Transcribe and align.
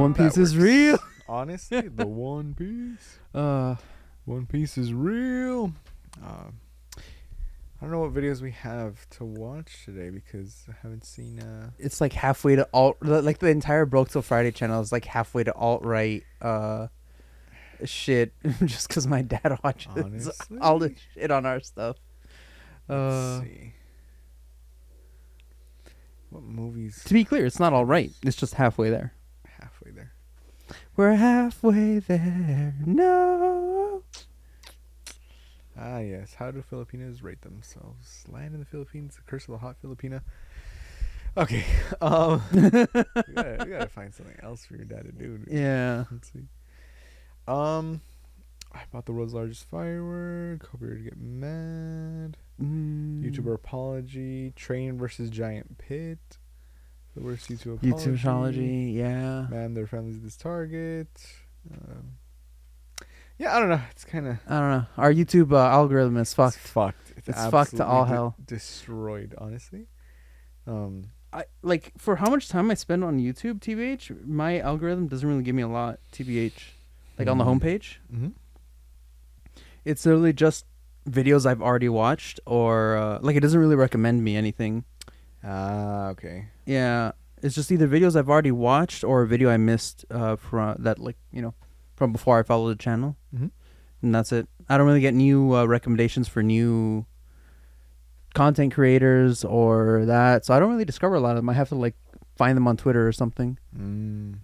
One 0.00 0.14
Piece 0.14 0.36
is 0.38 0.54
works. 0.56 0.64
real. 0.64 0.98
Honestly, 1.28 1.80
the 1.94 2.06
One 2.06 2.54
Piece. 2.54 3.18
Uh, 3.34 3.76
One 4.24 4.46
Piece 4.46 4.78
is 4.78 4.92
real. 4.94 5.72
Uh, 6.24 6.46
I 6.96 7.82
don't 7.84 7.90
know 7.92 8.00
what 8.00 8.12
videos 8.12 8.40
we 8.42 8.50
have 8.52 9.08
to 9.10 9.24
watch 9.24 9.84
today 9.84 10.10
because 10.10 10.64
I 10.68 10.74
haven't 10.82 11.04
seen. 11.04 11.40
Uh, 11.40 11.70
it's 11.78 12.00
like 12.00 12.12
halfway 12.12 12.56
to 12.56 12.68
alt. 12.72 12.96
Like 13.02 13.38
the 13.38 13.48
entire 13.48 13.86
Broke 13.86 14.10
Till 14.10 14.22
Friday 14.22 14.50
channel 14.52 14.80
is 14.80 14.92
like 14.92 15.04
halfway 15.04 15.44
to 15.44 15.54
alt 15.54 15.84
right. 15.84 16.22
Uh, 16.42 16.88
shit. 17.84 18.32
Just 18.64 18.88
because 18.88 19.06
my 19.06 19.22
dad 19.22 19.58
watches 19.64 19.92
Honestly? 19.96 20.58
all 20.60 20.78
the 20.78 20.94
shit 21.14 21.30
on 21.30 21.46
our 21.46 21.60
stuff. 21.60 21.96
let's 22.88 23.00
Uh, 23.00 23.40
see. 23.42 23.72
What 26.30 26.42
movies? 26.44 27.02
to 27.04 27.12
be 27.14 27.24
clear, 27.24 27.44
it's 27.46 27.58
not 27.60 27.72
all 27.72 27.84
right. 27.84 28.10
It's 28.22 28.36
just 28.36 28.54
halfway 28.54 28.88
there. 28.88 29.12
We're 31.00 31.14
halfway 31.14 31.98
there. 31.98 32.74
No. 32.84 34.02
Ah, 35.74 36.00
yes. 36.00 36.34
How 36.34 36.50
do 36.50 36.60
Filipinos 36.60 37.22
rate 37.22 37.40
themselves? 37.40 38.26
Land 38.28 38.52
in 38.52 38.60
the 38.60 38.66
Philippines, 38.66 39.16
The 39.16 39.22
Curse 39.22 39.44
of 39.44 39.52
the 39.52 39.58
Hot 39.60 39.76
Filipina. 39.82 40.20
Okay. 41.38 41.64
Um, 42.02 42.42
we, 42.52 42.60
gotta, 42.60 43.64
we 43.64 43.70
gotta 43.70 43.88
find 43.88 44.14
something 44.14 44.36
else 44.42 44.66
for 44.66 44.76
your 44.76 44.84
dad 44.84 45.06
to 45.06 45.12
do. 45.12 45.40
Yeah. 45.48 46.04
Let's 46.10 46.30
see. 46.30 46.42
Um, 47.48 48.02
I 48.74 48.80
bought 48.92 49.06
the 49.06 49.12
world's 49.12 49.32
largest 49.32 49.70
firework. 49.70 50.68
Hope 50.68 50.82
you're 50.82 50.96
to 50.96 51.02
get 51.02 51.18
mad. 51.18 52.36
Mm. 52.62 53.24
YouTuber 53.24 53.54
apology. 53.54 54.52
Train 54.54 54.98
versus 54.98 55.30
giant 55.30 55.78
pit. 55.78 56.18
The 57.16 57.22
worst 57.22 57.48
YouTube 57.50 57.74
apology. 57.74 58.10
YouTube 58.10 58.20
apology. 58.20 58.92
Yeah. 58.96 59.46
Man, 59.50 59.74
their 59.74 59.86
families 59.86 60.20
this 60.20 60.36
target. 60.36 61.08
Um, 61.72 62.12
yeah, 63.38 63.56
I 63.56 63.60
don't 63.60 63.68
know. 63.68 63.80
It's 63.90 64.04
kind 64.04 64.28
of 64.28 64.38
I 64.46 64.60
don't 64.60 64.70
know. 64.70 64.86
Our 64.96 65.12
YouTube 65.12 65.52
uh, 65.52 65.56
algorithm 65.58 66.16
is 66.18 66.32
fucked. 66.34 66.56
fucked. 66.58 67.12
It's 67.26 67.46
fucked 67.46 67.76
to 67.76 67.84
all 67.86 68.04
hell. 68.04 68.36
destroyed, 68.44 69.34
honestly. 69.38 69.86
Um, 70.66 71.10
I 71.32 71.44
like 71.62 71.92
for 71.98 72.16
how 72.16 72.28
much 72.30 72.48
time 72.48 72.70
I 72.70 72.74
spend 72.74 73.02
on 73.04 73.18
YouTube, 73.18 73.60
TBH, 73.60 74.26
my 74.26 74.58
algorithm 74.60 75.06
doesn't 75.08 75.28
really 75.28 75.42
give 75.42 75.54
me 75.54 75.62
a 75.62 75.68
lot, 75.68 75.98
TBH. 76.12 76.52
Like 77.18 77.28
on 77.28 77.38
the 77.38 77.44
Mm. 77.44 77.60
homepage, 77.60 77.96
mhm. 78.12 78.32
it's 79.84 80.06
literally 80.06 80.32
just 80.32 80.64
videos 81.08 81.44
I've 81.46 81.60
already 81.62 81.88
watched, 81.88 82.40
or 82.46 82.96
uh, 82.96 83.18
like 83.20 83.36
it 83.36 83.40
doesn't 83.40 83.60
really 83.60 83.76
recommend 83.76 84.22
me 84.24 84.36
anything. 84.36 84.84
Ah, 85.44 86.08
okay. 86.08 86.48
Yeah, 86.66 87.12
it's 87.42 87.54
just 87.54 87.72
either 87.72 87.88
videos 87.88 88.16
I've 88.16 88.28
already 88.28 88.50
watched 88.52 89.02
or 89.04 89.22
a 89.22 89.26
video 89.26 89.50
I 89.50 89.56
missed 89.56 90.04
uh, 90.10 90.36
from 90.36 90.76
that, 90.80 90.98
like 90.98 91.16
you 91.32 91.40
know, 91.42 91.54
from 91.96 92.12
before 92.12 92.38
I 92.38 92.42
followed 92.42 92.70
the 92.70 92.82
channel, 92.82 93.16
Mhm. 93.34 93.50
and 94.02 94.14
that's 94.14 94.32
it. 94.32 94.48
I 94.68 94.76
don't 94.76 94.86
really 94.86 95.00
get 95.00 95.14
new 95.14 95.54
uh, 95.56 95.64
recommendations 95.64 96.28
for 96.28 96.42
new 96.42 97.06
content 98.34 98.72
creators 98.74 99.44
or 99.44 100.04
that, 100.06 100.44
so 100.44 100.54
I 100.54 100.60
don't 100.60 100.70
really 100.70 100.84
discover 100.84 101.14
a 101.16 101.20
lot 101.20 101.30
of 101.30 101.36
them. 101.36 101.48
I 101.48 101.54
have 101.54 101.68
to 101.70 101.74
like 101.74 101.96
find 102.36 102.56
them 102.56 102.68
on 102.68 102.76
Twitter 102.76 103.06
or 103.08 103.12
something. 103.12 103.58
Mm. 103.76 104.38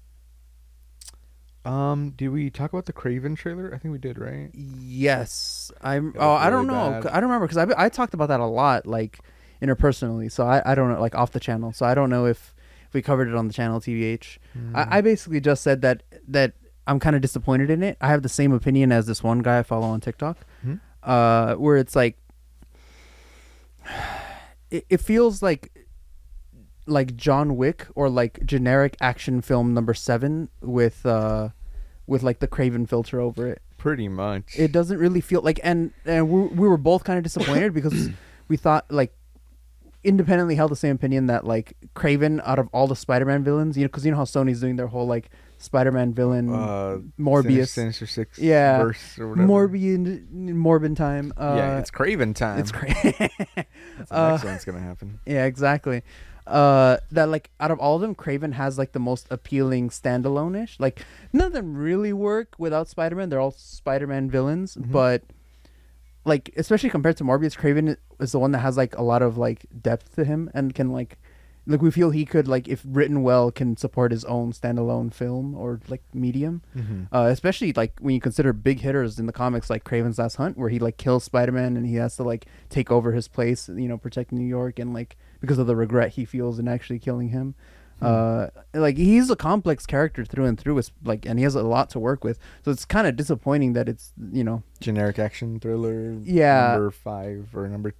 Um, 1.64 2.10
did 2.10 2.28
we 2.28 2.48
talk 2.50 2.72
about 2.72 2.86
the 2.86 2.92
Kraven 2.92 3.36
trailer? 3.36 3.72
I 3.74 3.78
think 3.78 3.90
we 3.92 3.98
did, 3.98 4.18
right? 4.18 4.50
Yes, 4.54 5.72
I'm. 5.80 6.14
Oh, 6.16 6.32
looked 6.32 6.44
I 6.44 6.50
don't 6.50 6.66
know. 6.68 7.00
bad. 7.02 7.06
I 7.08 7.14
don't 7.20 7.28
remember 7.28 7.46
because 7.48 7.58
I 7.76 7.84
I 7.86 7.88
talked 7.88 8.14
about 8.14 8.28
that 8.28 8.38
a 8.40 8.46
lot, 8.46 8.86
like 8.86 9.18
interpersonally. 9.62 10.30
So 10.30 10.46
I 10.46 10.62
I 10.64 10.74
don't 10.74 10.90
know, 10.92 11.00
like 11.00 11.14
off 11.14 11.32
the 11.32 11.40
channel. 11.40 11.72
So 11.72 11.86
I 11.86 11.94
don't 11.94 12.10
know 12.10 12.26
if 12.26 12.54
if 12.88 12.94
we 12.94 13.02
covered 13.02 13.28
it 13.28 13.34
on 13.34 13.48
the 13.48 13.52
channel, 13.54 13.80
TVH. 13.80 14.38
Mm. 14.56 14.74
I, 14.76 14.98
I 14.98 15.00
basically 15.00 15.40
just 15.40 15.62
said 15.62 15.82
that 15.82 16.02
that 16.28 16.52
I'm 16.86 17.00
kind 17.00 17.16
of 17.16 17.22
disappointed 17.22 17.68
in 17.70 17.82
it. 17.82 17.96
I 18.00 18.08
have 18.08 18.22
the 18.22 18.28
same 18.28 18.52
opinion 18.52 18.92
as 18.92 19.06
this 19.06 19.22
one 19.22 19.40
guy 19.40 19.58
I 19.58 19.62
follow 19.64 19.86
on 19.88 20.00
TikTok, 20.00 20.38
Mhm. 20.64 20.80
uh, 21.02 21.54
where 21.56 21.76
it's 21.76 21.96
like 21.96 22.16
it, 24.70 24.84
it 24.88 25.00
feels 25.00 25.42
like 25.42 25.72
like 26.86 27.16
John 27.16 27.56
Wick 27.56 27.86
or 27.96 28.08
like 28.08 28.44
generic 28.46 28.96
action 29.00 29.40
film 29.42 29.74
number 29.74 29.94
seven 29.94 30.48
with 30.60 31.04
uh 31.04 31.48
with 32.06 32.22
like 32.22 32.38
the 32.38 32.46
Kraven 32.48 32.88
filter 32.88 33.20
over 33.20 33.48
it. 33.48 33.60
pretty 33.78 34.08
much. 34.08 34.56
It 34.56 34.70
doesn't 34.72 34.98
really 34.98 35.20
feel 35.20 35.40
like 35.42 35.58
and 35.64 35.92
and 36.04 36.28
we, 36.30 36.40
we 36.48 36.68
were 36.68 36.76
both 36.76 37.02
kind 37.04 37.16
of 37.18 37.24
disappointed 37.24 37.74
because 37.74 38.10
we 38.48 38.56
thought 38.56 38.86
like 38.90 39.12
independently 40.06 40.54
held 40.54 40.70
the 40.70 40.76
same 40.76 40.94
opinion 40.96 41.26
that 41.26 41.44
like 41.44 41.74
Kraven 41.94 42.40
out 42.46 42.58
of 42.58 42.68
all 42.72 42.86
the 42.86 42.96
Spider-Man 42.96 43.44
villains, 43.44 43.76
you 43.76 43.82
know, 43.84 43.88
because 43.88 44.04
you 44.04 44.10
know 44.12 44.16
how 44.16 44.24
Sony's 44.24 44.60
doing 44.60 44.76
their 44.76 44.86
whole 44.86 45.06
like 45.06 45.28
Spider-Man 45.58 46.14
villain 46.14 46.48
uh, 46.52 46.98
Morbius, 47.18 47.68
Sinister, 47.68 48.06
Sinister 48.06 48.06
Six. 48.06 48.38
Yeah. 48.38 48.78
verse 48.78 49.18
or 49.18 49.28
whatever. 49.30 49.48
Morbin 49.48 50.96
time. 50.96 51.32
Uh, 51.36 51.54
yeah, 51.56 51.78
it's 51.78 51.90
Kraven 51.90 52.34
time. 52.34 52.58
it's 52.58 52.72
crazy. 52.72 53.12
That's 53.18 54.10
the 54.10 54.16
uh, 54.16 54.30
next 54.32 54.44
one's 54.44 54.64
gonna 54.64 54.80
happen. 54.80 55.18
yeah, 55.26 55.44
exactly. 55.44 56.02
Uh, 56.46 56.98
that 57.10 57.28
like 57.28 57.50
out 57.58 57.70
of 57.72 57.78
all 57.80 57.96
of 57.96 58.02
them, 58.02 58.14
Kraven 58.14 58.52
has 58.52 58.78
like 58.78 58.92
the 58.92 59.00
most 59.00 59.26
appealing 59.30 59.88
standalone-ish. 59.90 60.78
Like 60.78 61.04
none 61.32 61.48
of 61.48 61.52
them 61.52 61.74
really 61.76 62.12
work 62.12 62.54
without 62.58 62.88
Spider-Man. 62.88 63.30
They're 63.30 63.40
all 63.40 63.50
Spider-Man 63.56 64.30
villains, 64.30 64.76
Mhm. 64.76 64.92
but 64.92 65.22
like 66.26 66.52
especially 66.56 66.90
compared 66.90 67.16
to 67.18 67.24
Morbius, 67.24 67.56
Kraven 67.56 67.96
is 68.20 68.32
the 68.32 68.38
one 68.38 68.50
that 68.52 68.58
has 68.58 68.76
like 68.76 68.96
a 68.98 69.02
lot 69.02 69.22
of 69.22 69.38
like 69.38 69.64
depth 69.80 70.16
to 70.16 70.24
him 70.24 70.50
and 70.52 70.74
can 70.74 70.92
like 70.92 71.16
like 71.68 71.82
we 71.82 71.90
feel 71.90 72.10
he 72.10 72.24
could 72.24 72.46
like 72.46 72.68
if 72.68 72.82
written 72.84 73.22
well 73.22 73.50
can 73.50 73.76
support 73.76 74.12
his 74.12 74.24
own 74.24 74.52
standalone 74.52 75.12
film 75.12 75.54
or 75.54 75.80
like 75.88 76.02
medium. 76.12 76.62
Mm-hmm. 76.76 77.14
Uh, 77.14 77.26
especially 77.26 77.72
like 77.72 77.98
when 78.00 78.14
you 78.14 78.20
consider 78.20 78.52
big 78.52 78.80
hitters 78.80 79.18
in 79.18 79.26
the 79.26 79.32
comics 79.32 79.70
like 79.70 79.84
Kraven's 79.84 80.18
Last 80.18 80.36
Hunt, 80.36 80.58
where 80.58 80.68
he 80.68 80.78
like 80.78 80.96
kills 80.96 81.24
Spider 81.24 81.52
Man 81.52 81.76
and 81.76 81.86
he 81.86 81.94
has 81.96 82.16
to 82.16 82.22
like 82.22 82.46
take 82.68 82.90
over 82.90 83.12
his 83.12 83.28
place, 83.28 83.68
you 83.68 83.88
know, 83.88 83.98
protect 83.98 84.32
New 84.32 84.46
York 84.46 84.78
and 84.78 84.92
like 84.92 85.16
because 85.40 85.58
of 85.58 85.66
the 85.66 85.76
regret 85.76 86.10
he 86.10 86.24
feels 86.24 86.58
in 86.58 86.68
actually 86.68 86.98
killing 86.98 87.28
him. 87.28 87.54
Uh, 88.02 88.48
like 88.74 88.96
he's 88.96 89.30
a 89.30 89.36
complex 89.36 89.86
character 89.86 90.24
through 90.24 90.44
and 90.44 90.58
through. 90.60 90.76
It's 90.78 90.92
like, 91.04 91.24
and 91.26 91.38
he 91.38 91.44
has 91.44 91.54
a 91.54 91.62
lot 91.62 91.88
to 91.90 91.98
work 91.98 92.24
with. 92.24 92.38
So 92.64 92.70
it's 92.70 92.84
kind 92.84 93.06
of 93.06 93.16
disappointing 93.16 93.72
that 93.72 93.88
it's 93.88 94.12
you 94.32 94.44
know, 94.44 94.62
Generic 94.80 95.18
action 95.18 95.58
thriller. 95.60 96.16
Yeah. 96.24 96.72
Number 96.72 96.90
five 96.90 97.48
or 97.54 97.68
number 97.68 97.94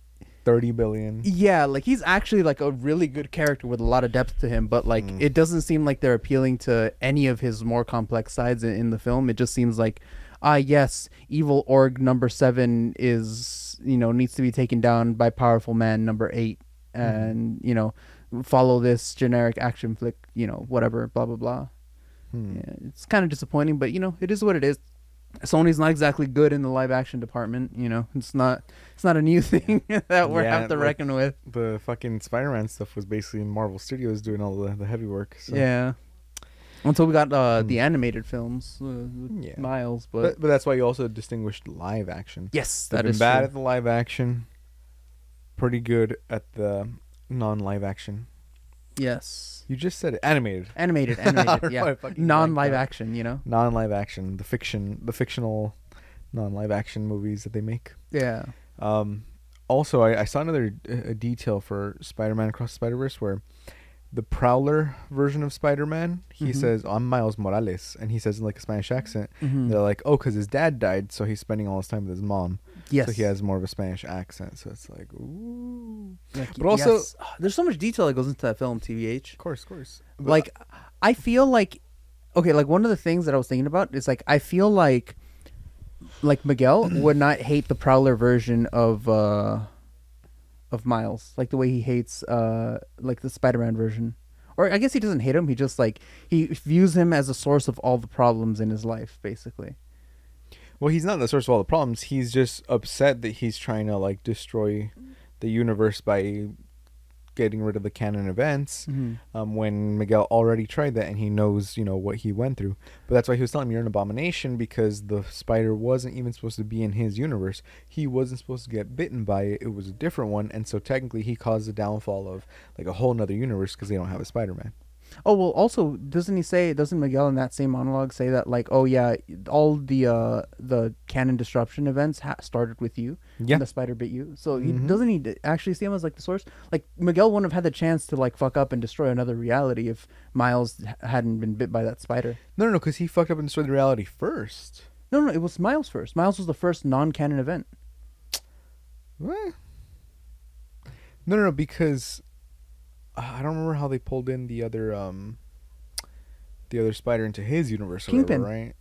thirty 0.45 0.71
billion. 0.71 1.23
yeah, 1.25 1.65
like 1.65 1.83
he's 1.85 2.03
actually 2.05 2.43
like 2.45 2.61
a 2.61 2.71
really 2.71 3.09
good 3.09 3.33
character 3.33 3.67
with 3.67 3.81
a 3.81 3.85
lot 3.85 4.05
of 4.05 4.13
depth 4.13 4.39
to 4.41 4.49
him. 4.49 4.69
But 4.69 4.87
like, 4.87 5.05
Mm. 5.05 5.21
it 5.21 5.35
doesn't 5.35 5.63
seem 5.63 5.85
like 5.85 6.01
they're 6.01 6.15
appealing 6.15 6.59
to 6.59 6.93
any 7.01 7.27
of 7.27 7.41
his 7.41 7.65
more 7.65 7.85
complex 7.85 8.33
sides 8.33 8.63
in, 8.63 8.73
in 8.75 8.91
the 8.91 8.99
film. 8.99 9.29
It 9.29 9.37
just 9.37 9.53
seems 9.55 9.77
like, 9.79 10.01
ah, 10.43 10.55
yes, 10.55 11.09
evil 11.29 11.65
org 11.67 12.01
number 12.01 12.29
seven 12.29 12.95
is 12.99 13.81
you 13.85 13.97
know 13.97 14.13
needs 14.13 14.35
to 14.35 14.43
be 14.43 14.53
taken 14.53 14.81
down 14.81 15.15
by 15.15 15.31
powerful 15.31 15.75
man 15.75 16.05
number 16.05 16.31
eight, 16.33 16.61
and 16.95 17.59
you 17.65 17.75
know 17.75 17.93
follow 18.43 18.81
this 18.81 19.15
generic 19.15 19.57
action 19.59 19.95
flick, 19.97 20.17
you 20.35 20.47
know 20.47 20.65
whatever, 20.69 21.07
blah 21.09 21.27
blah 21.27 21.37
blah. 21.37 21.69
Hmm. 22.33 22.57
Yeah, 22.57 22.75
it's 22.89 23.07
kind 23.07 23.23
of 23.25 23.31
disappointing, 23.31 23.79
but 23.79 23.93
you 23.93 24.01
know 24.01 24.17
it 24.21 24.31
is 24.31 24.43
what 24.45 24.57
it 24.57 24.65
is. 24.65 24.79
Sony's 25.41 25.79
not 25.79 25.91
exactly 25.91 26.27
good 26.27 26.51
in 26.53 26.63
the 26.63 26.69
live 26.71 26.91
action 26.91 27.21
department. 27.21 27.73
You 27.77 27.89
know, 27.91 28.07
it's 28.15 28.35
not 28.35 28.63
it's 28.95 29.05
not 29.05 29.17
a 29.17 29.23
new 29.23 29.43
thing 29.53 29.83
that 30.09 30.31
we 30.31 30.41
are 30.41 30.43
Yeah, 30.45 30.61
have 30.61 30.69
to 30.69 30.77
like- 30.77 30.83
reckon 30.85 31.13
with. 31.13 31.35
The 31.47 31.81
fucking 31.85 32.21
Spider-Man 32.21 32.69
stuff 32.69 32.97
was 32.97 33.05
basically 33.05 33.45
Marvel 33.45 33.79
Studios 33.79 34.23
doing 34.23 34.41
all 34.41 34.57
the, 34.59 34.75
the 34.75 34.87
heavy 34.87 35.07
work. 35.07 35.37
So. 35.41 35.55
Yeah. 35.55 35.93
Until 36.85 37.07
we 37.07 37.13
got 37.13 37.33
uh, 37.33 37.63
Hmm. 37.63 37.67
the 37.69 37.81
animated 37.81 38.25
films, 38.27 38.79
uh, 38.81 39.09
Yeah. 39.41 39.55
Miles, 39.59 40.07
but, 40.11 40.23
But, 40.23 40.41
but 40.43 40.49
that's 40.49 40.65
why 40.65 40.75
you 40.75 40.83
also 40.87 41.09
distinguished 41.09 41.67
live 41.69 42.09
action. 42.09 42.49
yes, 42.53 42.87
They've 42.89 42.99
that 42.99 43.03
been 43.03 43.11
is 43.11 43.19
bad 43.19 43.39
true. 43.39 43.45
at 43.47 43.53
the 43.55 43.59
live 43.61 43.87
action. 43.87 44.47
Pretty 45.57 45.81
good 45.81 46.17
at 46.31 46.53
the 46.53 46.89
non-live 47.29 47.83
action. 47.85 48.27
yes, 48.99 49.65
You 49.69 49.77
just 49.77 49.99
said 49.99 50.15
it. 50.15 50.21
Animated. 50.23 50.69
animated, 50.77 51.19
animated, 51.29 51.73
yeah, 51.73 51.95
non-live 52.17 52.73
action. 52.73 53.15
You 53.15 53.25
know, 53.25 53.41
Non-live 53.45 53.93
action. 53.93 54.37
The 54.37 54.45
fiction. 54.45 55.01
The 55.05 55.13
fictional 55.13 55.75
non-live 56.33 56.71
action 56.71 57.07
movies 57.07 57.45
that 57.45 57.53
they 57.53 57.61
make. 57.61 57.93
yeah, 58.11 58.45
Um, 58.79 59.25
also, 59.69 60.03
I, 60.03 60.21
I 60.21 60.25
saw 60.25 60.41
another 60.41 60.75
uh, 60.89 61.13
detail 61.19 61.61
for 61.61 61.97
Spider-Man 62.01 62.49
Across 62.51 62.71
the 62.71 62.75
Spider-Verse 62.75 63.21
where 63.21 63.43
the 64.13 64.23
Prowler 64.23 64.95
version 65.11 65.43
of 65.43 65.53
Spider-Man, 65.53 66.23
he 66.33 66.47
Mhm. 66.53 66.57
says, 66.57 66.85
"I'm 66.85 67.09
Miles 67.09 67.37
Morales," 67.37 67.97
and 68.01 68.13
he 68.13 68.19
says 68.21 68.39
in 68.39 68.45
like 68.45 68.57
a 68.59 68.61
Spanish 68.61 68.93
accent. 68.93 69.29
Mhm. 69.43 69.69
They're 69.69 69.81
like, 69.81 70.01
"Oh, 70.05 70.17
because 70.17 70.35
his 70.35 70.47
dad 70.47 70.79
died, 70.79 71.11
so 71.11 71.25
he's 71.25 71.41
spending 71.41 71.67
all 71.67 71.79
his 71.79 71.89
time 71.89 72.05
with 72.07 72.11
his 72.17 72.23
mom, 72.23 72.61
yes. 72.91 73.07
so 73.07 73.13
he 73.13 73.23
has 73.23 73.43
more 73.43 73.57
of 73.57 73.65
a 73.65 73.69
Spanish 73.69 74.05
accent." 74.05 74.59
So 74.59 74.71
it's 74.71 74.89
like, 74.91 75.13
ooh, 75.15 76.17
Like, 76.35 76.55
but 76.57 76.67
also- 76.67 76.95
yes. 76.95 77.17
there's 77.39 77.55
so 77.55 77.65
much 77.65 77.79
detail 77.79 78.07
that 78.07 78.15
goes 78.15 78.29
into 78.29 78.43
that 78.43 78.59
film, 78.59 78.81
TVH. 78.81 79.33
of 79.33 79.39
course, 79.39 79.63
of 79.63 79.69
course. 79.69 80.03
But- 80.19 80.27
like 80.27 80.51
I 81.03 81.13
feel 81.15 81.47
like 81.47 81.81
okay, 82.37 82.53
like 82.53 82.67
one 82.69 82.85
of 82.85 82.91
the 82.91 82.97
things 82.97 83.25
that 83.27 83.35
I 83.35 83.39
was 83.39 83.49
thinking 83.49 83.67
about 83.67 83.95
is 83.95 84.07
like 84.07 84.23
I 84.27 84.39
feel 84.39 84.71
like 84.71 85.17
like 86.23 86.45
Miguel 86.45 86.89
would 86.93 87.17
not 87.17 87.39
hate 87.41 87.69
the 87.69 87.75
Prowler 87.75 88.17
version 88.17 88.67
of 88.73 89.09
uh 89.09 89.61
of 90.73 90.85
Miles, 90.85 91.33
like 91.37 91.51
the 91.51 91.57
way 91.57 91.69
he 91.71 91.81
hates 91.81 92.23
uh 92.25 92.79
like 93.01 93.21
the 93.21 93.31
Spider-Man 93.31 93.77
version. 93.77 94.15
or 94.57 94.71
I 94.71 94.79
guess 94.79 94.93
he 94.93 95.01
doesn't 95.01 95.21
hate 95.21 95.37
him. 95.37 95.49
He 95.49 95.55
just 95.55 95.79
like 95.79 96.01
he 96.29 96.47
views 96.47 96.97
him 96.97 97.13
as 97.13 97.29
a 97.29 97.35
source 97.35 97.69
of 97.69 97.79
all 97.81 97.99
the 97.99 98.07
problems 98.09 98.61
in 98.61 98.71
his 98.71 98.85
life, 98.85 99.19
basically. 99.23 99.77
Well, 100.81 100.93
he's 100.93 101.05
not 101.05 101.19
the 101.19 101.29
source 101.29 101.47
of 101.47 101.53
all 101.53 101.59
the 101.59 101.65
problems. 101.65 102.03
He's 102.03 102.33
just 102.33 102.63
upset 102.69 103.23
that 103.23 103.33
he's 103.37 103.57
trying 103.59 103.87
to 103.87 103.97
like 103.97 104.23
destroy 104.23 104.93
the 105.41 105.49
universe 105.49 106.01
by 106.01 106.49
getting 107.35 107.63
rid 107.63 107.77
of 107.77 107.83
the 107.83 107.91
canon 107.91 108.29
events. 108.29 108.87
Um, 109.35 109.55
when 109.57 109.99
Miguel 109.99 110.27
already 110.31 110.67
tried 110.67 110.95
that 110.95 111.07
and 111.07 111.19
he 111.19 111.29
knows, 111.29 111.77
you 111.77 111.85
know, 111.85 111.97
what 111.97 112.17
he 112.17 112.33
went 112.33 112.57
through. 112.57 112.77
But 113.07 113.15
that's 113.15 113.29
why 113.29 113.37
he 113.37 113.43
was 113.43 113.53
telling 113.53 113.69
me 113.69 113.75
you're 113.75 113.83
an 113.83 113.87
abomination 113.87 114.57
because 114.57 115.03
the 115.03 115.23
spider 115.25 115.75
wasn't 115.75 116.17
even 116.17 116.33
supposed 116.33 116.57
to 116.57 116.65
be 116.65 116.83
in 116.83 116.93
his 116.93 117.19
universe. 117.19 117.61
He 117.87 118.07
wasn't 118.07 118.41
supposed 118.41 118.65
to 118.65 118.71
get 118.71 118.97
bitten 118.97 119.25
by 119.25 119.43
it. 119.43 119.59
It 119.61 119.75
was 119.75 119.89
a 119.89 119.93
different 119.93 120.31
one, 120.31 120.51
and 120.53 120.67
so 120.67 120.79
technically 120.79 121.23
he 121.23 121.37
caused 121.37 121.69
the 121.69 121.75
downfall 121.75 122.27
of 122.27 122.47
like 122.79 122.87
a 122.87 122.95
whole 122.95 123.13
nother 123.13 123.35
universe 123.35 123.75
because 123.75 123.91
they 123.91 123.97
don't 123.97 124.09
have 124.09 124.21
a 124.23 124.25
Spider-Man. 124.25 124.73
Oh 125.25 125.35
well, 125.35 125.49
also 125.51 125.97
doesn't 125.97 126.37
he 126.37 126.43
say? 126.43 126.73
Doesn't 126.73 127.01
Miguel 127.01 127.27
in 127.29 127.35
that 127.37 127.53
same 127.55 127.71
monologue 127.71 128.13
say 128.13 128.29
that 128.29 128.47
like, 128.49 128.69
oh 128.71 128.85
yeah, 128.85 129.17
all 129.49 129.77
the 129.77 130.07
uh 130.07 130.43
the 130.61 130.95
canon 131.07 131.37
disruption 131.37 131.87
events 131.87 132.21
ha- 132.21 132.37
started 132.41 132.81
with 132.81 132.99
you. 132.99 133.17
Yeah. 133.39 133.59
the 133.59 133.67
spider 133.67 133.95
bit 133.95 134.11
you. 134.11 134.35
So 134.37 134.59
he, 134.59 134.73
Mhm. 134.73 134.87
doesn't 134.87 135.09
he 135.09 135.23
actually 135.45 135.75
see 135.75 135.85
him 135.85 135.95
as 135.95 136.05
like 136.05 136.17
the 136.17 136.23
source? 136.23 136.45
Like 136.71 136.87
Miguel 136.99 137.31
wouldn't 137.33 137.51
have 137.51 137.57
had 137.57 137.65
the 137.65 137.71
chance 137.71 138.07
to 138.09 138.17
like 138.17 138.37
fuck 138.37 138.57
up 138.57 138.73
and 138.73 138.81
destroy 138.83 139.09
another 139.09 139.35
reality 139.35 139.89
if 139.89 140.07
Miles 140.35 140.83
hadn't 141.01 141.39
been 141.41 141.55
bit 141.55 141.73
by 141.73 141.83
that 141.83 142.01
spider. 142.01 142.39
No, 142.57 142.67
no, 142.67 142.73
no, 142.73 142.79
because 142.79 142.97
he 142.97 143.07
fucked 143.07 143.31
up 143.31 143.39
and 143.39 143.49
destroyed 143.49 143.67
the 143.69 143.73
reality 143.73 144.05
first. 144.05 144.83
No, 145.13 145.21
no, 145.21 145.33
it 145.33 145.41
was 145.41 145.59
Miles 145.59 145.89
first. 145.89 146.15
Miles 146.17 146.37
was 146.39 146.47
the 146.47 146.55
first 146.55 146.85
non-canon 146.85 147.39
event. 147.39 147.67
What? 149.19 149.55
No, 151.27 151.37
no, 151.37 151.45
no, 151.45 151.53
because 151.53 152.23
I 153.17 153.39
don't 153.43 153.53
remember 153.53 153.75
how 153.75 153.89
they 153.89 153.99
pulled 153.99 154.29
in 154.29 154.47
the 154.47 154.63
other 154.63 154.95
um 154.95 155.39
the 156.71 156.81
other 156.81 156.93
spider 156.93 157.25
into 157.25 157.43
his 157.43 157.71
universe. 157.71 158.09
Or 158.09 158.13
Kingpin. 158.13 158.43
whatever, 158.43 158.73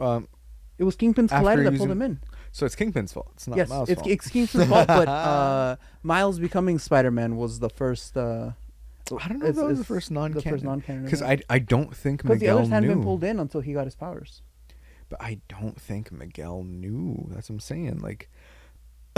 right? 0.00 0.06
Um, 0.14 0.28
It 0.78 0.84
was 0.84 0.96
Kingpin's 0.96 1.30
collider 1.32 1.64
that 1.64 1.76
pulled 1.78 1.90
him 1.90 2.02
in. 2.02 2.20
so 2.52 2.66
it's 2.66 2.74
Kingpin's 2.74 3.12
fault. 3.12 3.30
It's 3.34 3.48
not 3.48 3.56
yes, 3.56 3.68
Miles' 3.70 3.88
it's, 3.88 4.00
fault. 4.00 4.10
it's 4.10 4.28
Kingpin's 4.28 4.68
fault, 4.68 4.86
but 4.86 5.08
uh, 5.24 5.76
Miles 6.02 6.38
becoming 6.38 6.78
Spider-Man 6.78 7.36
was 7.36 7.58
the 7.60 7.70
first. 7.70 8.16
Uh, 8.16 8.52
I 9.20 9.28
don't 9.28 9.38
know 9.38 9.46
if 9.46 9.54
that 9.56 9.64
was 9.64 9.78
the 9.78 9.84
first 9.84 10.10
non-canon. 10.10 10.52
first 10.52 10.64
non-canon 10.64 11.04
Because. 11.04 11.22
I 11.22 11.38
I 11.48 11.58
don't 11.58 11.94
think 11.96 12.22
because 12.22 12.38
the 12.40 12.46
Miguel 12.46 12.58
others 12.58 12.68
hadn't 12.70 12.88
been 12.88 13.02
pulled 13.02 13.24
in 13.24 13.38
until 13.40 13.60
he 13.60 13.72
got 13.72 13.84
his 13.86 13.94
powers. 13.94 14.42
But 15.08 15.22
I 15.22 15.40
don't 15.48 15.80
think 15.80 16.10
Miguel 16.10 16.64
knew. 16.64 17.28
That's 17.30 17.48
what 17.48 17.54
I'm 17.54 17.60
saying. 17.60 17.98
Like 18.00 18.28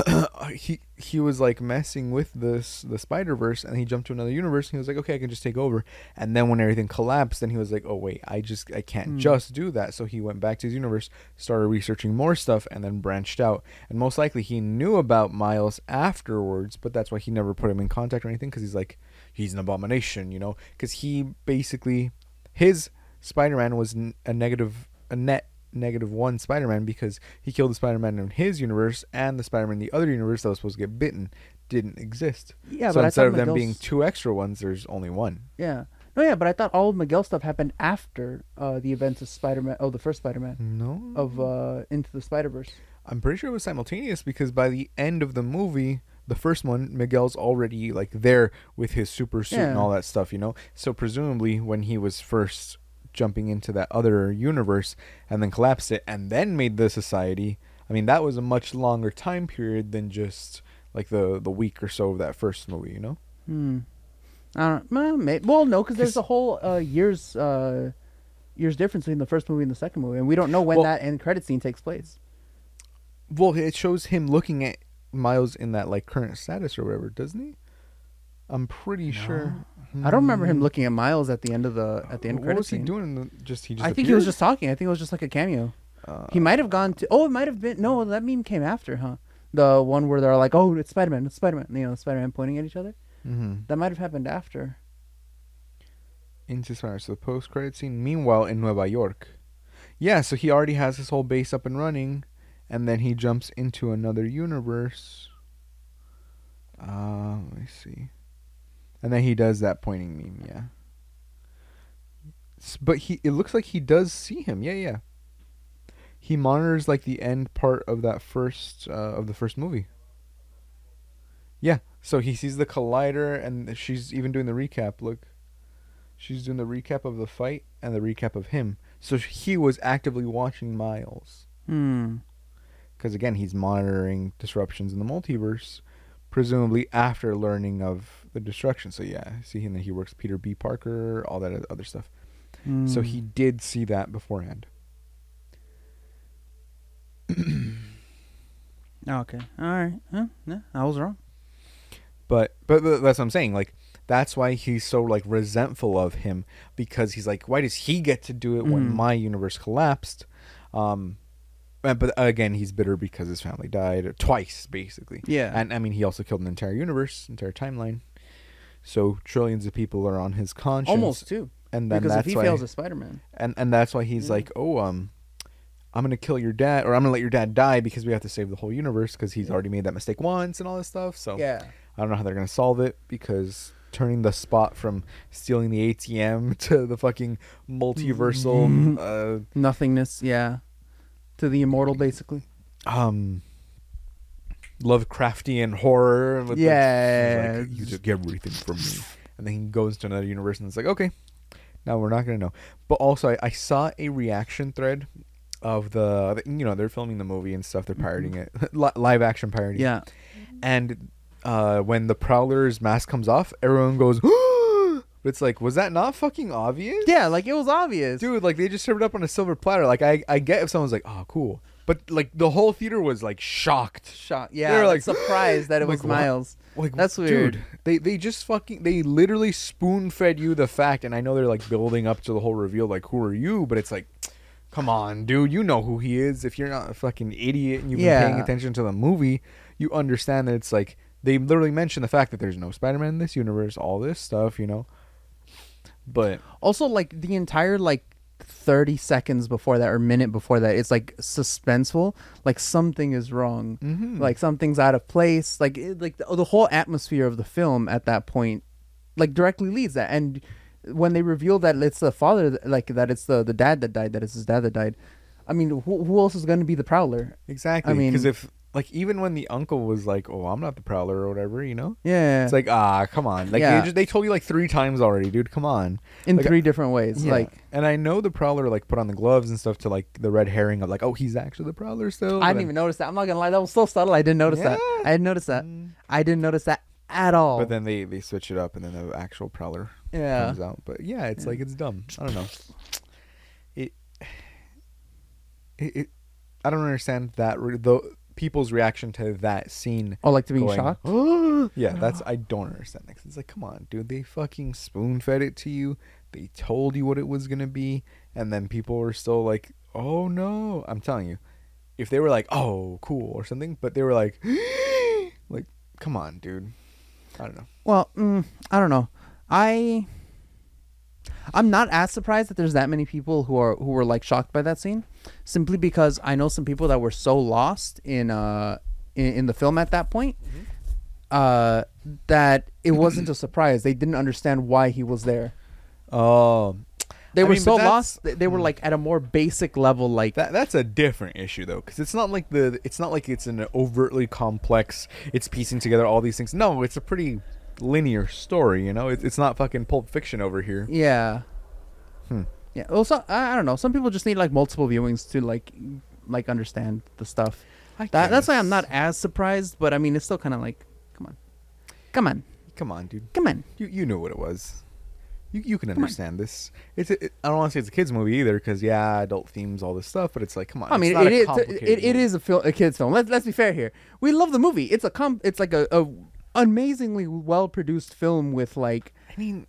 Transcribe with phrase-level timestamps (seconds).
[0.55, 4.31] he he was like messing with this the Spider Verse, and he jumped to another
[4.31, 4.69] universe.
[4.69, 5.85] And he was like, okay, I can just take over.
[6.17, 9.09] And then when everything collapsed, then he was like, oh wait, I just I can't
[9.09, 9.19] Hmm.
[9.19, 9.95] just do that.
[9.95, 13.65] So he went back to his universe, started researching more stuff, and then branched out.
[13.89, 17.81] And most likely he knew about Miles afterwards, but that's why he never put him
[17.81, 18.51] in contact or anything.
[18.51, 18.99] Because he's like,
[19.33, 20.57] he's an abomination, you know.
[20.73, 22.11] Because he basically
[22.53, 22.91] his
[23.21, 23.95] Spider Man was
[24.27, 29.05] a negative a net negative one Spider-Man because he killed the Spider-Man in his universe
[29.13, 31.31] and the Spider-Man in the other universe that was supposed to get bitten
[31.69, 32.55] didn't exist.
[32.71, 35.41] Yeah, so but instead of them being two extra ones, there's only one.
[35.59, 35.85] Yeah.
[36.17, 39.29] No, yeah, but I thought all of Miguel stuff happened after uh, the events of
[39.29, 39.77] Spider-Man.
[39.79, 42.71] Oh, the first Spider-Man No, of uh, Into the Spider-Verse.
[43.07, 46.65] I'm pretty sure it was simultaneous because by the end of the movie, the first
[46.65, 50.55] one, Miguel's already like there with his super suit and all that stuff, you know.
[50.75, 52.79] So presumably, when he was first
[53.19, 54.95] jumping into that other universe
[55.29, 57.59] and then collapsed it and then made the society,
[57.91, 60.63] I mean, that was a much longer time period than just
[60.95, 63.19] like the the week or so of that first movie, you know.
[63.47, 63.79] Hmm.
[64.57, 64.91] I don't.
[64.91, 67.91] Well, may, well no, because there's a whole uh, years uh,
[68.57, 70.79] years difference between the first movie and the second movie, and we don't know when
[70.79, 72.19] Well- that end credit scene takes place.
[73.31, 74.79] Well, it shows him looking at
[75.13, 77.57] Miles in that like current status or whatever, doesn't he?
[78.49, 79.67] I'm pretty sure.
[80.05, 80.63] I don't remember him Hmm.
[80.63, 82.55] looking at Miles at the end of the at the end credit.
[82.55, 82.85] What was he scene.
[82.85, 83.03] doing?
[83.05, 83.87] In the, just he just.
[83.87, 84.69] I think he was just talking.
[84.71, 85.73] I think it was just like a cameo.
[86.07, 87.07] Uh, He might have gone to.
[87.11, 87.81] Oh, it might have been.
[87.81, 89.17] No, that meme came after, huh?
[89.55, 92.21] The one where they're like, "Oh, it's Spider Man, it's Spider Man." You know, Spider
[92.21, 92.95] Man pointing at each other.
[93.27, 93.67] mhm.
[93.67, 94.77] That might have happened after.
[96.47, 96.99] Into Spider.
[96.99, 98.03] So the post credit scene.
[98.05, 99.29] Meanwhile, in Nueva York,
[99.99, 100.21] yeah.
[100.21, 102.25] So he already has his whole base up and running,
[102.71, 105.29] and then he jumps into another universe.
[106.81, 108.09] Uh, let me see.
[109.03, 110.45] And then he does that pointing meme.
[110.49, 110.63] Yeah.
[112.81, 114.63] But he, it looks like he does see him.
[114.63, 114.97] Yeah, yeah.
[116.19, 119.87] He monitors like the end part of that first uh, of the first movie.
[121.61, 125.01] Yeah, so he sees the collider, and she's even doing the recap.
[125.01, 125.27] Look,
[126.17, 128.77] she's doing the recap of the fight and the recap of him.
[129.01, 132.17] So he was actively watching Miles, Hmm.
[132.97, 135.81] because again, he's monitoring disruptions in the multiverse,
[136.31, 138.91] presumably after learning of the destruction.
[138.91, 140.55] So yeah, see, and then he works Peter B.
[140.55, 142.11] Parker, all that other stuff.
[142.85, 143.03] So Hmm.
[143.03, 144.67] he did see that beforehand.
[149.09, 149.39] Okay.
[149.59, 150.01] All right.
[150.13, 150.27] Huh?
[150.47, 151.17] Yeah, I was wrong.
[152.27, 153.55] But but th- that's what I'm saying.
[153.55, 153.73] Like
[154.07, 156.45] that's why he's so like resentful of him
[156.77, 158.95] because he's like, why does he get to do it when Mhm.
[158.95, 160.27] my universe collapsed?
[160.75, 161.17] Um,
[161.81, 165.23] but again, he's bitter because his family died twice, basically.
[165.27, 165.53] Yeah.
[165.55, 168.01] And I mean, he also killed an entire universe, entire timeline.
[168.83, 170.91] So trillions of people are on his conscience.
[170.91, 171.51] Almost too.
[171.73, 174.05] And then Because that's if he why, fails as Spider Man, and and that's why
[174.05, 174.33] he's Yeah.
[174.35, 175.11] like, oh, um,
[175.93, 178.23] I'm gonna kill your dad, or I'm gonna let your dad die because we have
[178.23, 180.87] to save the whole universe because he's already made that mistake once and all this
[180.89, 181.17] stuff.
[181.17, 181.63] So yeah.
[181.97, 185.93] I don't know how they're gonna solve it because turning the spot from stealing the
[185.93, 187.37] ATM to the fucking
[187.69, 190.23] multiversal uh, Nothingness.
[190.23, 190.59] Yeah.
[191.39, 192.43] To the immortal, basically.
[192.87, 193.43] um
[194.83, 196.45] Lovecraftian horror.
[196.45, 199.05] With Yeah, like, you took everything from me,
[199.37, 201.11] and then he goes to another universe, and it's like, okay,
[201.87, 202.53] now we're not gonna know.
[202.87, 205.07] But also, I, I saw a reaction thread
[205.63, 207.87] of the, you know, they're filming the movie and stuff.
[207.87, 209.81] They're pirating it, Li- live action parody.
[209.81, 210.03] Yeah.
[210.63, 211.09] And
[211.45, 214.21] uh, when the Prowler's mask comes off, everyone goes,
[215.23, 217.05] But it's like, was that not fucking obvious?
[217.07, 218.21] Yeah, like it was obvious.
[218.21, 219.85] Dude, like they just served it up on a silver platter.
[219.85, 221.61] Like I, I get if someone's like, oh, cool.
[221.89, 224.15] But like the whole theater was like shocked.
[224.15, 224.51] Shock.
[224.53, 226.19] Yeah, They were like surprised that it was like?
[226.21, 226.59] Miles.
[226.77, 227.55] Like That's weird.
[227.55, 231.35] Dude, they they just fucking they literally spoon fed you the fact, and I know
[231.35, 233.65] they're like building up to the whole reveal, like who are you?
[233.65, 234.07] But it's like,
[234.71, 236.45] come on, dude, you know who he is.
[236.45, 239.41] If you're not a fucking idiot and you've been paying attention to the movie,
[239.79, 243.19] you understand that it's like they literally mention the fact that there's no Spider-Man in
[243.19, 244.85] this universe, all this stuff, you know.
[246.07, 248.05] But Also, like the entire like
[248.49, 252.15] thirty seconds before that or minute before that, it's like suspenseful.
[252.45, 253.79] Like something is wrong.
[253.83, 254.19] mhm.
[254.19, 255.61] Like something's out of place.
[255.61, 258.63] Like it, like the, the whole atmosphere of the film at that point,
[259.17, 260.11] like directly leads that.
[260.11, 260.41] And
[260.85, 264.13] when they reveal that it's the father, like that it's the the dad that died,
[264.15, 264.97] that it's his dad that died.
[265.47, 267.37] I mean, who, who else is going to be the prowler?
[267.49, 267.91] exactly.
[267.91, 270.83] I mean- because if like even when the uncle was like, "Oh, I'm not the
[270.83, 273.51] Prowler" or whatever, you know, Yeah, it's like, ah, come on.
[273.51, 273.81] Like Yeah.
[273.81, 275.51] they just they told you like three times already, dude.
[275.51, 276.01] Come on.
[276.27, 277.25] in like, three different ways.
[277.25, 277.33] Yeah.
[277.33, 280.07] Like and I know the Prowler like put on the gloves and stuff to like
[280.21, 282.43] the red herring of like, oh, he's actually the Prowler still.
[282.43, 283.09] I didn't even notice that.
[283.09, 284.13] I'm not gonna lie, that was so subtle.
[284.15, 284.79] I didn't notice that.
[284.79, 285.09] Yeah.
[285.09, 285.65] I didn't notice that.
[286.09, 287.59] I didn't notice that at all.
[287.59, 290.83] But then they they switch it up, and then the actual Prowler yeah, comes out.
[290.85, 292.05] But yeah, it's like it's dumb.
[292.19, 292.47] I don't know.
[293.75, 293.93] It,
[295.79, 296.09] it, it
[296.65, 298.01] I don't understand that re- the
[298.39, 300.17] people's reaction to that scene.
[300.23, 301.05] oh, like to being going, shocked.
[301.77, 303.17] yeah, that's I don't understand that.
[303.25, 304.09] It's like, come on, dude.
[304.09, 305.97] They fucking spoon fed it to you.
[306.31, 308.05] They told you what it was gonna be,
[308.37, 311.39] and then people were still like, "Oh no!" I'm telling you,
[311.99, 314.41] if they were like, "Oh, cool" or something, but they were like,
[315.49, 315.67] "Like,
[315.99, 316.73] come on, dude."
[317.41, 317.67] I don't know.
[317.85, 319.09] Well, mm, I don't know.
[319.51, 320.07] I
[321.53, 324.53] I'm not as surprised that there's that many people who are who were like shocked
[324.53, 325.05] by that scene,
[325.45, 328.79] simply because I know some people that were so lost in uh
[329.15, 330.37] in, in the film at that point,
[331.31, 331.85] uh
[332.27, 333.83] that it wasn't a surprise.
[333.83, 335.53] They didn't understand why he was there.
[336.11, 336.77] Oh,
[337.35, 338.23] They I were mean, so lost.
[338.23, 338.65] They, they were hmm.
[338.65, 340.11] like at a more basic level.
[340.11, 343.29] Like that that's a different issue though, because it's not like the it's not like
[343.29, 345.07] it's an overtly complex.
[345.35, 346.55] It's piecing together all these things.
[346.55, 347.41] No, it's a pretty
[347.81, 348.87] linear story.
[348.87, 350.87] You know, it, it's not fucking Pulp Fiction over here.
[350.91, 351.43] yeah,
[352.29, 352.43] Hmm.
[352.75, 352.87] Yeah.
[352.89, 353.77] Well, so, I, I don't know.
[353.77, 355.73] Some people just need like multiple viewings to like
[356.27, 357.65] like understand the stuff.
[357.99, 360.85] That, that's why I'm not as surprised, but I mean, it's still kind of like,
[361.15, 361.37] come on,
[362.13, 362.45] come on,
[362.77, 363.33] Come on, dude.
[363.33, 363.65] come on.
[363.77, 364.85] You you knew what it was.
[365.51, 366.71] You you can understand this.
[366.95, 369.23] It's a, it, I don't want to say it's a kids movie either because yeah,
[369.23, 370.33] adult themes, all this stuff.
[370.33, 370.93] But it's like, come on.
[370.93, 372.19] I mean, it a it, it movie.
[372.21, 373.13] is a film, a kids film.
[373.13, 373.91] Let's let's be fair here.
[374.21, 374.85] We love the movie.
[374.87, 375.41] It's a com.
[375.43, 376.07] It's like a, a
[376.55, 379.67] amazingly well produced film with like I mean,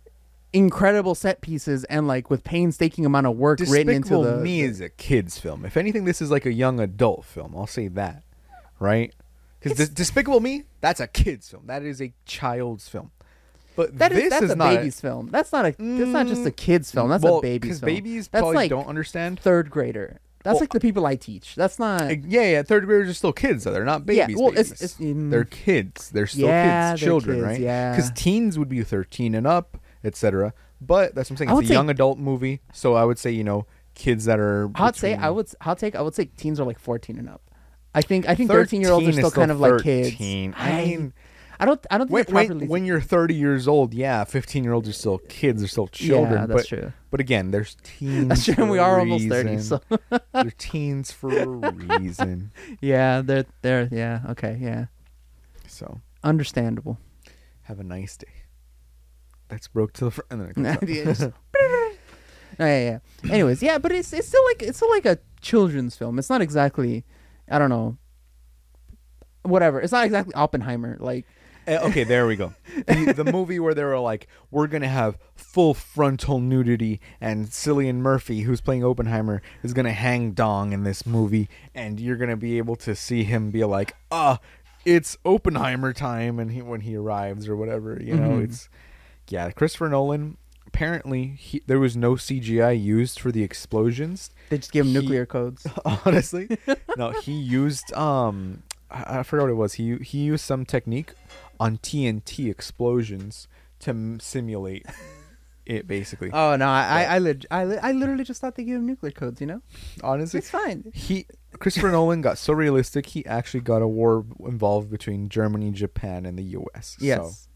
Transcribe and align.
incredible 0.52 1.14
set 1.14 1.40
pieces 1.40 1.84
and 1.84 2.06
like 2.08 2.30
with 2.30 2.44
painstaking 2.44 3.06
amount 3.06 3.26
of 3.26 3.36
work 3.36 3.60
written 3.60 3.88
into 3.90 4.08
Despicable 4.10 4.22
the. 4.24 4.36
Me 4.38 4.62
is 4.62 4.80
a 4.80 4.88
kids 4.88 5.38
film. 5.38 5.64
If 5.64 5.76
anything, 5.76 6.04
this 6.04 6.20
is 6.20 6.30
like 6.30 6.46
a 6.46 6.52
young 6.52 6.80
adult 6.80 7.24
film. 7.24 7.54
I'll 7.56 7.66
say 7.66 7.88
that, 7.88 8.22
right? 8.78 9.14
Because 9.60 9.90
Despicable 9.90 10.40
Me, 10.40 10.64
that's 10.80 11.00
a 11.00 11.06
kids 11.06 11.48
film. 11.50 11.66
That 11.66 11.82
is 11.82 12.00
a 12.00 12.12
child's 12.24 12.88
film. 12.88 13.10
But 13.76 13.98
that 13.98 14.10
this 14.12 14.24
is 14.24 14.30
that's 14.30 14.44
is 14.46 14.50
a 14.50 14.56
baby's 14.56 15.00
film. 15.00 15.28
That's 15.30 15.52
not 15.52 15.64
a. 15.64 15.70
That's 15.72 16.10
not 16.10 16.26
just 16.26 16.46
a 16.46 16.50
Mm, 16.50 16.56
kids 16.56 16.90
film. 16.90 17.08
That's 17.08 17.22
well, 17.22 17.38
a 17.38 17.42
baby's 17.42 17.78
film. 17.80 17.86
Because 17.86 18.00
babies 18.02 18.28
That's 18.28 18.40
probably 18.42 18.56
like 18.56 18.70
don't 18.70 18.86
understand. 18.88 19.38
third 19.40 19.70
grader. 19.70 20.18
That's 20.42 20.54
Well, 20.54 20.60
like 20.62 20.72
the 20.72 20.80
people 20.80 21.04
I 21.06 21.16
teach. 21.16 21.54
That's 21.54 21.78
not. 21.78 22.24
Yeah, 22.24 22.42
yeah. 22.42 22.62
Third 22.62 22.86
graders 22.86 23.10
are 23.10 23.14
still 23.14 23.32
kids, 23.34 23.64
though. 23.64 23.72
They're 23.72 23.84
not 23.84 24.06
babies. 24.06 24.36
yeah. 24.36 24.36
Well, 24.42 24.50
babies. 24.50 24.72
it's, 24.72 24.82
it's 24.82 24.94
mm, 24.96 25.30
they're 25.30 25.44
kids. 25.44 26.08
They're 26.10 26.26
still 26.26 26.48
Yeah, 26.48 26.92
kids, 26.92 27.00
they're 27.02 27.06
children, 27.08 27.36
kids, 27.36 27.46
right? 27.46 27.60
yeah. 27.60 27.90
Because 27.94 28.10
teens 28.12 28.58
would 28.58 28.70
be 28.70 28.82
13 28.82 29.34
and 29.34 29.46
up, 29.46 29.76
etc. 30.04 30.52
But 30.80 31.14
that's 31.14 31.28
what 31.30 31.34
I'm 31.34 31.36
saying. 31.38 31.50
I 31.50 31.54
It's 31.58 31.64
a 31.64 31.68
say- 31.68 31.74
young 31.74 31.90
adult 31.90 32.18
movie, 32.18 32.60
so 32.72 32.94
I 32.94 33.04
would 33.04 33.18
say 33.18 33.30
you 33.30 33.44
know 33.44 33.66
kids 33.94 34.24
that 34.26 34.38
are. 34.40 34.70
I'd 34.74 34.96
say 34.96 35.14
I 35.14 35.30
would. 35.30 35.48
I'll 35.60 35.76
take. 35.76 35.94
I 35.94 36.02
would 36.02 36.14
say 36.14 36.26
teens 36.36 36.58
are 36.60 36.64
like 36.66 36.78
fourteen 36.78 37.18
and 37.18 37.28
up. 37.28 37.42
I 37.94 38.02
think. 38.02 38.28
I 38.28 38.34
think 38.34 38.50
thirteen 38.50 38.80
year 38.80 38.92
olds 38.92 39.04
are 39.06 39.10
13 39.12 39.24
is 39.24 39.30
still 39.30 39.40
kind 39.42 39.50
of 39.50 39.60
like 39.60 39.82
kids. 39.82 40.10
13. 40.10 40.54
I 40.56 40.84
mean, 40.84 41.12
I 41.58 41.66
don't. 41.66 41.84
I 41.90 41.98
don't 41.98 42.06
think 42.08 42.14
when, 42.14 42.24
they're 42.24 42.34
when, 42.34 42.46
properly. 42.46 42.66
when 42.68 42.84
you're 42.86 43.00
30 43.00 43.34
years 43.34 43.68
old, 43.68 43.92
yeah, 43.92 44.24
15 44.24 44.64
year 44.64 44.72
olds 44.72 44.88
are 44.88 44.92
still 44.94 45.18
kids. 45.28 45.60
They're 45.60 45.68
still 45.68 45.88
children. 45.88 46.40
Yeah, 46.40 46.46
that's 46.46 46.62
but, 46.70 46.78
true. 46.80 46.92
But 47.10 47.20
again, 47.20 47.50
there's 47.50 47.76
teens. 47.82 48.28
That's 48.28 48.44
true. 48.46 48.54
and 48.58 48.70
We 48.70 48.78
a 48.78 48.82
are 48.82 49.00
almost 49.00 49.28
thirty. 49.28 49.50
reason. 49.50 49.80
So 49.90 50.20
they're 50.32 50.52
teens 50.56 51.10
for 51.12 51.36
a 51.36 51.46
reason. 51.46 52.52
yeah, 52.80 53.20
they're 53.22 53.44
they're 53.60 53.88
yeah 53.92 54.20
okay 54.30 54.56
yeah 54.60 54.86
So 55.66 56.00
understandable. 56.22 56.98
have 57.62 57.80
a 57.80 57.84
nice 57.84 58.16
day. 58.16 58.28
That's 59.50 59.68
broke 59.68 59.92
to 59.94 60.06
the 60.06 60.10
front. 60.10 60.30
And 60.30 60.40
then 60.40 60.48
it 60.50 60.54
comes 60.54 60.66
out. 60.68 60.88
Yeah, 60.88 61.04
just- 61.04 61.22
Oh, 62.58 62.66
yeah, 62.66 62.98
yeah. 63.24 63.32
Anyways, 63.32 63.62
yeah, 63.62 63.78
but 63.78 63.90
it's 63.92 64.12
it's 64.12 64.28
still 64.28 64.44
like 64.46 64.62
it's 64.62 64.76
still 64.78 64.90
like 64.90 65.06
a 65.06 65.18
children's 65.40 65.96
film. 65.96 66.18
It's 66.18 66.28
not 66.30 66.42
exactly, 66.42 67.04
I 67.48 67.58
don't 67.58 67.70
know. 67.70 67.96
Whatever. 69.42 69.80
It's 69.80 69.92
not 69.92 70.04
exactly 70.04 70.34
Oppenheimer. 70.34 70.96
Like 71.00 71.24
Eh, 71.66 71.78
okay, 71.78 72.04
there 72.04 72.26
we 72.26 72.36
go. 72.36 72.54
The, 72.86 73.12
the 73.16 73.24
movie 73.32 73.58
where 73.60 73.74
they 73.74 73.84
were 73.84 73.98
like, 73.98 74.26
we're 74.50 74.66
gonna 74.66 74.88
have 74.88 75.18
full 75.36 75.72
frontal 75.74 76.40
nudity, 76.40 77.00
and 77.20 77.46
Cillian 77.48 77.96
Murphy, 77.96 78.40
who's 78.40 78.60
playing 78.60 78.82
Oppenheimer, 78.84 79.40
is 79.62 79.72
gonna 79.72 79.92
hang 79.92 80.32
dong 80.32 80.72
in 80.72 80.84
this 80.84 81.06
movie, 81.06 81.48
and 81.74 82.00
you're 82.00 82.16
gonna 82.16 82.36
be 82.36 82.58
able 82.58 82.76
to 82.76 82.94
see 82.96 83.24
him 83.24 83.50
be 83.50 83.62
like, 83.64 83.94
ah, 84.10 84.38
it's 84.84 85.16
Oppenheimer 85.24 85.92
time, 85.92 86.38
and 86.38 86.50
he 86.52 86.60
when 86.62 86.80
he 86.80 86.96
arrives 86.96 87.46
or 87.48 87.56
whatever. 87.56 87.98
You 88.02 88.16
know, 88.16 88.30
Mhm. 88.30 88.44
it's 88.44 88.68
yeah. 89.30 89.50
Christopher 89.50 89.88
Nolan. 89.88 90.36
Apparently, 90.66 91.34
he, 91.36 91.62
there 91.66 91.80
was 91.80 91.96
no 91.96 92.14
CGI 92.14 92.80
used 92.80 93.18
for 93.18 93.32
the 93.32 93.42
explosions. 93.42 94.30
they 94.50 94.58
just 94.58 94.70
gave 94.70 94.84
him 94.84 94.92
He- 94.92 94.98
nuclear 95.00 95.26
codes. 95.36 95.66
honestly 96.04 96.46
no 96.96 97.10
he 97.10 97.32
used 97.32 97.92
um 97.94 98.62
I, 98.88 99.18
I 99.18 99.22
forgot 99.24 99.44
what 99.44 99.50
it 99.50 99.54
was 99.54 99.72
he 99.74 99.96
he 99.96 100.18
used 100.18 100.44
some 100.44 100.64
technique 100.64 101.12
on 101.58 101.78
tnt 101.78 102.48
explosions 102.48 103.48
to 103.80 103.90
m- 103.90 104.20
simulate 104.20 104.86
it 105.66 105.88
basically 105.88 106.30
Oh 106.32 106.54
no, 106.56 106.68
I 106.68 106.82
I 106.82 107.02
I, 107.16 107.18
leg- 107.18 107.46
I, 107.50 107.64
li- 107.64 107.78
I 107.82 107.90
literally 107.92 108.22
just 108.24 108.40
thought 108.40 108.54
they 108.54 108.62
gave 108.64 108.76
him 108.76 108.86
nuclear 108.86 109.10
codes. 109.12 109.40
You 109.40 109.48
know, 109.48 109.62
honestly 110.04 110.38
it's 110.38 110.50
fine. 110.50 110.84
he 110.94 111.26
christopher 111.58 111.90
nolan 111.90 112.20
got 112.20 112.38
so 112.38 112.52
realistic 112.52 113.06
he 113.06 113.26
actually 113.26 113.60
got 113.60 113.82
a 113.82 113.88
war 113.88 114.24
involved 114.46 114.88
between 114.88 115.28
germany 115.28 115.72
japan 115.72 116.24
and 116.26 116.38
the 116.38 116.44
us 116.76 116.96
Yes. 117.00 117.18
so 117.18 117.49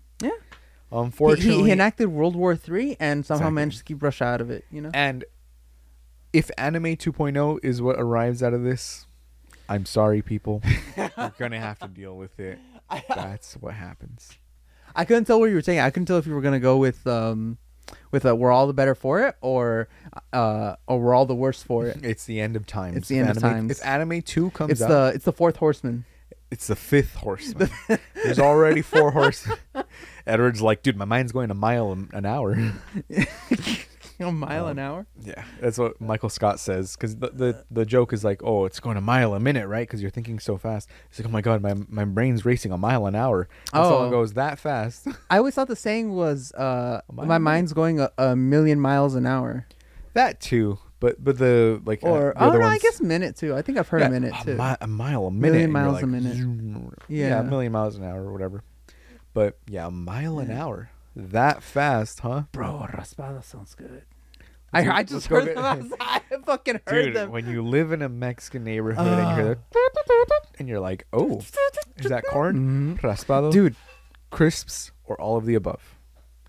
unfortunately 1.01 1.59
he, 1.63 1.65
he 1.67 1.71
enacted 1.73 2.09
World 2.09 2.37
War 2.37 2.57
Three 2.57 2.97
and 3.01 3.25
somehow 3.27 3.45
Exactly. 3.47 3.55
managed 3.55 3.79
to 3.79 3.85
keep 3.85 4.03
Russia 4.03 4.25
out 4.25 4.41
of 4.41 4.51
it. 4.51 4.65
You 4.71 4.81
know. 4.83 4.91
and 4.95 5.25
if 6.33 6.51
anime 6.59 6.97
2.0 6.97 7.59
is 7.63 7.81
what 7.81 7.95
arrives 7.99 8.43
out 8.43 8.53
of 8.53 8.65
this 8.65 9.07
i'm 9.69 9.87
sorry 9.87 10.21
people 10.21 10.61
you're 10.97 11.33
gonna 11.39 11.61
have 11.61 11.79
to 11.79 11.87
deal 11.87 12.17
with 12.17 12.41
it 12.41 12.59
that's 13.09 13.55
what 13.55 13.75
happens 13.75 14.37
I 14.97 15.05
couldn't 15.05 15.25
tell 15.25 15.41
where 15.41 15.49
you 15.49 15.57
were 15.57 15.61
saying. 15.61 15.81
I 15.81 15.91
couldn't 15.91 16.07
tell 16.07 16.19
if 16.19 16.27
you 16.27 16.35
were 16.35 16.41
gonna 16.41 16.61
go 16.61 16.77
with 16.77 17.05
um, 17.09 17.59
with 18.13 18.25
a 18.25 18.33
we're 18.33 18.53
all 18.53 18.69
the 18.69 18.73
better 18.73 18.95
for 18.95 19.27
it 19.27 19.35
or 19.41 19.89
uh 20.33 20.77
or 20.87 21.01
we're 21.01 21.15
all 21.15 21.27
the 21.27 21.35
worse 21.35 21.63
for 21.65 21.87
it. 21.87 21.99
It's 22.05 22.27
the 22.27 22.41
end 22.41 22.55
of 22.55 22.65
times. 22.65 22.97
It's 22.99 23.09
the 23.09 23.19
end 23.19 23.31
of 23.31 23.37
If 23.39 23.43
times. 23.43 23.71
If 23.73 23.85
anime 23.85 24.23
two 24.23 24.51
comes 24.51 24.71
It's 24.71 24.83
out, 24.83 24.89
the 24.89 25.13
it's 25.17 25.25
the 25.25 25.33
fourth 25.33 25.57
horseman. 25.57 26.05
it's 26.53 26.69
the 26.69 26.77
fifth 26.77 27.15
horseman. 27.15 27.71
There's 28.23 28.39
already 28.39 28.83
four 28.83 29.11
horses. 29.11 29.53
Edward's 30.27 30.63
like, 30.63 30.83
dude, 30.83 30.97
my 30.97 31.05
mind's 31.05 31.33
going 31.33 31.51
a 31.51 31.55
mile 31.55 31.93
an 31.93 32.09
an 32.13 32.25
hour. 32.27 32.57
A 34.21 34.31
mile 34.31 34.69
an 34.69 34.79
Um, 34.79 34.85
hour. 34.85 35.07
Yeah, 35.21 35.43
that's 35.61 35.77
what 35.77 36.01
Michael 36.01 36.29
Scott 36.29 36.61
says. 36.61 36.95
Because 36.95 37.17
the, 37.17 37.31
the 37.31 37.65
the 37.69 37.85
joke 37.85 38.13
is 38.13 38.23
like, 38.23 38.43
oh, 38.45 38.65
it's 38.65 38.79
going 38.79 38.97
a 38.97 39.01
mile 39.01 39.35
a 39.35 39.41
minute, 39.41 39.67
right? 39.67 39.87
Because 39.89 40.01
you're 40.01 40.11
thinking 40.13 40.39
so 40.39 40.57
fast. 40.57 40.89
He's 41.11 41.19
like, 41.19 41.27
oh 41.29 41.33
my 41.33 41.41
god, 41.41 41.61
my 41.63 41.75
my 41.89 42.05
brain's 42.05 42.45
racing 42.45 42.71
a 42.71 42.79
mile 42.79 43.07
an 43.07 43.17
hour. 43.17 43.49
And 43.73 43.85
someone 43.85 44.07
Oh. 44.09 44.11
goes 44.11 44.35
that 44.35 44.61
fast. 44.61 45.09
I 45.31 45.39
always 45.39 45.57
thought 45.57 45.67
the 45.67 45.75
saying 45.75 46.15
was 46.15 46.53
uh 46.53 47.01
my 47.13 47.35
an 47.37 47.43
mind's 47.43 47.73
going 47.73 47.99
a, 47.99 48.13
a 48.17 48.37
million 48.37 48.79
miles 48.79 49.17
an 49.17 49.27
hour. 49.27 49.67
that 50.13 50.41
too, 50.41 50.79
but 51.01 51.23
but 51.23 51.37
the 51.39 51.83
like 51.85 52.05
uh, 52.05 52.09
Or 52.09 52.35
the 52.39 52.45
oh 52.45 52.53
no, 52.57 52.67
I 52.67 52.79
guess 52.79 53.01
minute 53.01 53.35
too. 53.35 53.57
I 53.57 53.63
think 53.63 53.79
I've 53.79 53.89
heard 53.89 54.03
Yeah, 54.03 54.07
a 54.07 54.11
minute 54.11 54.33
a, 54.41 54.45
too. 54.45 54.55
mi- 54.57 54.77
a 54.81 54.87
mile 54.87 55.27
a 55.27 55.31
minute. 55.33 55.53
Million 55.55 55.73
miles 55.73 55.95
like, 55.95 56.05
a 56.05 56.07
minute. 56.07 56.37
zoom. 56.37 56.95
Yeah. 57.09 57.29
yeah, 57.29 57.41
a 57.41 57.43
million 57.45 57.73
miles 57.73 57.97
an 57.97 58.05
hour 58.05 58.23
or 58.23 58.33
whatever. 58.33 58.63
But 59.35 59.59
yeah, 59.69 59.87
a 59.87 59.91
mile 59.91 60.39
an 60.39 60.51
hour. 60.51 60.91
That 61.17 61.63
fast, 61.63 62.21
huh? 62.21 62.45
Bro, 62.53 62.87
raspada 62.93 63.45
sounds 63.45 63.75
good. 63.75 64.03
I, 64.73 64.89
I 64.91 65.03
just 65.05 65.29
heard 65.29 65.55
them. 65.57 65.93
I, 66.01 66.21
I 66.33 66.37
fucking 66.45 66.81
heard 66.87 67.05
Dude, 67.07 67.15
them. 67.17 67.31
when 67.31 67.47
you 67.49 67.63
live 67.63 67.93
in 67.93 68.03
a 68.03 68.09
Mexican 68.09 68.65
neighborhood 68.65 69.07
and 69.07 69.29
you 69.39 69.45
hear 69.45 69.55
that, 69.55 70.41
and 70.59 70.69
you're 70.69 70.81
like, 70.81 71.07
oh, 71.13 71.39
is 71.97 72.09
that 72.09 72.25
corn? 72.25 72.97
Mhm. 72.99 73.01
Raspado? 73.01 73.53
Dude, 73.53 73.77
crisps 74.31 74.91
or 75.05 75.21
all 75.21 75.37
of 75.37 75.47
the 75.47 75.55
above. 75.55 75.95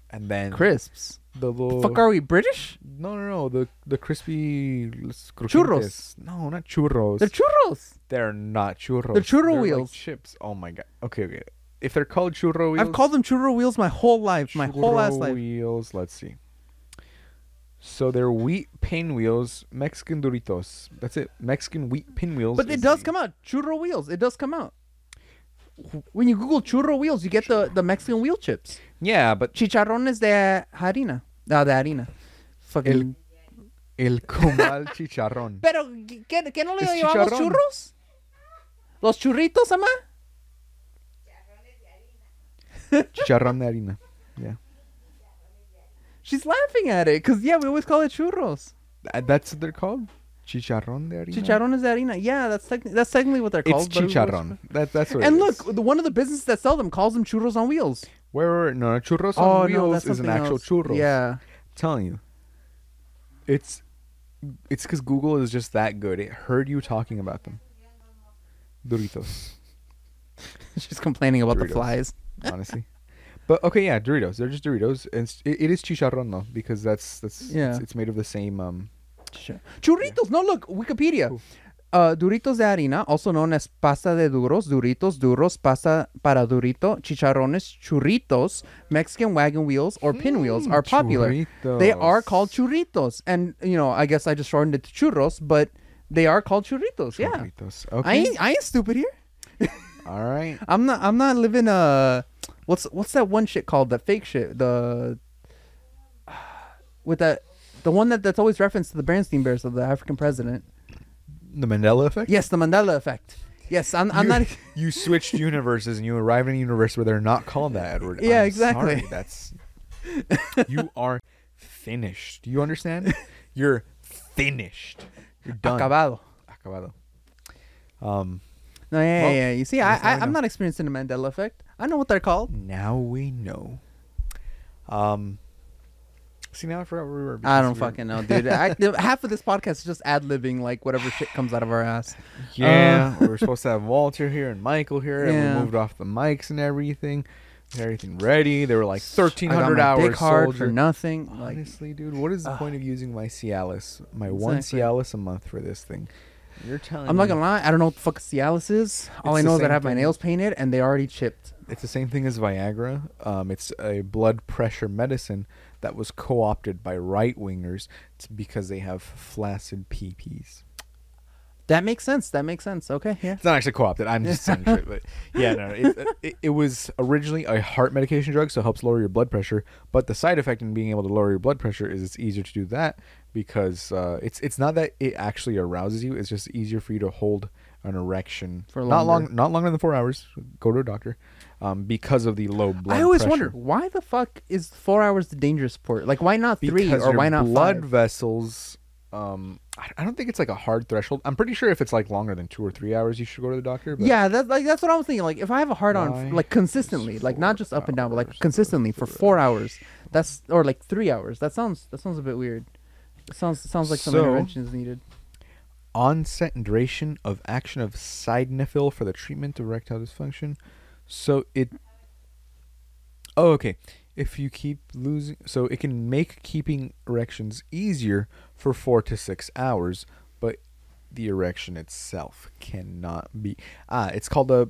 And 0.09 0.29
then 0.29 0.51
crisps. 0.51 1.19
the 1.35 1.51
little 1.51 1.81
Fuck, 1.81 1.97
are 1.99 2.07
we 2.07 2.19
British? 2.19 2.79
no 2.97 3.15
no 3.15 3.27
no 3.29 3.49
the 3.49 3.67
the 3.85 3.97
crispy 3.97 4.89
los 5.01 5.31
Churros. 5.35 6.17
No, 6.17 6.49
not 6.49 6.63
churros. 6.65 7.19
They're 7.19 7.27
churros. 7.27 7.95
They're 8.09 8.31
not 8.33 8.77
churros. 8.79 9.13
They're 9.13 9.21
churro 9.21 9.53
like 9.55 9.61
wheels. 9.61 9.91
chips. 9.91 10.37
Oh 10.39 10.55
my 10.55 10.71
god. 10.71 10.85
Okay, 11.03 11.25
okay. 11.25 11.41
If 11.81 11.93
they're 11.93 12.05
called 12.05 12.33
churro 12.33 12.71
wheels, 12.71 12.87
I've 12.87 12.93
called 12.93 13.11
them 13.11 13.21
churro 13.23 13.53
wheels 13.55 13.77
my 13.77 13.87
whole 13.89 14.21
life, 14.21 14.55
my 14.55 14.67
whole 14.67 14.99
ass 14.99 15.13
churro 15.13 15.19
life. 15.19 15.33
wheels. 15.35 15.93
Let's 15.93 16.13
see. 16.13 16.35
So 17.79 18.09
they're 18.11 18.31
wheat 18.31 18.67
pinwheels, 18.81 19.65
Mexican 19.71 20.21
Doritos. 20.21 20.89
That's 20.99 21.17
it. 21.17 21.29
Mexican 21.39 21.89
wheat 21.89 22.15
pinwheels. 22.15 22.57
But 22.57 22.67
it 22.69 22.75
is 22.75 22.81
does 22.81 22.99
the- 22.99 23.05
come 23.05 23.15
out 23.15 23.33
churro 23.45 23.79
wheels. 23.79 24.09
It 24.09 24.19
does 24.19 24.35
come 24.35 24.53
out. 24.53 24.73
When 26.13 26.27
you 26.29 26.37
Google 26.37 26.61
churro 26.61 26.97
wheels, 26.97 27.23
you 27.23 27.29
get 27.29 27.47
the, 27.47 27.69
the 27.73 27.83
Mexican 27.83 28.21
wheel 28.21 28.37
chips. 28.37 28.79
Yeah, 29.01 29.35
but 29.35 29.53
Chicharrones 29.53 30.19
de 30.19 30.65
harina. 30.73 31.21
No, 31.45 31.63
de 31.65 31.71
harina. 31.73 32.07
Fucking. 32.61 33.15
el 33.97 34.21
comal 34.21 34.85
chicharrón. 34.93 35.59
Pero, 35.61 35.85
¿qué, 36.27 36.51
qué 36.53 36.63
no 36.63 36.75
le 36.75 36.83
Es 36.85 36.89
llamamos 37.01 37.27
chicharrón. 37.27 37.39
churros? 37.39 37.93
¿Los 39.01 39.19
churritos, 39.19 39.71
ama? 39.71 39.85
Chicharrón 43.03 43.59
de 43.59 43.65
harina. 43.65 43.97
Yeah. 44.41 44.55
She's 46.21 46.45
laughing 46.45 46.89
at 46.89 47.07
it 47.07 47.21
because, 47.23 47.43
yeah, 47.43 47.57
we 47.57 47.67
always 47.67 47.85
call 47.85 48.01
it 48.01 48.11
churros. 48.11 48.73
Th- 49.11 49.23
That's 49.25 49.53
what 49.53 49.61
they're 49.61 49.71
called? 49.71 50.07
Chicharrón 50.47 51.09
de 51.09 51.15
harina. 51.17 51.33
Chicharrones 51.35 51.81
de 51.81 51.87
harina. 51.87 52.17
Yeah, 52.21 52.47
that's, 52.49 52.67
techni- 52.67 52.91
that's 52.93 53.11
technically 53.11 53.41
what 53.41 53.51
they're 53.51 53.61
It's 53.65 53.71
called. 53.71 53.89
but 53.93 53.97
always- 53.97 54.13
chicharrón. 54.15 54.57
That, 54.71 54.91
that's 54.93 55.13
what 55.13 55.23
And 55.23 55.35
it 55.37 55.39
look, 55.39 55.67
is. 55.67 55.75
the, 55.75 55.81
one 55.81 55.97
of 55.99 56.03
the 56.03 56.11
businesses 56.11 56.45
that 56.45 56.59
sell 56.59 56.77
them 56.77 56.89
calls 56.89 57.13
them 57.13 57.23
churros 57.23 57.55
on 57.55 57.67
wheels. 57.67 58.05
Where 58.31 58.49
were 58.49 58.73
no 58.73 58.93
no, 58.93 58.99
churros 58.99 59.35
oh, 59.37 59.61
on 59.63 59.71
no, 59.71 59.89
wheels 59.89 60.03
is 60.03 60.09
an 60.09 60.15
something 60.25 60.31
actual 60.31 60.51
else. 60.53 60.65
churros. 60.67 60.97
Yeah. 60.97 61.37
telling 61.75 62.05
you. 62.07 62.19
It's 63.47 63.81
it's 64.69 64.83
because 64.83 65.01
Google 65.01 65.37
is 65.37 65.51
just 65.51 65.71
that 65.73 65.99
good. 65.99 66.19
It 66.19 66.29
heard 66.31 66.67
you 66.69 66.81
talking 66.81 67.19
about 67.19 67.43
them. 67.43 67.59
Doritos, 68.87 69.51
She's 70.77 70.99
complaining 70.99 71.41
about 71.41 71.57
the 71.57 71.65
Doritos. 71.65 71.71
flies. 71.73 72.13
Honestly. 72.51 72.85
but 73.47 73.63
okay, 73.63 73.85
yeah, 73.85 73.99
Doritos. 73.99 74.37
They're 74.37 74.49
just 74.49 74.63
Doritos, 74.63 75.07
and 75.13 75.33
it, 75.45 75.61
it 75.61 75.71
is 75.71 75.81
chicharrón 75.81 76.31
though 76.31 76.45
because 76.51 76.83
that's 76.83 77.19
that's 77.19 77.51
Yeah. 77.51 77.71
It's, 77.71 77.79
it's 77.79 77.95
made 77.95 78.09
of 78.09 78.15
the 78.15 78.23
same 78.23 78.59
um. 78.59 78.89
Churritos. 79.81 80.29
No, 80.29 80.41
look, 80.41 80.65
Wikipedia. 80.67 81.31
Ooh. 81.31 81.41
Uh, 81.93 82.13
duritos 82.13 82.57
de 82.57 82.63
harina, 82.63 83.05
also 83.07 83.31
known 83.31 83.53
as 83.53 83.67
pasta 83.67 84.15
de 84.15 84.29
duros, 84.29 84.67
duritos, 84.67 85.17
duros, 85.17 85.55
pasta 85.61 86.09
para 86.21 86.45
durito, 86.45 86.99
chicharrones, 87.01 87.77
churritos, 87.81 88.63
Mexican 88.89 89.33
wagon 89.33 89.65
wheels, 89.65 89.97
or 90.01 90.13
pinwheels 90.13 90.67
are 90.67 90.81
popular. 90.81 91.45
They 91.63 91.93
are 91.93 92.21
called 92.21 92.49
churritos. 92.49 93.21
And, 93.25 93.55
you 93.61 93.77
know, 93.77 93.91
I 93.91 94.07
guess 94.07 94.27
I 94.27 94.35
just 94.35 94.49
shortened 94.49 94.75
it 94.75 94.83
to 94.83 94.91
churros, 94.91 95.39
but 95.41 95.69
they 96.11 96.27
are 96.27 96.41
called 96.41 96.65
churritos. 96.65 97.17
Yeah. 97.17 97.29
Churritos. 97.29 97.85
Okay. 97.91 98.09
I 98.09 98.13
ain't, 98.15 98.41
I 98.41 98.49
ain't 98.49 98.63
stupid 98.63 98.97
here. 98.97 99.13
All 100.05 100.23
right. 100.23 100.59
I'm 100.67 100.85
not 100.85 101.01
I'm 101.01 101.17
not 101.17 101.35
living 101.37 101.67
uh 101.67 102.23
what's 102.65 102.85
what's 102.85 103.11
that 103.13 103.27
one 103.27 103.45
shit 103.45 103.65
called 103.65 103.89
that 103.89 104.05
fake 104.05 104.25
shit 104.25 104.57
the 104.57 105.19
with 107.05 107.19
that 107.19 107.41
the 107.85 107.91
one 107.91 108.09
that 108.09 108.23
that's 108.23 108.39
always 108.39 108.59
referenced 108.59 108.91
to 108.91 108.97
the 108.97 109.03
Bernstein 109.03 109.43
Bears 109.43 109.63
of 109.63 109.73
the 109.73 109.83
African 109.83 110.17
president. 110.17 110.65
The 111.53 111.67
Mandela 111.67 112.07
effect. 112.07 112.29
Yes, 112.29 112.47
the 112.49 112.57
Mandela 112.57 112.95
effect. 112.95 113.37
Yes, 113.69 113.93
I'm 113.93 114.11
I'm 114.11 114.23
you, 114.23 114.29
not 114.29 114.57
You 114.75 114.91
switched 114.91 115.33
universes 115.33 115.97
and 115.97 116.05
you 116.05 116.17
arrive 116.17 116.47
in 116.47 116.55
a 116.55 116.57
universe 116.57 116.97
where 116.97 117.05
they're 117.05 117.21
not 117.21 117.45
called 117.45 117.73
that, 117.73 117.95
Edward. 117.95 118.19
Yeah, 118.21 118.41
I'm 118.41 118.47
exactly. 118.47 118.99
sorry, 118.99 119.07
That's 119.09 119.53
you 120.67 120.89
are 120.97 121.21
finished. 121.55 122.43
Do 122.43 122.49
you 122.49 122.61
understand? 122.61 123.13
You're 123.53 123.85
finished. 124.01 125.05
You're 125.45 125.55
done. 125.55 125.79
acabado. 125.79 126.19
Acabado. 126.49 126.91
Um. 128.01 128.41
No, 128.91 128.99
yeah, 128.99 129.23
Well, 129.23 129.31
yeah, 129.31 129.37
yeah. 129.37 129.51
You 129.53 129.65
see, 129.65 129.81
I, 129.81 129.95
I, 129.95 130.19
I'm 130.19 130.31
not 130.31 130.43
experiencing 130.43 130.85
the 130.85 130.91
Mandela 130.91 131.27
effect. 131.27 131.63
I 131.79 131.87
know 131.87 131.97
what 131.97 132.07
they're 132.07 132.19
called. 132.19 132.55
Now 132.55 132.97
we 132.97 133.31
know. 133.31 133.79
Um. 134.87 135.39
See 136.51 136.67
now 136.67 136.79
I 136.79 136.83
forgot 136.85 137.03
where 137.03 137.13
we 137.15 137.23
were. 137.23 137.39
I 137.43 137.61
don't 137.61 137.73
we 137.73 137.79
were- 137.81 137.85
fucking 137.87 138.07
know, 138.07 138.21
dude. 138.23 138.47
I, 138.47 138.75
half 138.97 139.25
of 139.25 139.29
this 139.29 139.41
podcast 139.41 139.71
is 139.71 139.83
just 139.83 140.01
ad 140.05 140.23
libbing 140.23 140.61
like 140.61 140.85
whatever 140.85 141.09
shit 141.09 141.27
comes 141.29 141.53
out 141.53 141.63
of 141.63 141.69
our 141.69 141.81
ass. 141.81 142.15
Yeah, 142.53 143.13
Uh, 143.17 143.19
we 143.19 143.27
were 143.27 143.37
supposed 143.37 143.63
to 143.63 143.69
have 143.69 143.83
Walter 143.83 144.29
here 144.29 144.49
and 144.49 144.61
Michael 144.63 145.01
here, 145.01 145.25
and 145.25 145.55
we 145.55 145.61
moved 145.61 145.75
off 145.75 145.97
the 145.97 146.05
mics 146.05 146.49
and 146.49 146.59
everything. 146.59 147.25
Everything 147.77 148.19
ready. 148.19 148.63
They 148.63 148.75
were 148.75 148.85
like 148.85 149.01
thirteen 149.01 149.51
I 149.51 149.55
got 149.55 149.63
hundred 149.63 149.77
my 149.79 149.83
hours. 149.83 150.03
dick 150.09 150.15
hard 150.15 150.45
soldier. 150.45 150.57
for 150.67 150.71
nothing. 150.71 151.25
Like, 151.41 151.57
Honestly, 151.57 151.93
dude, 151.93 152.13
what 152.13 152.31
is 152.31 152.43
the 152.43 152.51
Ugh. 152.51 152.59
point 152.59 152.75
of 152.75 152.83
using 152.83 153.13
my 153.13 153.25
Cialis, 153.25 154.05
my 154.13 154.29
one 154.31 154.57
Exactly. 154.57 154.79
Cialis 154.79 155.13
a 155.13 155.17
month 155.17 155.47
for 155.49 155.59
this 155.59 155.83
thing? 155.83 156.07
You're 156.65 156.77
telling 156.77 157.09
I'm 157.09 157.17
not 157.17 157.27
gonna 157.27 157.41
lie. 157.41 157.61
I 157.65 157.69
don't 157.69 157.79
know 157.79 157.85
what 157.85 157.95
the 157.95 157.99
fuck 158.01 158.19
Cialis 158.19 158.71
is. 158.71 159.09
All 159.25 159.35
It's 159.35 159.43
I 159.43 159.45
know 159.45 159.55
is 159.55 159.61
that 159.61 159.71
I 159.71 159.73
have 159.73 159.83
my 159.83 159.93
nails 159.95 160.17
painted 160.17 160.53
and 160.55 160.71
they 160.71 160.79
already 160.79 161.07
chipped. 161.07 161.51
It's 161.67 161.81
the 161.81 161.87
same 161.87 162.07
thing 162.07 162.25
as 162.25 162.39
Viagra. 162.39 163.09
Um, 163.25 163.51
it's 163.51 163.71
a 163.79 164.01
blood 164.01 164.45
pressure 164.47 164.87
medicine 164.87 165.47
that 165.81 165.95
was 165.95 166.11
co-opted 166.11 166.83
by 166.83 166.97
right 166.97 167.37
wingers 167.37 167.87
because 168.33 168.69
they 168.69 168.79
have 168.79 169.01
flaccid 169.01 169.89
PPs. 169.89 170.63
That 171.67 171.83
makes 171.83 172.03
sense. 172.03 172.29
That 172.29 172.43
makes 172.43 172.63
sense. 172.63 172.91
Okay, 172.91 173.17
yeah. 173.23 173.33
It's 173.33 173.43
not 173.43 173.55
actually 173.55 173.71
co-opted. 173.71 174.05
I'm 174.05 174.23
just 174.23 174.43
saying 174.43 174.65
shit, 174.65 174.87
but 174.87 175.01
yeah, 175.35 175.55
no, 175.55 175.69
it, 175.69 176.07
it, 176.21 176.35
it 176.43 176.49
was 176.49 176.91
originally 176.99 177.45
a 177.45 177.59
heart 177.59 177.91
medication 177.91 178.33
drug, 178.33 178.51
so 178.51 178.59
it 178.59 178.63
helps 178.63 178.83
lower 178.83 178.99
your 178.99 179.09
blood 179.09 179.31
pressure. 179.31 179.63
But 179.91 180.05
the 180.05 180.13
side 180.13 180.37
effect 180.37 180.61
in 180.61 180.75
being 180.75 180.91
able 180.91 181.01
to 181.03 181.11
lower 181.11 181.31
your 181.31 181.39
blood 181.39 181.57
pressure 181.57 181.89
is 181.89 182.03
it's 182.03 182.19
easier 182.19 182.43
to 182.43 182.53
do 182.53 182.65
that 182.65 182.99
because 183.33 183.91
uh, 183.91 184.19
it's 184.21 184.39
it's 184.41 184.59
not 184.59 184.75
that 184.75 184.91
it 184.99 185.15
actually 185.15 185.57
arouses 185.57 186.03
you. 186.03 186.13
It's 186.13 186.29
just 186.29 186.51
easier 186.51 186.79
for 186.79 186.93
you 186.93 186.99
to 186.99 187.09
hold 187.09 187.49
an 187.83 187.95
erection 187.95 188.65
For 188.69 188.83
not 188.83 189.05
long, 189.05 189.33
not 189.33 189.51
longer 189.51 189.69
than 189.69 189.79
four 189.79 189.95
hours. 189.95 190.27
Go 190.59 190.71
to 190.71 190.79
a 190.79 190.83
doctor, 190.83 191.17
um, 191.65 191.83
because 191.83 192.25
of 192.25 192.35
the 192.35 192.47
low 192.47 192.73
blood. 192.73 192.97
I 192.97 193.01
always 193.01 193.21
pressure. 193.23 193.29
wonder 193.29 193.49
why 193.49 193.89
the 193.89 194.01
fuck 194.01 194.41
is 194.49 194.69
four 194.69 195.01
hours 195.01 195.27
the 195.29 195.35
dangerous 195.35 195.77
port? 195.77 196.05
Like, 196.05 196.21
why 196.21 196.37
not 196.37 196.59
three 196.59 196.85
because 196.85 197.03
or 197.03 197.11
why 197.13 197.29
not 197.29 197.45
blood 197.45 197.81
five? 197.81 197.89
vessels. 197.89 198.77
Um, 199.11 199.61
I, 199.97 200.03
don't 200.03 200.15
think 200.17 200.27
it's 200.29 200.39
like 200.39 200.49
a 200.49 200.55
hard 200.55 200.89
threshold. 200.89 201.21
I'm 201.23 201.37
pretty 201.37 201.53
sure 201.53 201.69
if 201.69 201.79
it's 201.79 201.93
like 201.93 202.09
longer 202.09 202.35
than 202.35 202.47
two 202.47 202.65
or 202.65 202.69
three 202.71 202.93
hours, 202.93 203.17
you 203.17 203.25
should 203.25 203.41
go 203.41 203.49
to 203.49 203.55
the 203.55 203.61
doctor. 203.61 203.95
But 203.95 204.05
Yeah, 204.05 204.27
that's 204.27 204.49
like 204.49 204.65
that's 204.65 204.81
what 204.81 204.91
I 204.91 204.97
was 204.97 205.05
thinking. 205.07 205.23
Like, 205.23 205.37
if 205.37 205.49
I 205.49 205.59
have 205.59 205.71
a 205.71 205.73
hard 205.75 205.95
on, 205.95 206.31
like 206.31 206.49
consistently, 206.49 207.19
like 207.19 207.37
not 207.37 207.55
just 207.55 207.71
up 207.73 207.87
and 207.87 207.95
down, 207.95 208.09
but 208.09 208.17
like 208.17 208.39
consistently 208.39 208.91
for 208.91 209.05
four 209.05 209.39
hours. 209.39 209.79
That's 210.11 210.41
or 210.49 210.63
like 210.65 210.83
three 210.83 211.09
hours. 211.09 211.39
That 211.39 211.53
sounds 211.53 211.87
that 211.91 211.99
sounds 212.01 212.17
a 212.17 212.21
bit 212.21 212.37
weird. 212.37 212.65
It 213.29 213.35
sounds 213.35 213.61
sounds 213.61 213.89
like 213.89 213.99
some 214.01 214.11
So- 214.13 214.19
intervention 214.23 214.63
is 214.63 214.73
needed. 214.73 214.99
onset 215.93 216.53
and 216.55 216.65
duration 216.65 217.17
of 217.23 217.41
action 217.47 217.81
of 217.81 217.93
sildenafil 217.95 218.91
for 218.91 219.05
the 219.05 219.13
treatment 219.13 219.59
of 219.61 219.65
erectile 219.65 219.99
dysfunction. 219.99 220.57
So 221.07 221.45
it. 221.53 221.71
Oh, 223.37 223.51
okay. 223.51 223.77
If 224.15 224.39
you 224.39 224.49
keep 224.49 224.79
losing, 224.93 225.35
so 225.45 225.65
it 225.65 225.79
can 225.81 226.09
make 226.09 226.41
keeping 226.41 226.93
erections 227.07 227.63
easier 227.69 228.29
for 228.55 228.73
four 228.73 229.01
to 229.01 229.17
six 229.17 229.51
hours, 229.57 230.05
but 230.39 230.57
the 231.11 231.27
erection 231.27 231.75
itself 231.75 232.49
cannot 232.59 233.29
be. 233.41 233.57
Ah, 233.89 234.07
it's 234.13 234.29
called 234.29 234.51
a 234.51 234.69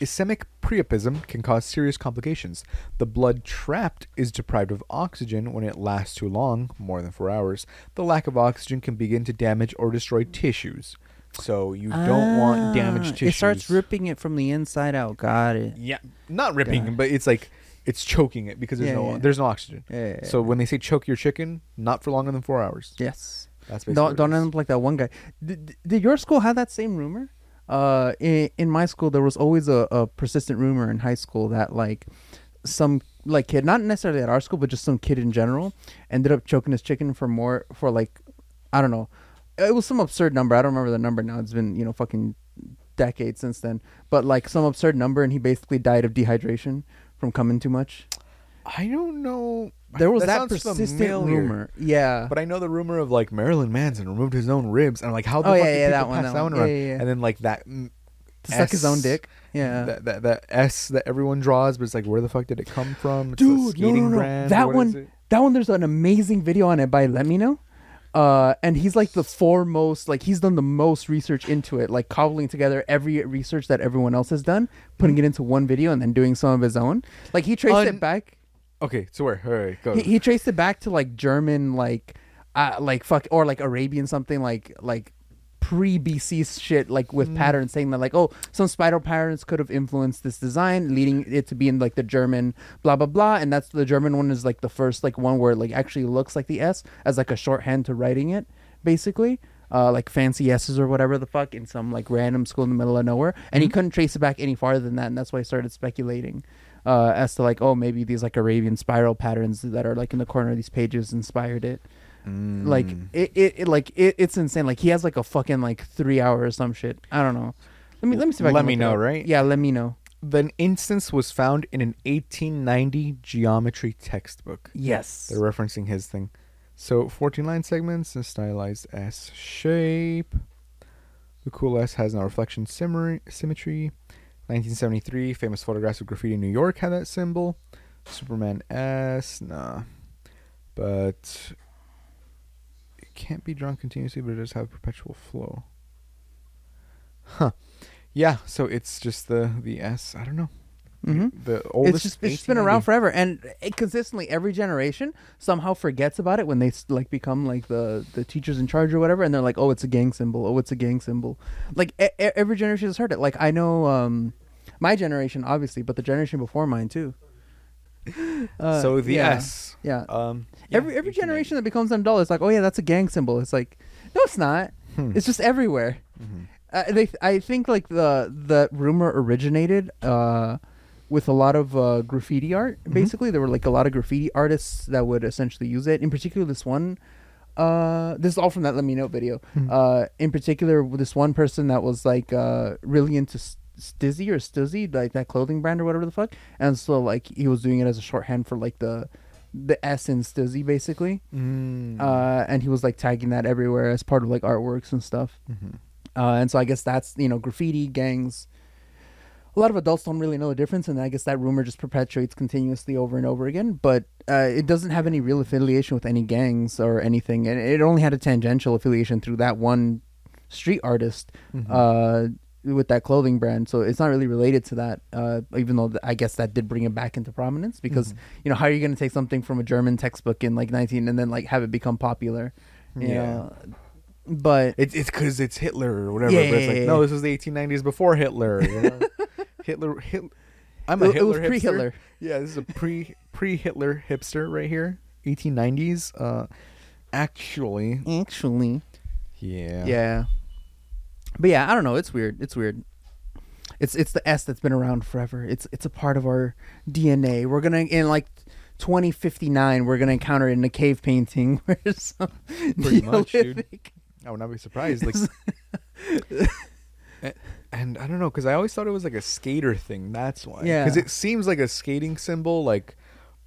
Ischemic 0.00 0.44
priapism 0.62 1.26
can 1.26 1.42
cause 1.42 1.64
serious 1.64 1.96
complications. 1.96 2.62
The 2.98 3.06
blood 3.06 3.44
trapped 3.44 4.06
is 4.16 4.30
deprived 4.30 4.70
of 4.70 4.84
oxygen 4.88 5.52
when 5.52 5.64
it 5.64 5.76
lasts 5.76 6.14
too 6.14 6.28
long, 6.28 6.70
more 6.78 7.02
than 7.02 7.10
four 7.10 7.28
hours. 7.28 7.66
The 7.96 8.04
lack 8.04 8.28
of 8.28 8.38
oxygen 8.38 8.80
can 8.80 8.94
begin 8.94 9.24
to 9.24 9.32
damage 9.32 9.74
or 9.76 9.90
destroy 9.90 10.22
tissues. 10.22 10.96
So 11.40 11.72
you 11.72 11.90
don't 11.90 12.38
want 12.38 12.74
damaged 12.74 13.06
Ah, 13.06 13.10
tissues. 13.12 13.28
It 13.28 13.36
starts 13.36 13.70
ripping 13.70 14.06
it 14.06 14.18
from 14.18 14.36
the 14.36 14.50
inside 14.50 14.94
out. 14.94 15.16
Got 15.16 15.56
it. 15.56 15.76
Yeah, 15.76 15.98
not 16.28 16.54
ripping, 16.54 16.84
Got 16.84 16.88
it. 16.92 16.96
but 16.96 17.08
it's 17.10 17.26
like 17.26 17.50
it's 17.86 18.04
choking 18.04 18.46
it 18.46 18.58
because 18.60 18.78
there's 18.78 18.90
Yeah, 18.90 18.96
no 18.96 19.10
yeah. 19.12 19.18
there's 19.18 19.38
no 19.38 19.46
oxygen. 19.46 19.84
Yeah, 19.90 20.08
yeah, 20.20 20.24
So 20.24 20.42
when 20.42 20.58
they 20.58 20.66
say 20.66 20.78
choke 20.78 21.06
your 21.06 21.16
chicken, 21.16 21.60
not 21.76 22.02
for 22.02 22.10
longer 22.10 22.32
than 22.32 22.42
four 22.42 22.62
hours. 22.62 22.94
yes, 22.98 23.48
That's 23.68 23.84
basically 23.84 23.94
don't 23.94 24.04
what 24.04 24.12
it 24.12 24.16
don't 24.16 24.32
is. 24.32 24.36
end 24.42 24.48
up 24.48 24.54
like 24.54 24.66
that 24.66 24.78
one 24.80 24.96
guy. 24.96 25.08
Did, 25.44 25.76
did 25.86 26.02
your 26.02 26.16
school 26.16 26.40
have 26.40 26.56
that 26.56 26.70
same 26.70 26.96
rumor? 26.96 27.30
Uh, 27.68 28.12
in, 28.18 28.48
in 28.58 28.70
my 28.70 28.86
school, 28.86 29.10
there 29.10 29.22
was 29.22 29.36
always 29.36 29.68
a, 29.68 29.86
a 29.90 30.06
persistent 30.06 30.58
rumor 30.58 30.90
in 30.90 31.00
high 31.00 31.14
school 31.14 31.48
that 31.48 31.74
like 31.74 32.06
some 32.64 33.00
like 33.24 33.46
kid, 33.46 33.64
not 33.64 33.80
necessarily 33.82 34.22
at 34.22 34.28
our 34.28 34.40
school, 34.40 34.58
but 34.58 34.70
just 34.70 34.84
some 34.84 34.98
kid 34.98 35.18
in 35.18 35.32
general, 35.32 35.72
ended 36.10 36.32
up 36.32 36.44
choking 36.46 36.72
his 36.72 36.80
chicken 36.82 37.12
for 37.14 37.28
more 37.28 37.66
for 37.74 37.90
like, 37.90 38.20
I 38.72 38.80
don't 38.80 38.90
know, 38.90 39.08
it 39.58 39.74
was 39.74 39.84
some 39.86 40.00
absurd 40.00 40.34
number. 40.34 40.54
I 40.54 40.62
don't 40.62 40.72
remember 40.74 40.90
the 40.90 40.98
number 40.98 41.22
now. 41.22 41.38
It's 41.40 41.52
been 41.52 41.76
you 41.76 41.84
know 41.84 41.92
fucking 41.92 42.34
decades 42.96 43.40
since 43.40 43.60
then, 43.60 43.80
but 44.10 44.24
like 44.24 44.48
some 44.48 44.64
absurd 44.64 44.96
number, 44.96 45.22
and 45.22 45.32
he 45.32 45.38
basically 45.38 45.78
died 45.78 46.04
of 46.04 46.14
dehydration 46.14 46.82
from 47.16 47.32
coming 47.32 47.60
too 47.60 47.68
much. 47.70 48.06
I 48.66 48.86
don't 48.88 49.22
know. 49.22 49.70
There 49.98 50.10
was 50.10 50.24
that, 50.26 50.36
sounds 50.48 50.52
persistent 50.52 50.98
familiar. 51.00 51.40
rumor. 51.40 51.70
Yeah. 51.78 52.26
But 52.28 52.38
I 52.38 52.44
know 52.44 52.58
the 52.58 52.68
rumor 52.68 52.98
of 52.98 53.10
like 53.10 53.32
Marilyn 53.32 53.72
Manson 53.72 54.06
removed 54.08 54.34
his 54.34 54.48
own 54.48 54.66
ribs, 54.66 55.00
and 55.00 55.08
I'm 55.08 55.14
like, 55.14 55.24
how 55.24 55.40
the 55.40 55.48
Oh, 55.48 55.52
fuck 55.54 55.64
yeah, 55.64 55.72
did 55.72 55.78
yeah, 55.80 55.90
that 55.90 56.08
one, 56.08 56.22
pass 56.24 56.32
that 56.34 56.42
one. 56.42 56.52
around? 56.54 56.68
Yeah, 56.68 56.74
yeah. 56.74 56.92
And 57.00 57.08
then 57.08 57.20
like 57.20 57.38
that, 57.38 57.66
mm, 57.66 57.90
to 58.42 58.52
suck 58.52 58.70
his 58.70 58.84
own 58.84 59.00
dick. 59.00 59.28
Yeah. 59.54 59.84
that, 59.84 60.04
that 60.04 60.22
that 60.24 60.44
S 60.50 60.88
that 60.88 61.04
everyone 61.06 61.40
draws, 61.40 61.78
but 61.78 61.84
it's 61.84 61.94
like, 61.94 62.04
where 62.04 62.20
the 62.20 62.28
fuck 62.28 62.46
did 62.46 62.60
it 62.60 62.66
come 62.66 62.94
from? 62.96 63.32
It's 63.32 63.38
Dude, 63.38 63.78
no, 63.80 63.90
no, 63.92 64.08
no. 64.08 64.48
That 64.48 64.72
one- 64.72 65.08
That 65.30 65.40
one, 65.40 65.52
there's 65.54 65.68
an 65.70 65.82
amazing 65.82 66.42
video 66.42 66.68
on 66.68 66.80
it 66.80 66.90
by 66.90 67.06
LEMMiNO. 67.06 67.58
Uh, 68.14 68.54
and 68.62 68.76
he's 68.76 68.96
like 68.96 69.12
the 69.12 69.22
foremost, 69.24 70.08
like 70.08 70.22
he's 70.22 70.40
done 70.40 70.54
the 70.54 70.62
most 70.62 71.08
research 71.08 71.48
into 71.48 71.78
it, 71.78 71.90
like 71.90 72.08
cobbling 72.08 72.48
together 72.48 72.84
every 72.88 73.22
research 73.24 73.68
that 73.68 73.80
everyone 73.80 74.14
else 74.14 74.30
has 74.30 74.42
done, 74.42 74.68
putting 74.96 75.18
it 75.18 75.24
into 75.24 75.42
one 75.42 75.66
video, 75.66 75.92
and 75.92 76.00
then 76.00 76.12
doing 76.12 76.34
some 76.34 76.50
of 76.50 76.60
his 76.60 76.76
own. 76.76 77.02
Like 77.32 77.44
he 77.44 77.54
traced 77.54 77.76
Un- 77.76 77.88
it 77.88 78.00
back. 78.00 78.38
Okay, 78.80 79.08
so 79.10 79.24
where? 79.24 79.42
All 79.44 79.52
right, 79.52 79.82
go. 79.82 79.94
He, 79.94 80.02
he 80.02 80.18
traced 80.18 80.48
it 80.48 80.56
back 80.56 80.80
to 80.80 80.90
like 80.90 81.16
German, 81.16 81.74
like, 81.74 82.14
uh, 82.54 82.76
like 82.80 83.04
fuck, 83.04 83.26
or 83.30 83.44
like 83.44 83.60
Arabian 83.60 84.06
something, 84.06 84.40
like 84.40 84.72
like 84.80 85.12
pre 85.60 85.98
BC 85.98 86.44
shit, 86.60 86.88
like 86.90 87.12
with 87.12 87.28
Mm. 87.30 87.36
patterns 87.36 87.72
saying 87.72 87.90
that 87.90 87.98
like, 87.98 88.14
oh, 88.14 88.30
some 88.52 88.68
spiral 88.68 89.00
patterns 89.00 89.44
could 89.44 89.58
have 89.58 89.70
influenced 89.70 90.22
this 90.22 90.38
design, 90.38 90.94
leading 90.94 91.24
it 91.26 91.46
to 91.48 91.54
be 91.54 91.68
in 91.68 91.78
like 91.78 91.94
the 91.94 92.02
German 92.02 92.54
blah 92.82 92.96
blah 92.96 93.06
blah, 93.06 93.36
and 93.36 93.52
that's 93.52 93.68
the 93.68 93.84
German 93.84 94.16
one 94.16 94.30
is 94.30 94.44
like 94.44 94.60
the 94.60 94.68
first 94.68 95.02
like 95.04 95.18
one 95.18 95.38
where 95.38 95.52
it 95.52 95.56
like 95.56 95.72
actually 95.72 96.04
looks 96.04 96.34
like 96.36 96.46
the 96.46 96.60
S 96.60 96.82
as 97.04 97.18
like 97.18 97.30
a 97.30 97.36
shorthand 97.36 97.84
to 97.86 97.94
writing 97.94 98.30
it, 98.30 98.46
basically. 98.84 99.40
Uh, 99.70 99.92
like 99.92 100.08
fancy 100.08 100.50
S's 100.50 100.78
or 100.78 100.88
whatever 100.88 101.18
the 101.18 101.26
fuck 101.26 101.54
in 101.54 101.66
some 101.66 101.92
like 101.92 102.08
random 102.08 102.46
school 102.46 102.64
in 102.64 102.70
the 102.70 102.76
middle 102.76 102.96
of 102.96 103.04
nowhere, 103.04 103.34
and 103.52 103.62
he 103.62 103.68
couldn't 103.68 103.90
trace 103.90 104.16
it 104.16 104.18
back 104.18 104.36
any 104.40 104.54
farther 104.54 104.80
than 104.80 104.96
that, 104.96 105.08
and 105.08 105.18
that's 105.18 105.30
why 105.30 105.40
he 105.40 105.44
started 105.44 105.70
speculating 105.70 106.42
uh, 106.86 107.12
as 107.14 107.34
to 107.34 107.42
like, 107.42 107.60
oh, 107.60 107.74
maybe 107.74 108.02
these 108.02 108.22
like 108.22 108.38
Arabian 108.38 108.78
spiral 108.78 109.14
patterns 109.14 109.60
that 109.60 109.84
are 109.84 109.94
like 109.94 110.14
in 110.14 110.18
the 110.18 110.24
corner 110.24 110.48
of 110.52 110.56
these 110.56 110.70
pages 110.70 111.12
inspired 111.12 111.66
it. 111.66 111.82
Like 112.66 112.86
Mm. 112.86 113.08
it, 113.12 113.32
it, 113.34 113.54
it 113.58 113.68
like 113.68 113.90
it, 113.96 114.14
it's 114.18 114.36
insane. 114.36 114.66
Like 114.66 114.80
he 114.80 114.88
has 114.90 115.04
like 115.04 115.16
a 115.16 115.22
fucking 115.22 115.60
like 115.60 115.84
three 115.86 116.20
hour 116.20 116.42
or 116.42 116.50
some 116.50 116.72
shit. 116.72 116.98
I 117.10 117.22
don't 117.22 117.34
know. 117.34 117.54
Let 118.02 118.08
me 118.08 118.16
let 118.16 118.26
me 118.28 118.32
see 118.32 118.44
if 118.44 118.54
I 118.54 118.60
LEMMiNO, 118.60 118.98
right? 118.98 119.26
Yeah, 119.26 119.42
LEMMiNO. 119.42 119.96
the 120.22 120.50
instance 120.58 121.12
was 121.12 121.30
found 121.30 121.66
in 121.72 121.80
an 121.80 121.94
1890 122.04 123.16
geometry 123.22 123.92
textbook. 123.94 124.70
Yes. 124.74 125.26
They're 125.28 125.38
referencing 125.40 125.86
his 125.88 126.06
thing. 126.06 126.30
So 126.76 127.08
14 127.08 127.44
line 127.44 127.62
segments 127.64 128.14
and 128.14 128.24
stylized 128.24 128.86
S 128.92 129.30
shape. 129.34 130.34
The 131.44 131.50
cool 131.50 131.78
S 131.78 131.94
has 131.94 132.14
no 132.14 132.20
reflection 132.22 132.66
simmer- 132.66 133.20
symmetry. 133.28 133.92
1973, 134.48 135.34
famous 135.34 135.62
photographs 135.62 136.00
of 136.00 136.06
graffiti 136.06 136.34
in 136.34 136.40
New 136.40 136.48
York 136.48 136.78
had 136.78 136.90
that 136.90 137.06
symbol. 137.06 137.58
Superman 138.06 138.62
S, 138.70 139.40
nah. 139.40 139.82
But 140.74 141.52
can't 143.18 143.44
be 143.44 143.52
drawn 143.54 143.76
continuously, 143.76 144.22
but 144.22 144.32
it 144.32 144.36
does 144.36 144.52
have 144.52 144.70
perpetual 144.70 145.14
flow. 145.14 145.64
Huh. 147.24 147.50
Yeah, 148.14 148.36
so 148.46 148.64
it's 148.66 148.98
just 149.00 149.28
the 149.28 149.50
the 149.60 149.80
S. 149.80 150.14
I 150.18 150.24
don't 150.24 150.36
know. 150.36 150.48
hmm 151.04 151.28
The 151.44 151.62
oldest. 151.70 151.94
It's 151.96 152.02
just 152.04 152.22
it's 152.22 152.46
been 152.46 152.56
around 152.58 152.82
forever, 152.82 153.10
and 153.10 153.38
it 153.60 153.76
consistently 153.76 154.28
every 154.30 154.52
generation 154.52 155.12
somehow 155.38 155.74
forgets 155.74 156.18
about 156.18 156.40
it 156.40 156.46
when 156.46 156.58
they 156.58 156.72
like 156.88 157.10
become 157.10 157.44
like 157.46 157.68
the 157.68 158.04
the 158.14 158.24
teachers 158.24 158.58
in 158.58 158.66
charge 158.66 158.94
or 158.94 158.98
whatever, 158.98 159.22
and 159.22 159.32
they're 159.34 159.42
like, 159.42 159.58
oh, 159.58 159.70
it's 159.70 159.84
a 159.84 159.88
gang 159.88 160.12
symbol. 160.12 160.46
Oh, 160.46 160.58
it's 160.58 160.72
a 160.72 160.76
gang 160.76 161.00
symbol. 161.00 161.38
Like 161.74 161.92
e- 162.00 162.08
every 162.18 162.56
generation 162.56 162.88
has 162.88 162.96
heard 162.96 163.12
it. 163.12 163.18
Like 163.18 163.36
I 163.38 163.50
know 163.50 163.86
um 163.86 164.32
my 164.80 164.96
generation 164.96 165.44
obviously, 165.44 165.82
but 165.82 165.96
the 165.96 166.02
generation 166.02 166.38
before 166.38 166.66
mine 166.66 166.88
too. 166.88 167.14
Uh, 168.60 168.82
so 168.82 169.00
the 169.00 169.14
yeah, 169.14 169.30
S. 169.30 169.76
Yeah. 169.82 170.04
Um, 170.08 170.46
every 170.72 170.96
every 170.96 171.12
generation 171.12 171.54
that 171.56 171.62
becomes 171.62 171.92
an 171.92 172.00
adult 172.00 172.22
is 172.22 172.30
like, 172.30 172.40
oh 172.42 172.48
yeah, 172.48 172.60
that's 172.60 172.78
a 172.78 172.82
gang 172.82 173.08
symbol. 173.08 173.38
It's 173.40 173.52
like, 173.52 173.78
no, 174.14 174.20
it's 174.22 174.38
not. 174.38 174.72
Hmm. 174.96 175.12
It's 175.14 175.26
just 175.26 175.40
everywhere. 175.40 175.98
Mhm. 176.20 176.46
Uh, 176.72 176.84
they, 176.92 177.08
I 177.22 177.38
think 177.38 177.68
like 177.68 177.88
the 177.88 178.32
the 178.32 178.68
rumor 178.72 179.12
originated 179.14 179.90
uh, 180.02 180.58
with 181.08 181.28
a 181.28 181.32
lot 181.32 181.54
of 181.56 181.76
uh, 181.76 182.02
graffiti 182.02 182.52
art. 182.54 182.78
Mhm. 182.84 182.94
Basically, 182.94 183.30
there 183.30 183.40
were 183.40 183.48
like 183.48 183.64
a 183.66 183.70
lot 183.70 183.86
of 183.86 183.92
graffiti 183.92 184.32
artists 184.34 184.86
that 184.86 185.06
would 185.06 185.24
essentially 185.24 185.68
use 185.68 185.86
it. 185.86 186.02
In 186.02 186.10
particular, 186.10 186.46
this 186.46 186.66
one. 186.66 186.98
Uh, 187.56 188.14
this 188.18 188.32
is 188.34 188.38
all 188.38 188.50
from 188.50 188.62
that 188.62 188.74
LEMMiNO 188.74 189.10
video. 189.10 189.40
Mhm. 189.56 189.68
Uh, 189.70 190.06
in 190.18 190.30
particular, 190.30 190.86
this 190.96 191.16
one 191.16 191.34
person 191.34 191.66
that 191.68 191.82
was 191.82 192.04
like 192.04 192.32
uh 192.32 192.76
really 192.82 193.16
into 193.16 193.38
Stizzy 193.78 194.28
or 194.28 194.36
Stizzy, 194.38 194.92
like 194.92 195.12
that 195.12 195.28
clothing 195.28 195.62
brand 195.62 195.80
or 195.80 195.84
whatever 195.84 196.04
the 196.04 196.10
fuck, 196.12 196.34
and 196.58 196.78
so 196.78 196.98
like 197.00 197.28
he 197.28 197.46
was 197.48 197.62
doing 197.62 197.78
it 197.80 197.86
as 197.86 197.98
a 197.98 198.02
shorthand 198.02 198.46
for 198.46 198.56
like 198.56 198.78
the 198.80 199.08
the 199.54 199.82
S 199.84 200.08
in 200.08 200.20
Stizzy 200.22 200.64
basically. 200.64 201.22
Mm. 201.34 201.98
Uh, 202.00 202.44
and 202.48 202.62
he 202.62 202.68
was 202.68 202.84
like 202.84 202.96
tagging 202.96 203.30
that 203.30 203.46
everywhere 203.46 203.88
as 203.90 204.02
part 204.02 204.22
of 204.22 204.28
like 204.28 204.42
artworks 204.42 204.92
and 204.92 205.02
stuff. 205.02 205.40
Mhm. 205.50 205.74
Uh, 206.16 206.34
and 206.34 206.50
so 206.50 206.58
I 206.58 206.64
guess 206.64 206.82
that's 206.82 207.14
you 207.16 207.28
know 207.28 207.38
graffiti 207.38 207.86
gangs. 207.86 208.46
A 209.56 209.60
lot 209.60 209.70
of 209.70 209.76
adults 209.76 210.04
don't 210.04 210.18
really 210.20 210.38
know 210.38 210.50
the 210.50 210.54
difference, 210.54 210.86
and 210.86 211.00
I 211.00 211.08
guess 211.08 211.24
that 211.24 211.40
rumor 211.40 211.64
just 211.64 211.78
perpetuates 211.78 212.34
continuously 212.34 212.96
over 212.96 213.16
and 213.16 213.26
over 213.26 213.46
again. 213.46 213.72
But 213.72 214.04
uh, 214.28 214.34
it 214.50 214.66
doesn't 214.66 214.90
have 214.90 215.06
any 215.06 215.20
real 215.20 215.40
affiliation 215.40 215.94
with 215.96 216.06
any 216.06 216.22
gangs 216.22 216.78
or 216.78 217.00
anything, 217.00 217.48
and 217.48 217.58
it 217.58 217.80
only 217.80 218.02
had 218.02 218.12
a 218.12 218.18
tangential 218.18 218.74
affiliation 218.74 219.20
through 219.20 219.36
that 219.38 219.56
one 219.56 220.02
street 220.48 220.80
artist 220.84 221.32
Mhm. 221.54 221.66
uh, 221.68 222.28
with 222.74 222.88
that 222.88 223.02
clothing 223.04 223.38
brand. 223.38 223.68
So 223.68 223.80
it's 223.82 223.98
not 223.98 224.06
really 224.06 224.26
related 224.26 224.64
to 224.66 224.74
that. 224.76 225.00
Uh, 225.12 225.40
even 225.56 225.76
though 225.76 225.88
th- 225.88 226.00
I 226.02 226.14
guess 226.14 226.34
that 226.36 226.54
did 226.54 226.68
bring 226.68 226.84
it 226.84 226.94
back 226.94 227.16
into 227.16 227.32
prominence 227.32 227.80
because 227.80 228.12
Mhm. 228.12 228.16
you 228.44 228.48
know 228.50 228.54
how 228.54 228.66
are 228.66 228.70
you 228.70 228.80
going 228.80 228.92
to 228.94 228.98
take 228.98 229.12
something 229.12 229.42
from 229.42 229.58
a 229.58 229.62
German 229.62 229.96
textbook 229.96 230.42
in 230.44 230.54
like 230.54 230.70
19 230.70 231.08
and 231.08 231.18
then 231.18 231.30
like 231.30 231.46
have 231.46 231.62
it 231.62 231.70
become 231.70 231.98
popular? 231.98 232.52
Yeah. 232.98 233.24
know? 233.24 233.56
But 234.26 234.74
It's 234.76 234.94
it's 234.94 235.10
because 235.10 235.40
it's 235.40 235.56
Hitler 235.56 235.90
or 235.90 236.12
whatever. 236.12 236.32
Yeah, 236.32 236.50
but 236.50 236.58
it's 236.58 236.68
like 236.68 236.76
yeah, 236.78 236.84
no, 236.86 237.00
this 237.02 237.10
was 237.10 237.22
the 237.22 237.36
1890s 237.36 237.82
before 237.82 238.14
Hitler. 238.16 238.62
You 238.62 238.80
know? 238.82 239.00
Hitler, 239.64 239.98
Hitler. 240.00 240.30
I'm 240.86 241.02
a 241.02 241.10
it, 241.10 241.16
it 241.16 241.22
was 241.22 241.38
pre-Hitler. 241.38 241.94
Yeah, 242.20 242.38
this 242.40 242.50
is 242.50 242.56
a 242.58 242.62
pre 242.62 243.14
pre 243.32 243.56
Hitler 243.56 244.04
hipster 244.08 244.50
right 244.50 244.68
here. 244.68 244.98
1890s. 245.26 246.12
Uh, 246.20 246.46
actually, 247.12 248.00
Actually, 248.20 248.82
yeah. 249.38 249.84
yeah. 249.86 250.24
But 251.38 251.50
yeah, 251.50 251.70
I 251.70 251.74
don't 251.74 251.84
know. 251.84 251.94
It's 251.96 252.12
weird. 252.12 252.40
It's 252.40 252.56
weird. 252.56 252.84
It's 253.80 253.94
it's 253.94 254.12
the 254.12 254.26
S 254.28 254.44
that's 254.44 254.60
been 254.60 254.72
around 254.72 255.06
forever. 255.06 255.44
It's 255.44 255.66
it's 255.72 255.86
a 255.86 255.90
part 255.90 256.16
of 256.16 256.26
our 256.26 256.56
DNA. 256.90 257.46
We're 257.46 257.60
gonna 257.60 257.78
in 257.80 258.08
like 258.08 258.26
2059, 258.78 259.84
we're 259.84 259.98
gonna 259.98 260.12
encounter 260.12 260.48
it 260.48 260.52
in 260.52 260.64
a 260.64 260.68
cave 260.68 261.02
painting 261.02 261.60
where 261.66 261.78
some 261.96 262.30
Pretty 262.46 263.02
much, 263.02 263.32
dude. 263.32 263.64
I 264.26 264.30
would 264.30 264.40
not 264.40 264.50
be 264.50 264.58
surprised. 264.58 265.04
Like, 265.06 265.14
A- 267.22 267.34
and 267.72 267.98
I 267.98 268.06
don't 268.06 268.18
know 268.18 268.30
because 268.30 268.46
I 268.46 268.54
always 268.54 268.72
thought 268.72 268.86
it 268.86 268.90
was 268.90 269.04
like 269.04 269.14
a 269.14 269.20
skater 269.20 269.74
thing. 269.74 270.12
That's 270.12 270.46
why. 270.46 270.62
Yeah. 270.64 270.84
Because 270.84 270.96
it 270.96 271.10
seems 271.10 271.46
like 271.46 271.58
a 271.58 271.68
skating 271.68 272.16
symbol, 272.16 272.64
like 272.64 272.96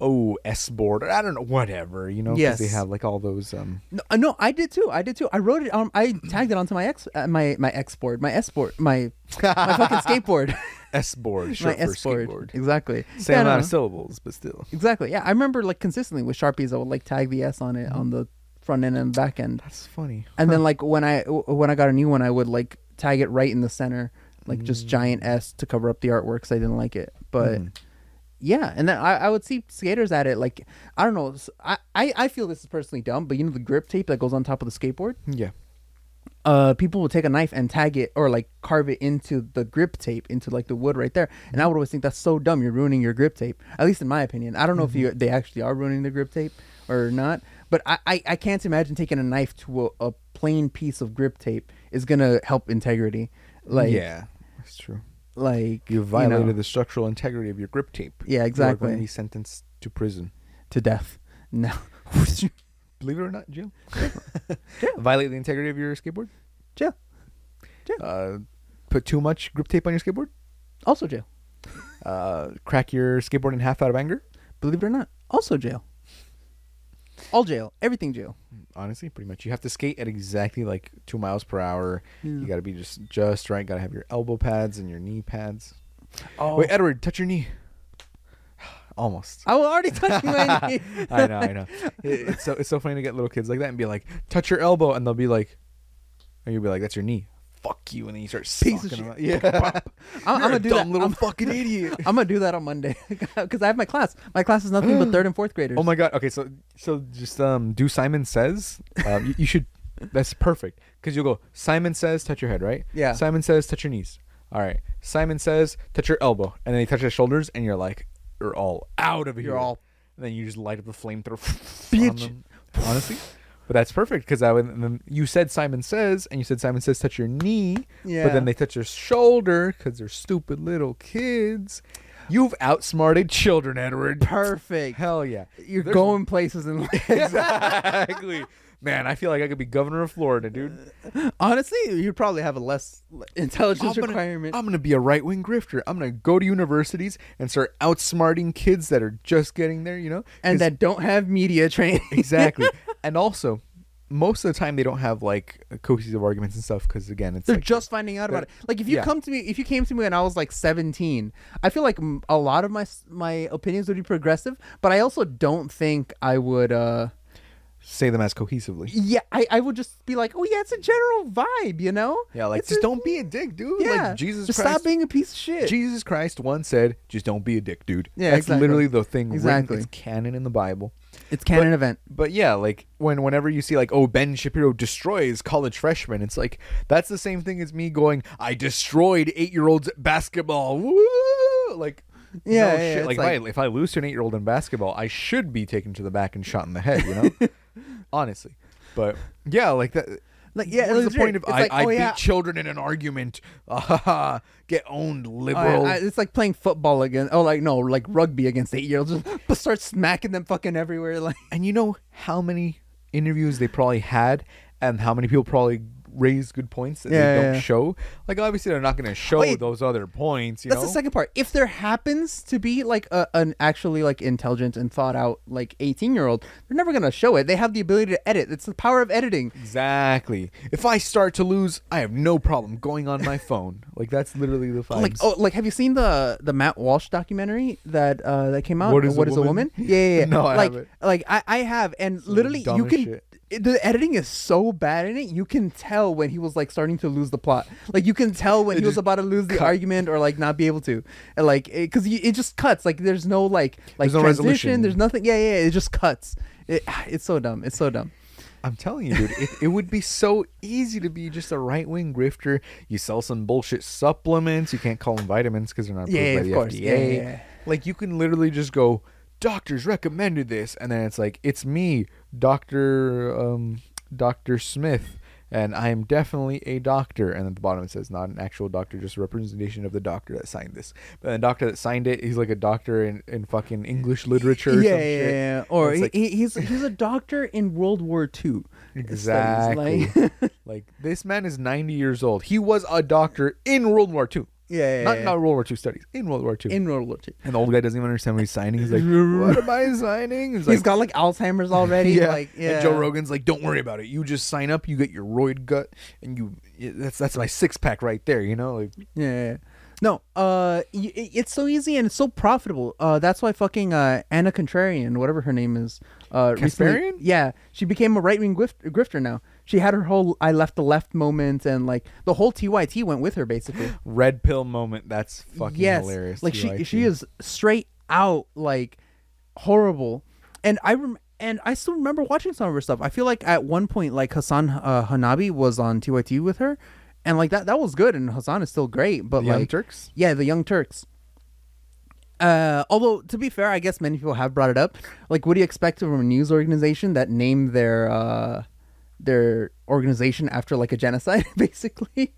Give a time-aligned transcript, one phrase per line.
[0.02, 1.02] oh S board.
[1.04, 2.10] I don't know, whatever.
[2.10, 3.54] You know, because they have like all those.
[3.54, 3.80] Um.
[3.90, 4.88] No, uh, no, I did too.
[4.90, 5.28] I did too.
[5.32, 5.72] I wrote it.
[5.72, 8.74] Um, I tagged it onto my ex, uh, my my X board, my S board,
[8.78, 9.10] my
[9.42, 10.54] my fucking skateboard,
[10.92, 12.28] S board, my short S board.
[12.28, 12.54] skateboard.
[12.54, 13.04] Exactly.
[13.16, 14.66] Same Yeah, amount of syllables, but still.
[14.72, 15.10] Exactly.
[15.12, 17.90] Yeah, I remember like consistently with sharpies, I would like tag the S on it
[17.92, 18.26] on the
[18.60, 20.24] front end and back end, That's funny.
[20.38, 22.76] and then like when I w- when I got a new one, I would like
[22.96, 24.12] tag it right in the center,
[24.46, 26.42] like just giant S to cover up the artwork.
[26.42, 27.60] 'cause I didn't like it, but.
[27.60, 27.72] Mhm.
[28.44, 31.34] Yeah, and then I, I would see skaters at it like I don't know.
[31.62, 34.18] I, I I feel this is personally dumb, but you know the grip tape that
[34.18, 35.14] goes on top of the skateboard.
[35.26, 35.50] yeah.
[36.44, 39.64] Uh, people would take a knife and tag it or like carve it into the
[39.64, 42.40] grip tape into like the wood right there, and I would always think that's so
[42.40, 42.64] dumb.
[42.64, 43.62] You're ruining your grip tape.
[43.78, 44.56] At least in my opinion.
[44.56, 46.50] I don't know if you they actually are ruining the grip tape
[46.88, 50.68] or not, but I I, I can't imagine taking a knife to a, a plain
[50.68, 53.30] piece of grip tape is gonna help integrity.
[53.64, 54.24] Like yeah,
[54.58, 55.00] that's true.
[55.34, 58.22] Like You violated know, the structural integrity of your grip tape.
[58.26, 58.86] Yeah, You are exactly.
[58.86, 60.32] going to be sentenced to prison.
[60.70, 61.18] to death.
[61.50, 61.72] No.
[62.98, 63.72] Believe it or not, jail.
[64.48, 66.28] Yeah, violate the integrity of your skateboard.
[66.76, 66.94] Jail.
[67.84, 67.96] Jail.
[68.00, 68.38] Uh,
[68.90, 70.28] put too much grip tape on your skateboard.
[70.86, 71.26] Also jail.
[72.04, 74.24] Uh, crack your skateboard in half out of anger.
[74.60, 75.84] Believe it or not, also jail.
[77.32, 77.72] All jail.
[77.80, 78.36] Everything jail.
[78.74, 79.44] Honestly, pretty much.
[79.44, 82.02] You have to skate at exactly like two miles per hour.
[82.22, 82.30] Yeah.
[82.30, 83.66] You got to be just just right.
[83.66, 85.74] Got to have your elbow pads and your knee pads.
[86.38, 87.48] Oh, Wait, Edward, touch your knee.
[88.96, 89.42] Almost.
[89.46, 90.80] I was already touching my knee.
[91.10, 91.66] I know, I know.
[92.02, 94.04] It- it's so it's so funny to get little kids like that and be like,
[94.28, 95.56] touch your elbow, and they'll be like,
[96.44, 97.26] and you'll be like, that's your knee.
[97.62, 99.18] Fuck you, and then you start Piece of shit.
[99.20, 99.38] Yeah,
[100.26, 100.92] I'm, I'm gonna a do dumb that.
[100.92, 101.94] little I'm, fucking idiot.
[102.00, 104.16] I'm gonna do that on Monday because I have my class.
[104.34, 105.76] My class is nothing but third and fourth graders.
[105.80, 106.12] Oh my god.
[106.14, 108.80] Okay, so so just um do Simon says.
[109.06, 109.66] Um, you, you should.
[110.12, 111.38] That's perfect because you'll go.
[111.52, 112.84] Simon says, touch your head, right?
[112.92, 113.12] Yeah.
[113.12, 114.18] Simon says, touch your knees.
[114.50, 114.80] All right.
[115.00, 118.08] Simon says, touch your elbow, and then you touch your shoulders, and you're like,
[118.40, 119.44] you're all out of here.
[119.50, 119.78] You're all-
[120.16, 121.38] And then you just light up the flamethrower.
[121.92, 122.34] Bitch.
[122.84, 123.16] Honestly.
[123.72, 125.00] But that's perfect because I would.
[125.08, 128.24] you said Simon says, and you said Simon says touch your knee, Yeah.
[128.24, 131.80] but then they touch your shoulder because they're stupid little kids.
[132.28, 134.20] You've outsmarted children, Edward.
[134.20, 134.98] Perfect.
[134.98, 135.46] Hell yeah.
[135.56, 137.08] You're There's- going places in life.
[137.10, 138.44] exactly.
[138.84, 140.76] Man, I feel like I could be governor of Florida, dude.
[141.14, 143.04] Uh, honestly, you'd probably have a less
[143.36, 144.54] intelligence I'm gonna, requirement.
[144.56, 145.80] I'm gonna be a right wing grifter.
[145.86, 149.96] I'm gonna go to universities and start outsmarting kids that are just getting there.
[149.98, 152.02] You know, and 'Cause- that don't have media training.
[152.12, 152.68] exactly.
[153.02, 153.60] and also,
[154.08, 157.46] most of the time they don't have like cohesive arguments and stuff because again, it's
[157.46, 158.50] They're like, just finding out about it.
[158.68, 159.04] Like if you yeah.
[159.04, 161.82] come to me, if you came to me when I was like 17, I feel
[161.82, 166.12] like a lot of my my opinions would be progressive, but I also don't think
[166.20, 166.72] I would.
[166.72, 167.08] uh
[167.84, 168.90] say them as cohesively.
[168.92, 172.16] Yeah, I, I would just be like, oh yeah, it's a general vibe, you know?
[172.32, 173.80] Yeah, like It's just a- don't be a dick, dude.
[173.82, 174.70] Yeah, like Jesus just Christ.
[174.76, 175.68] stop being a piece of shit.
[175.68, 178.60] Jesus Christ once said, "Just don't be a dick, dude." Yeah, that's exactly.
[178.68, 179.32] literally the thing.
[179.32, 179.76] Exactly.
[179.76, 180.92] Written, it's canon in the Bible.
[181.30, 181.98] It's canon event.
[182.08, 186.36] But yeah, like when whenever you see like oh Ben Shapiro destroys college freshmen, it's
[186.38, 190.78] like that's the same thing as me going I destroyed eight year olds at basketball.
[190.78, 191.74] Woo!
[191.74, 192.02] Like
[192.44, 192.98] Yeah, no yeah, shit.
[192.98, 195.06] it's Like, if, I, if I lose to an eight year old in basketball, I
[195.06, 197.04] should be taken to the back and shot in the head.
[197.04, 197.30] You know,
[198.12, 198.56] honestly.
[198.94, 200.08] But yeah, like that.
[200.54, 202.12] Like, yeah, what is the point of It's I, like, I oh, beat yeah.
[202.12, 203.40] children in an argument?
[204.68, 205.86] Get owned, Oh, liberal.
[205.86, 209.12] I- it's like playing football against, oh, like no, like rugby against eight year olds.
[209.48, 211.20] Just start smacking them fucking everywhere.
[211.20, 212.80] Like, And you know how many
[213.14, 214.44] interviews they probably had,
[214.80, 215.80] and how many people probably
[216.14, 217.60] raised good points that Yeah, they don't yeah.
[217.60, 217.96] show.
[218.28, 220.64] Like obviously they're not going to show those other points.
[220.64, 221.30] You that's know, the second part.
[221.34, 225.74] If there happens to be like a, an actually like intelligent and thought out like
[225.80, 227.46] eighteen year old, they're never gonna show it.
[227.46, 228.50] They have the ability to edit.
[228.50, 229.52] It's the power of editing.
[229.54, 230.50] exactly.
[230.70, 233.84] If I start to lose, I have no problem going on my phone.
[233.94, 235.02] Like that's literally the vibes.
[235.02, 238.82] Like oh, like have you seen the the Matt Walsh documentary that uh that came
[238.82, 238.92] out?
[238.92, 239.70] What is a what is a Woman?
[239.76, 239.88] woman?
[239.88, 240.24] Yeah, yeah, yeah.
[240.32, 240.88] No, I like haven't.
[241.00, 243.04] like I I have, and literally you can.
[243.04, 243.24] shit.
[243.52, 245.28] It- the editing is so bad in it.
[245.28, 247.66] You can tell when he was like starting to lose the plot.
[247.92, 249.64] Like you can tell when It he was about to lose the cut.
[249.66, 251.02] argument or like not be able to.
[251.36, 252.84] And like because it, it just cuts.
[252.84, 254.46] Like there's no like like There's no transition.
[254.46, 254.82] resolution.
[254.82, 255.24] There's nothing.
[255.24, 255.66] Yeah, yeah.
[255.66, 256.36] It just cuts.
[256.68, 257.62] It, it's so dumb.
[257.64, 258.10] It's so dumb.
[258.64, 261.88] I'm telling you, dude, it, it would be so easy to be just a right
[261.88, 262.60] wing grifter.
[262.86, 264.72] You sell some bullshit supplements.
[264.72, 266.74] You can't call them vitamins because they're not approved Yeah, by the course.
[266.74, 266.80] FDA.
[266.80, 267.40] Yeah, yeah, yeah.
[267.66, 269.02] Like you can literally just go,
[269.40, 273.82] doctors recommended this, and then it's like, it's me, Doctor um,
[274.14, 275.16] Doctor Smith,
[275.50, 277.30] and I am definitely a doctor.
[277.30, 280.00] And at the bottom it says not an actual doctor, just a representation of the
[280.00, 280.94] doctor that signed this.
[281.20, 284.70] But the doctor that signed it, he's like a doctor in, in fucking English literature.
[284.70, 285.30] Or yeah, some yeah, shit.
[285.34, 285.64] yeah.
[285.68, 288.62] Or he, like- he's he's a doctor in World War II.
[288.94, 290.10] Exactly.
[290.14, 292.44] Like, like this man is 90 years old.
[292.44, 294.46] He was a doctor in World War II.
[294.72, 295.24] Yeah, yeah, Not yeah.
[295.24, 296.04] not World War II studies.
[296.14, 296.72] In World War II.
[296.72, 297.34] in World War II.
[297.44, 298.80] and the old guy doesn't even understand what he's signing.
[298.80, 299.02] He's like,
[299.56, 302.10] "What am I signing?" He's He's like, got like Alzheimer's already.
[302.20, 302.28] yeah.
[302.28, 302.70] Like, yeah.
[302.72, 304.06] And Joe Rogan's like, "Don't worry about it.
[304.06, 304.88] You just sign up.
[304.88, 305.88] You get your roid gut,
[306.22, 308.40] and you that's that's my six pack right there.
[308.40, 309.56] You know, like Yeah, yeah, yeah.
[310.00, 312.96] No, uh, y- it's so easy and it's so profitable.
[312.98, 316.00] Uh, that's why fucking uh, Anna Contrarian, whatever her name is,
[316.32, 317.12] uh, recently- Kasparian?
[317.20, 319.40] yeah, she became a right wing grift- grifter now.
[319.72, 323.22] She had her whole I left the left moment and like the whole TYT went
[323.22, 323.90] with her basically.
[324.04, 325.08] Red pill moment.
[325.08, 326.42] That's fucking yes, hilarious.
[326.42, 326.86] like she TYT.
[326.86, 328.98] she is straight out like
[329.56, 330.24] horrible,
[330.62, 333.00] and I rem- and I still remember watching some of her stuff.
[333.00, 336.76] I feel like at one point like Hasan uh, Hanabi was on TYT with her,
[337.24, 339.70] and like that that was good, and Hasan is still great, but The Young like
[339.70, 340.10] Turks.
[340.14, 341.06] yeah, the Young Turks.
[342.40, 344.98] Uh, although to be fair, I guess many people have brought it up.
[345.30, 348.64] Like, what do you expect from a news organization that named their uh,
[349.24, 352.34] their organization after like a genocide, basically?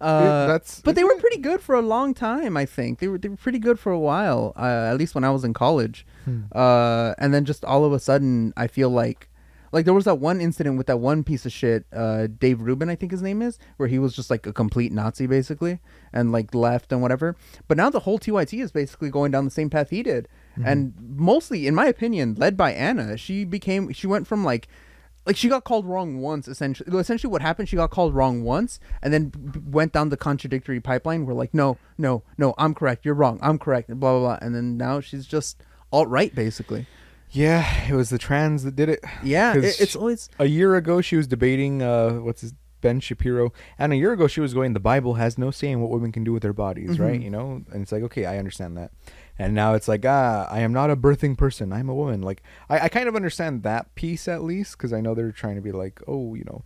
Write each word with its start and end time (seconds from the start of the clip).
uh, 0.00 0.46
that's 0.46 0.80
but 0.80 0.94
they 0.94 1.04
were 1.04 1.16
pretty 1.16 1.38
good 1.38 1.60
for 1.60 1.74
a 1.74 1.82
long 1.82 2.14
time. 2.14 2.56
I 2.56 2.66
think 2.66 2.98
they 2.98 3.08
were 3.08 3.18
they 3.18 3.28
were 3.28 3.36
pretty 3.36 3.58
good 3.58 3.78
for 3.78 3.92
a 3.92 3.98
while. 3.98 4.52
Uh, 4.56 4.90
at 4.90 4.96
least 4.98 5.14
when 5.14 5.24
I 5.24 5.30
was 5.30 5.44
in 5.44 5.52
college. 5.54 6.06
Hmm. 6.24 6.42
Uh, 6.52 7.14
and 7.18 7.32
then 7.34 7.44
just 7.44 7.64
all 7.64 7.84
of 7.84 7.92
a 7.92 7.98
sudden, 7.98 8.52
I 8.56 8.66
feel 8.66 8.90
like, 8.90 9.28
like 9.72 9.84
there 9.84 9.94
was 9.94 10.04
that 10.04 10.16
one 10.16 10.40
incident 10.40 10.78
with 10.78 10.86
that 10.86 10.98
one 10.98 11.24
piece 11.24 11.46
of 11.46 11.52
shit, 11.52 11.86
uh, 11.92 12.26
Dave 12.26 12.60
Rubin, 12.60 12.88
I 12.88 12.94
think 12.94 13.10
his 13.10 13.22
name 13.22 13.42
is, 13.42 13.58
where 13.76 13.88
he 13.88 13.98
was 13.98 14.14
just 14.14 14.30
like 14.30 14.46
a 14.46 14.52
complete 14.52 14.92
Nazi 14.92 15.26
basically, 15.26 15.80
and 16.12 16.30
like 16.30 16.54
left 16.54 16.92
and 16.92 17.02
whatever. 17.02 17.36
But 17.68 17.76
now 17.76 17.90
the 17.90 18.00
whole 18.00 18.18
TYT 18.18 18.60
is 18.60 18.70
basically 18.70 19.10
going 19.10 19.32
down 19.32 19.44
the 19.44 19.50
same 19.50 19.70
path 19.70 19.90
he 19.90 20.02
did, 20.02 20.28
and 20.64 20.94
mostly, 20.98 21.66
in 21.66 21.74
my 21.74 21.86
opinion, 21.86 22.34
led 22.34 22.56
by 22.56 22.72
Ana. 22.72 23.16
She 23.16 23.44
became, 23.44 23.92
she 23.92 24.06
went 24.06 24.26
from 24.26 24.44
like. 24.44 24.68
Like 25.24 25.36
she 25.36 25.48
got 25.48 25.64
called 25.64 25.86
wrong 25.86 26.18
once, 26.20 26.48
essentially. 26.48 26.98
Essentially, 26.98 27.30
what 27.30 27.42
happened? 27.42 27.68
She 27.68 27.76
got 27.76 27.90
called 27.90 28.14
wrong 28.14 28.42
once, 28.42 28.80
and 29.02 29.12
then 29.12 29.26
b- 29.28 29.60
went 29.64 29.92
down 29.92 30.08
the 30.08 30.16
contradictory 30.16 30.80
pipeline. 30.80 31.26
Where 31.26 31.34
like, 31.34 31.54
no, 31.54 31.78
no, 31.96 32.24
no, 32.36 32.54
I'm 32.58 32.74
correct. 32.74 33.04
You're 33.04 33.14
wrong. 33.14 33.38
I'm 33.40 33.58
correct. 33.58 33.88
Blah 33.88 33.96
blah 33.96 34.20
blah. 34.20 34.38
And 34.42 34.54
then 34.54 34.76
now 34.76 35.00
she's 35.00 35.26
just 35.26 35.62
alt 35.92 36.08
right, 36.08 36.34
basically. 36.34 36.86
Yeah, 37.30 37.88
it 37.88 37.94
was 37.94 38.10
the 38.10 38.18
trans 38.18 38.62
that 38.64 38.76
did 38.76 38.90
it. 38.90 39.00
yeah 39.22 39.56
it, 39.56 39.80
it's 39.80 39.96
always 39.96 40.28
A 40.38 40.44
year 40.46 40.76
ago, 40.76 41.00
she 41.00 41.16
was 41.16 41.26
debating 41.26 41.80
uh, 41.82 42.14
what's 42.14 42.42
his 42.42 42.52
Ben 42.82 43.00
Shapiro, 43.00 43.50
and 43.78 43.94
a 43.94 43.96
year 43.96 44.12
ago 44.12 44.26
she 44.26 44.42
was 44.42 44.52
going, 44.52 44.74
"The 44.74 44.80
Bible 44.80 45.14
has 45.14 45.38
no 45.38 45.50
say 45.50 45.70
in 45.70 45.80
what 45.80 45.90
women 45.90 46.12
can 46.12 46.22
do 46.24 46.32
with 46.34 46.42
their 46.42 46.52
bodies, 46.52 46.98
right?" 46.98 47.18
Mhm. 47.18 47.24
You 47.24 47.30
know, 47.30 47.62
and 47.72 47.80
it's 47.82 47.92
like, 47.92 48.02
okay, 48.02 48.26
I 48.26 48.36
understand 48.36 48.76
that, 48.76 48.90
and 49.38 49.54
now 49.54 49.72
it's 49.72 49.88
like, 49.88 50.04
ah, 50.06 50.46
I 50.50 50.60
am 50.60 50.74
not 50.74 50.90
a 50.90 50.96
birthing 50.96 51.38
person, 51.38 51.72
I'm 51.72 51.88
a 51.88 51.94
woman. 51.94 52.20
Like, 52.20 52.42
I, 52.68 52.80
I 52.80 52.88
kind 52.90 53.08
of 53.08 53.16
understand 53.16 53.62
that 53.62 53.94
piece 53.94 54.28
at 54.28 54.42
least 54.44 54.76
because 54.76 54.92
I 54.92 55.00
know 55.00 55.14
they're 55.14 55.32
trying 55.32 55.54
to 55.56 55.62
be 55.62 55.72
like, 55.72 56.02
oh, 56.06 56.34
you 56.34 56.44
know, 56.44 56.64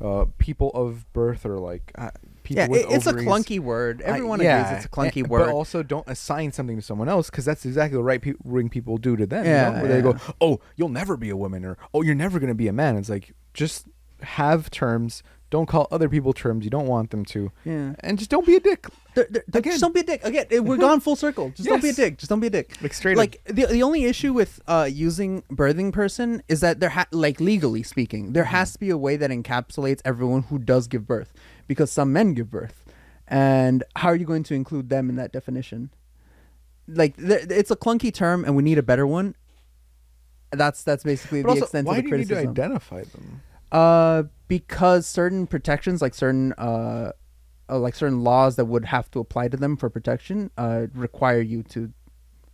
uh, 0.00 0.26
people 0.38 0.70
of 0.74 1.10
birth 1.12 1.44
are 1.46 1.58
like 1.58 1.90
uh, 1.96 2.10
people 2.42 2.62
yeah. 2.64 2.68
with 2.68 2.82
It, 2.82 2.90
it's 2.92 3.06
a 3.06 3.14
clunky 3.14 3.58
word. 3.58 4.02
I- 4.04 4.10
Everyone 4.10 4.40
yeah, 4.40 4.60
agrees 4.60 4.76
it's 4.76 4.84
a 4.86 4.88
clunky 4.90 5.20
and- 5.22 5.28
word. 5.28 5.46
But 5.46 5.48
also, 5.48 5.82
don't 5.82 6.06
assign 6.06 6.52
something 6.52 6.76
to 6.76 6.82
someone 6.82 7.08
else 7.08 7.30
because 7.30 7.46
that's 7.46 7.64
exactly 7.64 7.96
the 7.96 8.02
right 8.04 8.20
pe- 8.20 8.34
ring 8.44 8.68
people 8.68 8.98
do 8.98 9.16
to 9.16 9.26
them. 9.26 9.44
Yeah, 9.46 9.70
you 9.70 9.76
know? 9.76 9.82
Where 9.82 9.92
they 9.92 10.02
go, 10.02 10.16
"Oh, 10.40 10.60
you'll 10.76 10.90
never 10.90 11.16
be 11.16 11.30
a 11.30 11.36
woman," 11.36 11.64
or 11.64 11.78
"Oh, 11.94 12.02
you're 12.02 12.14
never 12.14 12.38
going 12.38 12.48
to 12.48 12.54
be 12.54 12.68
a 12.68 12.74
man." 12.74 12.96
It's 12.98 13.08
like 13.08 13.32
just 13.54 13.86
have 14.20 14.70
terms. 14.70 15.22
Don't 15.48 15.66
call 15.66 15.86
other 15.92 16.08
people 16.08 16.32
terms 16.32 16.64
you 16.64 16.70
don't 16.70 16.88
want 16.88 17.10
them 17.10 17.24
to, 17.26 17.52
yeah. 17.64 17.94
and 18.00 18.18
just 18.18 18.30
don't 18.30 18.44
be 18.44 18.56
a 18.56 18.60
dick. 18.60 18.86
Again. 19.16 19.62
just 19.62 19.80
don't 19.80 19.94
be 19.94 20.00
a 20.00 20.04
dick. 20.04 20.20
Again, 20.24 20.46
it- 20.50 20.64
we're 20.64 20.76
gone 20.76 20.98
full 20.98 21.14
circle. 21.14 21.50
Just 21.50 21.68
don't 21.68 21.80
be 21.80 21.86
a 21.88 21.90
Yes. 21.90 21.96
dick. 21.96 22.18
Just 22.18 22.28
don't 22.30 22.40
be 22.40 22.48
a 22.48 22.50
dick. 22.50 22.76
Like 22.82 22.92
straight 22.92 23.16
like 23.16 23.40
the 23.44 23.66
the 23.66 23.82
only 23.84 24.04
issue 24.06 24.32
with 24.32 24.60
uh 24.66 24.88
using 24.92 25.42
birthing 25.50 25.92
person 25.92 26.42
is 26.48 26.60
that 26.60 26.80
there 26.80 26.90
ha- 26.90 27.06
like 27.12 27.40
legally 27.40 27.84
speaking 27.84 28.32
there 28.32 28.44
has 28.44 28.72
to 28.72 28.78
be 28.80 28.90
a 28.90 28.98
way 28.98 29.16
that 29.16 29.30
encapsulates 29.30 30.00
everyone 30.04 30.42
who 30.42 30.58
does 30.58 30.88
give 30.88 31.06
birth 31.06 31.32
because 31.68 31.92
some 31.92 32.12
men 32.12 32.34
give 32.34 32.50
birth 32.50 32.84
and 33.28 33.84
how 33.96 34.08
are 34.08 34.16
you 34.16 34.26
going 34.26 34.42
to 34.42 34.54
include 34.54 34.88
them 34.88 35.08
in 35.08 35.14
that 35.16 35.32
definition 35.32 35.90
like 36.88 37.16
th- 37.16 37.46
it's 37.50 37.70
a 37.70 37.76
clunky 37.76 38.12
term 38.12 38.44
and 38.44 38.54
we 38.56 38.62
need 38.64 38.78
a 38.78 38.82
better 38.82 39.06
one 39.06 39.34
that's 40.50 40.82
that's 40.82 41.04
basically 41.04 41.42
But 41.42 41.48
the 41.48 41.52
also, 41.54 41.62
extent 41.64 41.86
why 41.86 41.98
of 41.98 42.04
do 42.04 42.10
the 42.10 42.16
you 42.16 42.18
need 42.18 42.28
to 42.28 42.34
criticism 42.34 42.50
identify 42.64 43.02
them? 43.04 43.40
uh 43.72 44.22
because 44.48 45.06
certain 45.06 45.46
protections 45.46 46.00
like 46.02 46.14
certain 46.14 46.52
uh, 46.54 47.12
uh 47.68 47.78
like 47.78 47.94
certain 47.94 48.22
laws 48.22 48.56
that 48.56 48.64
would 48.66 48.84
have 48.86 49.10
to 49.10 49.18
apply 49.20 49.48
to 49.48 49.56
them 49.56 49.76
for 49.76 49.90
protection 49.90 50.50
uh 50.56 50.86
require 50.94 51.40
you 51.40 51.62
to 51.62 51.92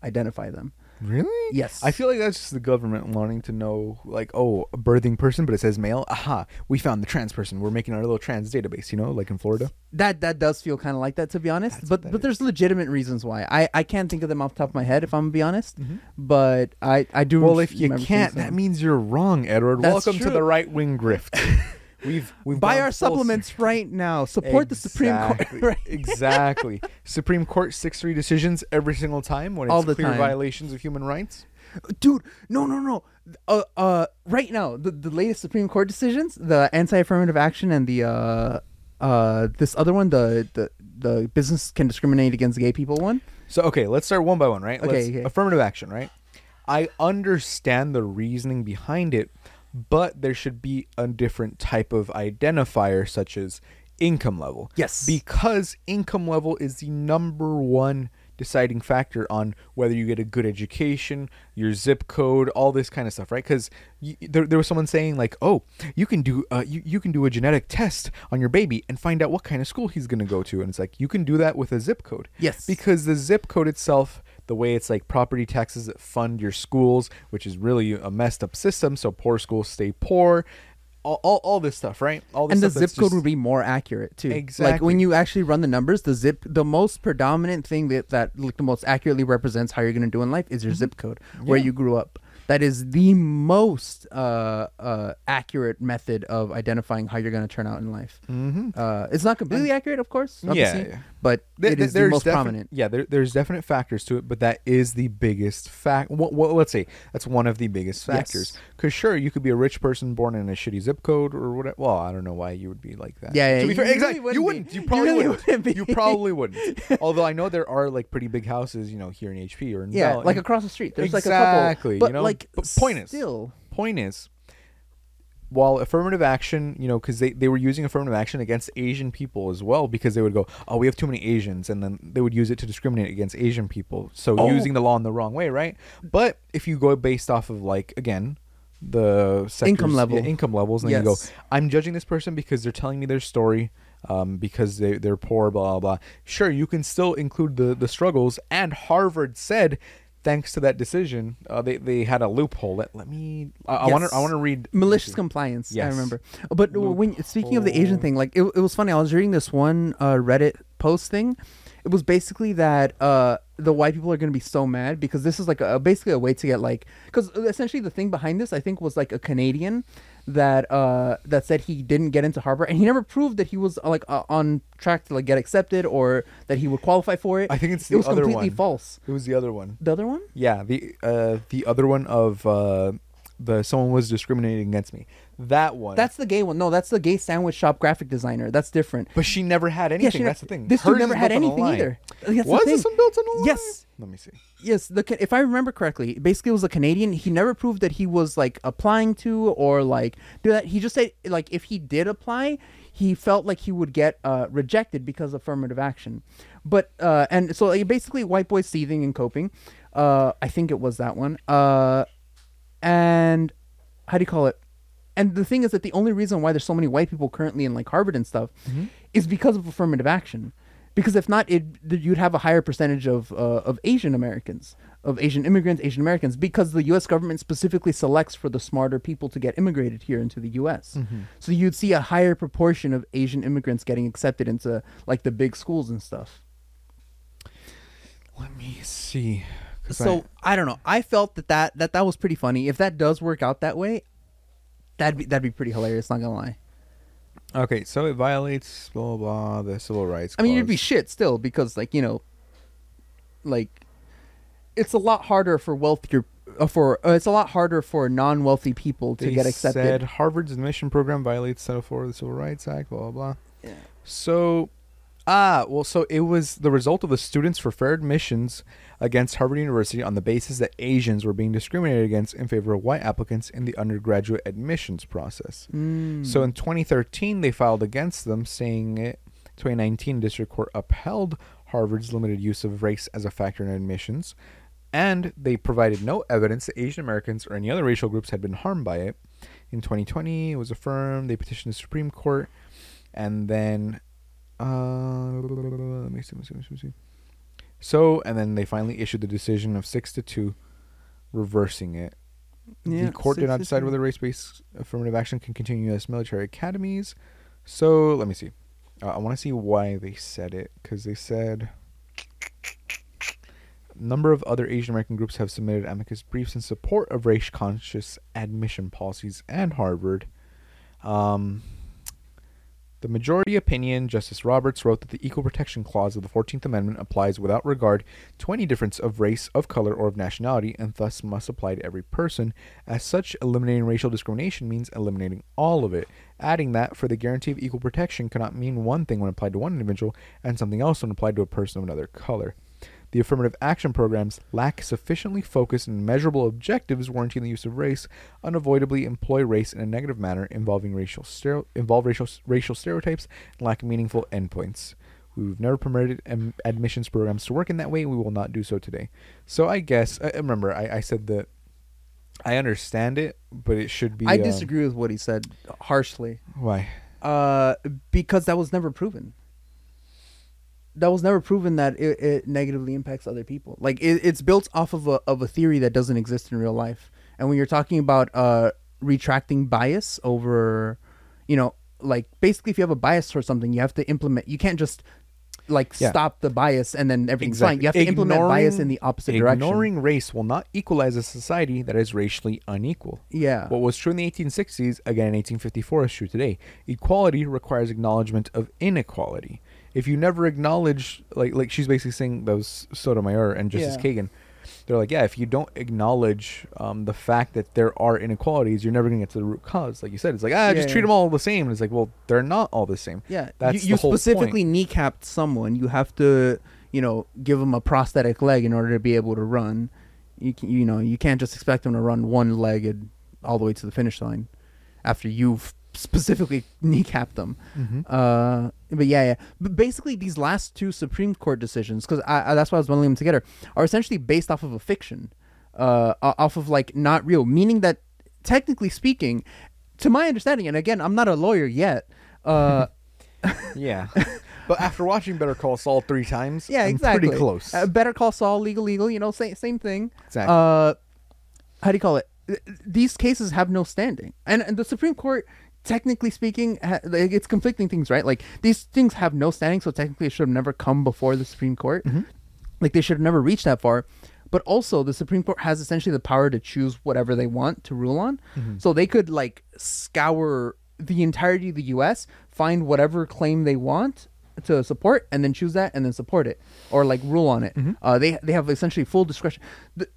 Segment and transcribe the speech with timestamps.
[0.02, 1.56] identify them Really?
[1.56, 5.18] yes I feel like that's just the government wanting to know, like, oh, a birthing
[5.18, 6.04] person, but it says male.
[6.06, 7.58] Aha, we found the trans person.
[7.58, 9.72] We're making our little trans database, you know, like in Florida.
[9.92, 12.40] That that does feel kind of like that to be honest, That's but but there's
[12.40, 13.42] legitimate reasons why.
[13.50, 15.30] I I can't think of them off the top of my head if I'm gonna
[15.32, 15.98] be honest, Mhm.
[16.16, 17.40] but I I do.
[17.40, 19.82] Well, if you can't, that means you're wrong, Edward.
[19.82, 21.36] That's Welcome to the right wing grift.
[22.04, 24.24] We've we've buy our supplements right now.
[24.24, 25.40] Support the Supreme Court.
[25.40, 25.60] Exactly.
[25.60, 25.78] Right.
[25.86, 26.80] exactly.
[27.04, 30.18] Supreme Court six three decisions every single time when it's All the clear time.
[30.18, 31.46] violations of human rights.
[32.00, 33.04] Dude, no, no, no.
[33.48, 38.04] Uh, uh, right now, the the latest Supreme Court decisions, the anti-affirmative action and the
[38.04, 38.60] uh,
[39.00, 43.20] uh, this other one, the the the business can discriminate against gay people one.
[43.48, 44.82] So okay, let's start one by one, right?
[44.82, 45.22] Okay, okay.
[45.22, 46.10] Affirmative action, right?
[46.68, 49.30] I understand the reasoning behind it,
[49.74, 53.60] but there should be a different type of identifier, such as
[53.98, 54.70] income level.
[54.76, 55.06] Yes.
[55.06, 60.44] Because income level is the number one deciding factor on whether you get a good
[60.44, 63.44] education, your zip code, all this kind of stuff, right?
[63.44, 63.70] Because
[64.20, 65.62] there, there was someone saying like, oh,
[65.94, 68.98] you can do uh, you, you can do a genetic test on your baby and
[68.98, 71.06] find out what kind of school he's going to go to, and it's like you
[71.06, 72.66] can do that with a zip code Yes.
[72.66, 77.08] because the zip code itself the way it's like property taxes that fund your schools
[77.30, 80.44] which is really a messed up system so poor schools stay poor
[81.04, 83.34] all, all, all this stuff right all this and the zip code just- would be
[83.34, 84.30] more accurate too.
[84.30, 84.72] Exactly.
[84.72, 88.38] Like when you actually run the numbers, the zip, the most predominant thing that that
[88.38, 90.78] like, the most accurately represents how you're going to do in life is your mm-hmm.
[90.78, 91.64] zip code, where Yeah.
[91.64, 92.18] you grew up.
[92.48, 97.66] That is the most uh, uh, accurate method of identifying how you're going to turn
[97.66, 98.20] out in life.
[98.30, 98.76] Mhm.
[98.76, 102.24] Uh, it's not completely accurate, of course, yeah, but Th- it th- is the most
[102.24, 102.68] defi- prominent.
[102.72, 106.10] Yeah, there, there's definite factors to it, but that is the biggest fact.
[106.10, 108.52] Well, well, let's say that's one of the biggest factors.
[108.54, 108.62] Yes.
[108.76, 111.52] Because sure, you could be a rich person born in a shitty zip code or
[111.54, 111.76] whatever.
[111.78, 113.34] Well, I don't know why you would be like that.
[113.34, 114.20] Yeah, yeah, To be you fair, really exactly.
[114.20, 114.44] wouldn't you be.
[114.44, 114.74] wouldn't.
[114.74, 115.46] You You probably really wouldn't.
[115.46, 115.76] wouldn't.
[115.76, 116.80] You probably wouldn't.
[117.00, 119.84] Although I know there are like pretty big houses, you know, here in HP or
[119.84, 120.94] in Yeah, Bell, like and- across the street.
[120.96, 124.28] There's Exactly, like a couple, but you know, like but point is- still, point is
[125.48, 129.50] while affirmative action you know because they, they were using affirmative action against asian people
[129.50, 132.22] as well because they would go oh we have too many asians and then they
[132.22, 134.10] would use it to discriminate against asian people.
[134.14, 134.50] So Oh.
[134.50, 135.76] using the law in the wrong way right?
[136.02, 138.38] But if you go based off of like again
[138.80, 140.18] the sectors, Income level.
[140.18, 141.16] yeah, income levels and then you go
[141.52, 143.70] i'm judging this person because they're telling me their story
[144.08, 145.98] um, because they, they're poor blah blah blah.
[146.24, 149.78] Sure you can still include the, the struggles and harvard said
[150.22, 152.76] thanks to that decision, uh, they they had a loophole.
[152.76, 153.50] Let, let me.
[153.66, 154.14] I- want to.
[154.14, 155.70] I want to read malicious compliance.
[155.86, 156.20] I remember.
[156.50, 158.92] But when speaking of the Asian thing, like it, it was funny.
[158.92, 161.36] I was reading this one uh, Reddit post thing.
[161.84, 165.24] It was basically that uh, the white people are going to be so mad because
[165.24, 168.40] this is like a, basically a way to get like because essentially the thing behind
[168.40, 169.84] this I think was like a Canadian
[170.26, 173.56] that uh that said he didn't get into Harvard and he never proved that he
[173.56, 177.16] was uh, like uh, on track to like get accepted or that he would qualify
[177.16, 177.50] for it.
[177.50, 178.56] I think it's it the was other completely one.
[178.56, 179.00] false.
[179.06, 179.78] It was the other one.
[179.80, 180.22] The other one?
[180.34, 182.92] Yeah, the uh the other one of uh
[183.44, 185.06] the someone was discriminating against me.
[185.38, 185.96] That one.
[185.96, 186.58] That's the gay one.
[186.58, 188.50] No, that's the gay sandwich shop graphic designer.
[188.50, 189.08] That's different.
[189.14, 190.20] But she never had Yeah, anything.
[190.20, 190.68] she That's the thing.
[190.68, 191.98] This Hers dude never had built on a anything either.
[192.26, 193.46] That's Was this one built on a line?
[193.46, 193.86] Yes.
[193.98, 194.30] Let me see.
[194.62, 197.12] Yes, the if I remember correctly, basically it was a Canadian.
[197.12, 200.66] He never proved that he was like applying to or like do that.
[200.66, 202.58] He just said like if he did apply,
[202.92, 206.22] he felt like he would get uh, rejected because of affirmative action.
[206.64, 209.50] But uh, and so like, basically, white boys seething and coping.
[209.92, 211.38] Uh, I think it was that one.
[211.46, 212.04] Uh,
[212.82, 213.52] and
[214.08, 214.58] how do you call it?
[215.16, 217.64] And the thing is that the only reason why there's so many white people currently
[217.64, 218.50] in like Harvard and stuff
[219.12, 220.52] is because of affirmative action.
[220.94, 225.18] Because if not, it you'd have a higher percentage of uh, of Asian Americans, of
[225.20, 227.06] Asian immigrants, Asian Americans, because the U.S.
[227.06, 230.98] government specifically selects for the smarter people to get immigrated here into the U.S.
[231.38, 235.56] So you'd see a higher proportion of Asian immigrants getting accepted into like the big
[235.56, 236.42] schools and stuff.
[238.38, 239.44] Let me see.
[239.90, 240.78] So I, don't know.
[240.86, 242.68] I felt that, that that that was pretty funny.
[242.68, 244.02] If that does work out that way,
[244.96, 246.08] that'd be that'd be pretty hilarious.
[246.08, 246.56] Not gonna lie.
[247.54, 250.36] Okay, so it violates blah blah blah the civil rights.
[250.38, 252.22] I mean, it'd be shit still because like you know,
[253.44, 253.84] like
[254.76, 256.24] it's a lot harder for wealthier
[256.58, 259.82] uh, for uh, it's a lot harder for non-wealthy people to They get accepted.
[259.82, 262.90] Said Harvard's admission program violates Title IV of the Civil Rights Act.
[262.90, 263.34] Blah blah blah.
[263.62, 263.74] Yeah.
[264.04, 264.70] So,
[265.26, 268.64] ah, well, so it was the result of the Students for Fair Admissions
[269.00, 272.84] against Harvard University on the basis that Asians were being discriminated against in favor of
[272.84, 275.68] white applicants in the undergraduate admissions process.
[275.72, 276.24] Mm.
[276.24, 279.18] So in 2013, they filed against them, saying it.
[279.56, 284.34] 2019, district court upheld Harvard's limited use of race as a factor in admissions,
[284.92, 288.52] and they provided no evidence that Asian Americans or any other racial groups had been
[288.52, 289.16] harmed by it.
[289.70, 291.30] In 2020, it was affirmed.
[291.30, 292.48] They petitioned the Supreme Court,
[293.14, 294.00] and then,
[294.62, 296.92] uh, let me see, let me see, let me see.
[297.80, 300.54] So, and then they finally issued the decision of six to two,
[301.32, 302.14] reversing it.
[302.84, 306.08] Yeah, the court did not decide whether race-based affirmative action can continue in U.S.
[306.08, 307.16] military academies.
[307.64, 308.50] So let me see.
[309.02, 311.70] Uh, I want to see why they said it because they said
[313.98, 318.18] a number of other Asian American groups have submitted amicus briefs in support of race-conscious
[318.34, 320.26] admission policies and Harvard.
[321.02, 321.62] Um,
[323.02, 327.00] the majority opinion, Justice Roberts wrote that the Equal Protection Clause of the 14th Amendment
[327.00, 328.04] applies without regard
[328.38, 331.84] to any difference of race, of color, or of nationality, and thus must apply to
[331.84, 332.54] every person.
[332.86, 336.08] As such, eliminating racial discrimination means eliminating all of it.
[336.40, 339.58] Adding that, for the guarantee of equal protection cannot mean one thing when applied to
[339.58, 342.54] one individual and something else when applied to a person of another color.
[343.12, 348.08] The affirmative action programs lack sufficiently focused and measurable objectives warranting the use of race,
[348.42, 353.66] unavoidably employ race in a negative manner, involving racial stereo- involve racial racial stereotypes, and
[353.66, 354.94] lack meaningful endpoints.
[355.36, 358.04] We've never permitted am- admissions programs to work in that way.
[358.06, 359.10] We will not do so today.
[359.46, 361.48] So I guess I remember I, I said that
[362.44, 364.26] I understand it, but it should be.
[364.26, 365.46] I um, disagree with what he said
[365.82, 366.40] harshly.
[366.56, 366.88] Why?
[367.20, 367.74] Uh,
[368.10, 369.34] because that was never proven.
[370.94, 373.78] That was never proven that it, it negatively impacts other people.
[373.80, 376.72] Like it, it's built off of a of a theory that doesn't exist in real
[376.74, 377.10] life.
[377.38, 380.98] And when you're talking about uh retracting bias over,
[381.48, 384.48] you know, like basically if you have a bias for something, you have to implement.
[384.48, 385.02] You can't just
[385.68, 386.10] like Yeah.
[386.10, 387.80] stop the bias and then everything's fine.
[387.80, 389.62] You have to implement bias in the opposite direction.
[389.62, 393.20] Ignoring race will not equalize a society that is racially unequal.
[393.30, 393.68] Yeah.
[393.68, 396.58] What was true in the 1860s, again in 1854, is true today.
[396.86, 399.62] Equality requires acknowledgement of inequality.
[399.94, 404.10] If you never acknowledge, like, like she's basically saying that was Sotomayor and Justice Yeah.
[404.10, 404.28] Kagan,
[404.86, 408.92] they're like, yeah, if you don't acknowledge um, the fact that there are inequalities, you're
[408.92, 410.02] never gonna get to the root cause.
[410.02, 411.02] Like you said, it's like ah, Yeah, just treat yeah.
[411.02, 411.66] them all the same.
[411.66, 413.22] And it's like, well, they're not all the same.
[413.28, 414.74] Yeah, That's you, you specifically point.
[414.90, 415.76] kneecapped someone.
[415.76, 416.58] You have to,
[416.90, 419.90] you know, give them a prosthetic leg in order to be able to run.
[420.38, 423.08] You can, you know, you can't just expect them to run one legged
[423.44, 424.48] all the way to the finish line
[425.04, 427.56] after you've specifically kneecap them.
[427.76, 428.04] Mhm.
[428.08, 429.34] Uh, but yeah, yeah.
[429.60, 433.16] But basically, these last two Supreme Court decisions, because that's why I was bundling them
[433.16, 433.42] together,
[433.76, 435.32] are essentially based off of a fiction,
[435.76, 437.44] uh, off of like not real.
[437.44, 437.98] Meaning that,
[438.42, 439.44] technically speaking,
[439.98, 442.08] to my understanding, and again, I'm not a lawyer yet.
[442.44, 442.86] Uh,
[443.74, 444.08] Yeah.
[444.68, 447.26] But after watching Better Call Saul three times, Yeah, I'm exactly.
[447.28, 447.74] pretty close.
[447.74, 449.10] Uh, Better Call Saul, legal, legal.
[449.10, 450.12] You know, same same thing.
[450.28, 450.54] Exactly.
[450.54, 450.94] Uh,
[451.82, 452.28] how do you call it?
[452.86, 455.46] These cases have no standing, and, and the Supreme Court,
[455.84, 458.24] technically speaking, like, it's conflicting things, right?
[458.24, 461.44] Like these things have no standing, so technically it should have never come before the
[461.44, 462.04] Supreme Court.
[462.04, 462.22] Mm-hmm.
[462.80, 464.06] Like they should have never reached that far.
[464.50, 467.94] But also, the Supreme Court has essentially the power to choose whatever they want to
[467.94, 468.38] rule on.
[468.54, 468.78] Mm-hmm.
[468.78, 474.28] So they could like scour the entirety of the U.S., find whatever claim they want
[474.64, 476.60] to support, and then choose that, and then support it,
[476.90, 477.74] or like rule on it.
[477.74, 477.92] Mm-hmm.
[478.02, 479.62] Uh, they they have essentially full discretion.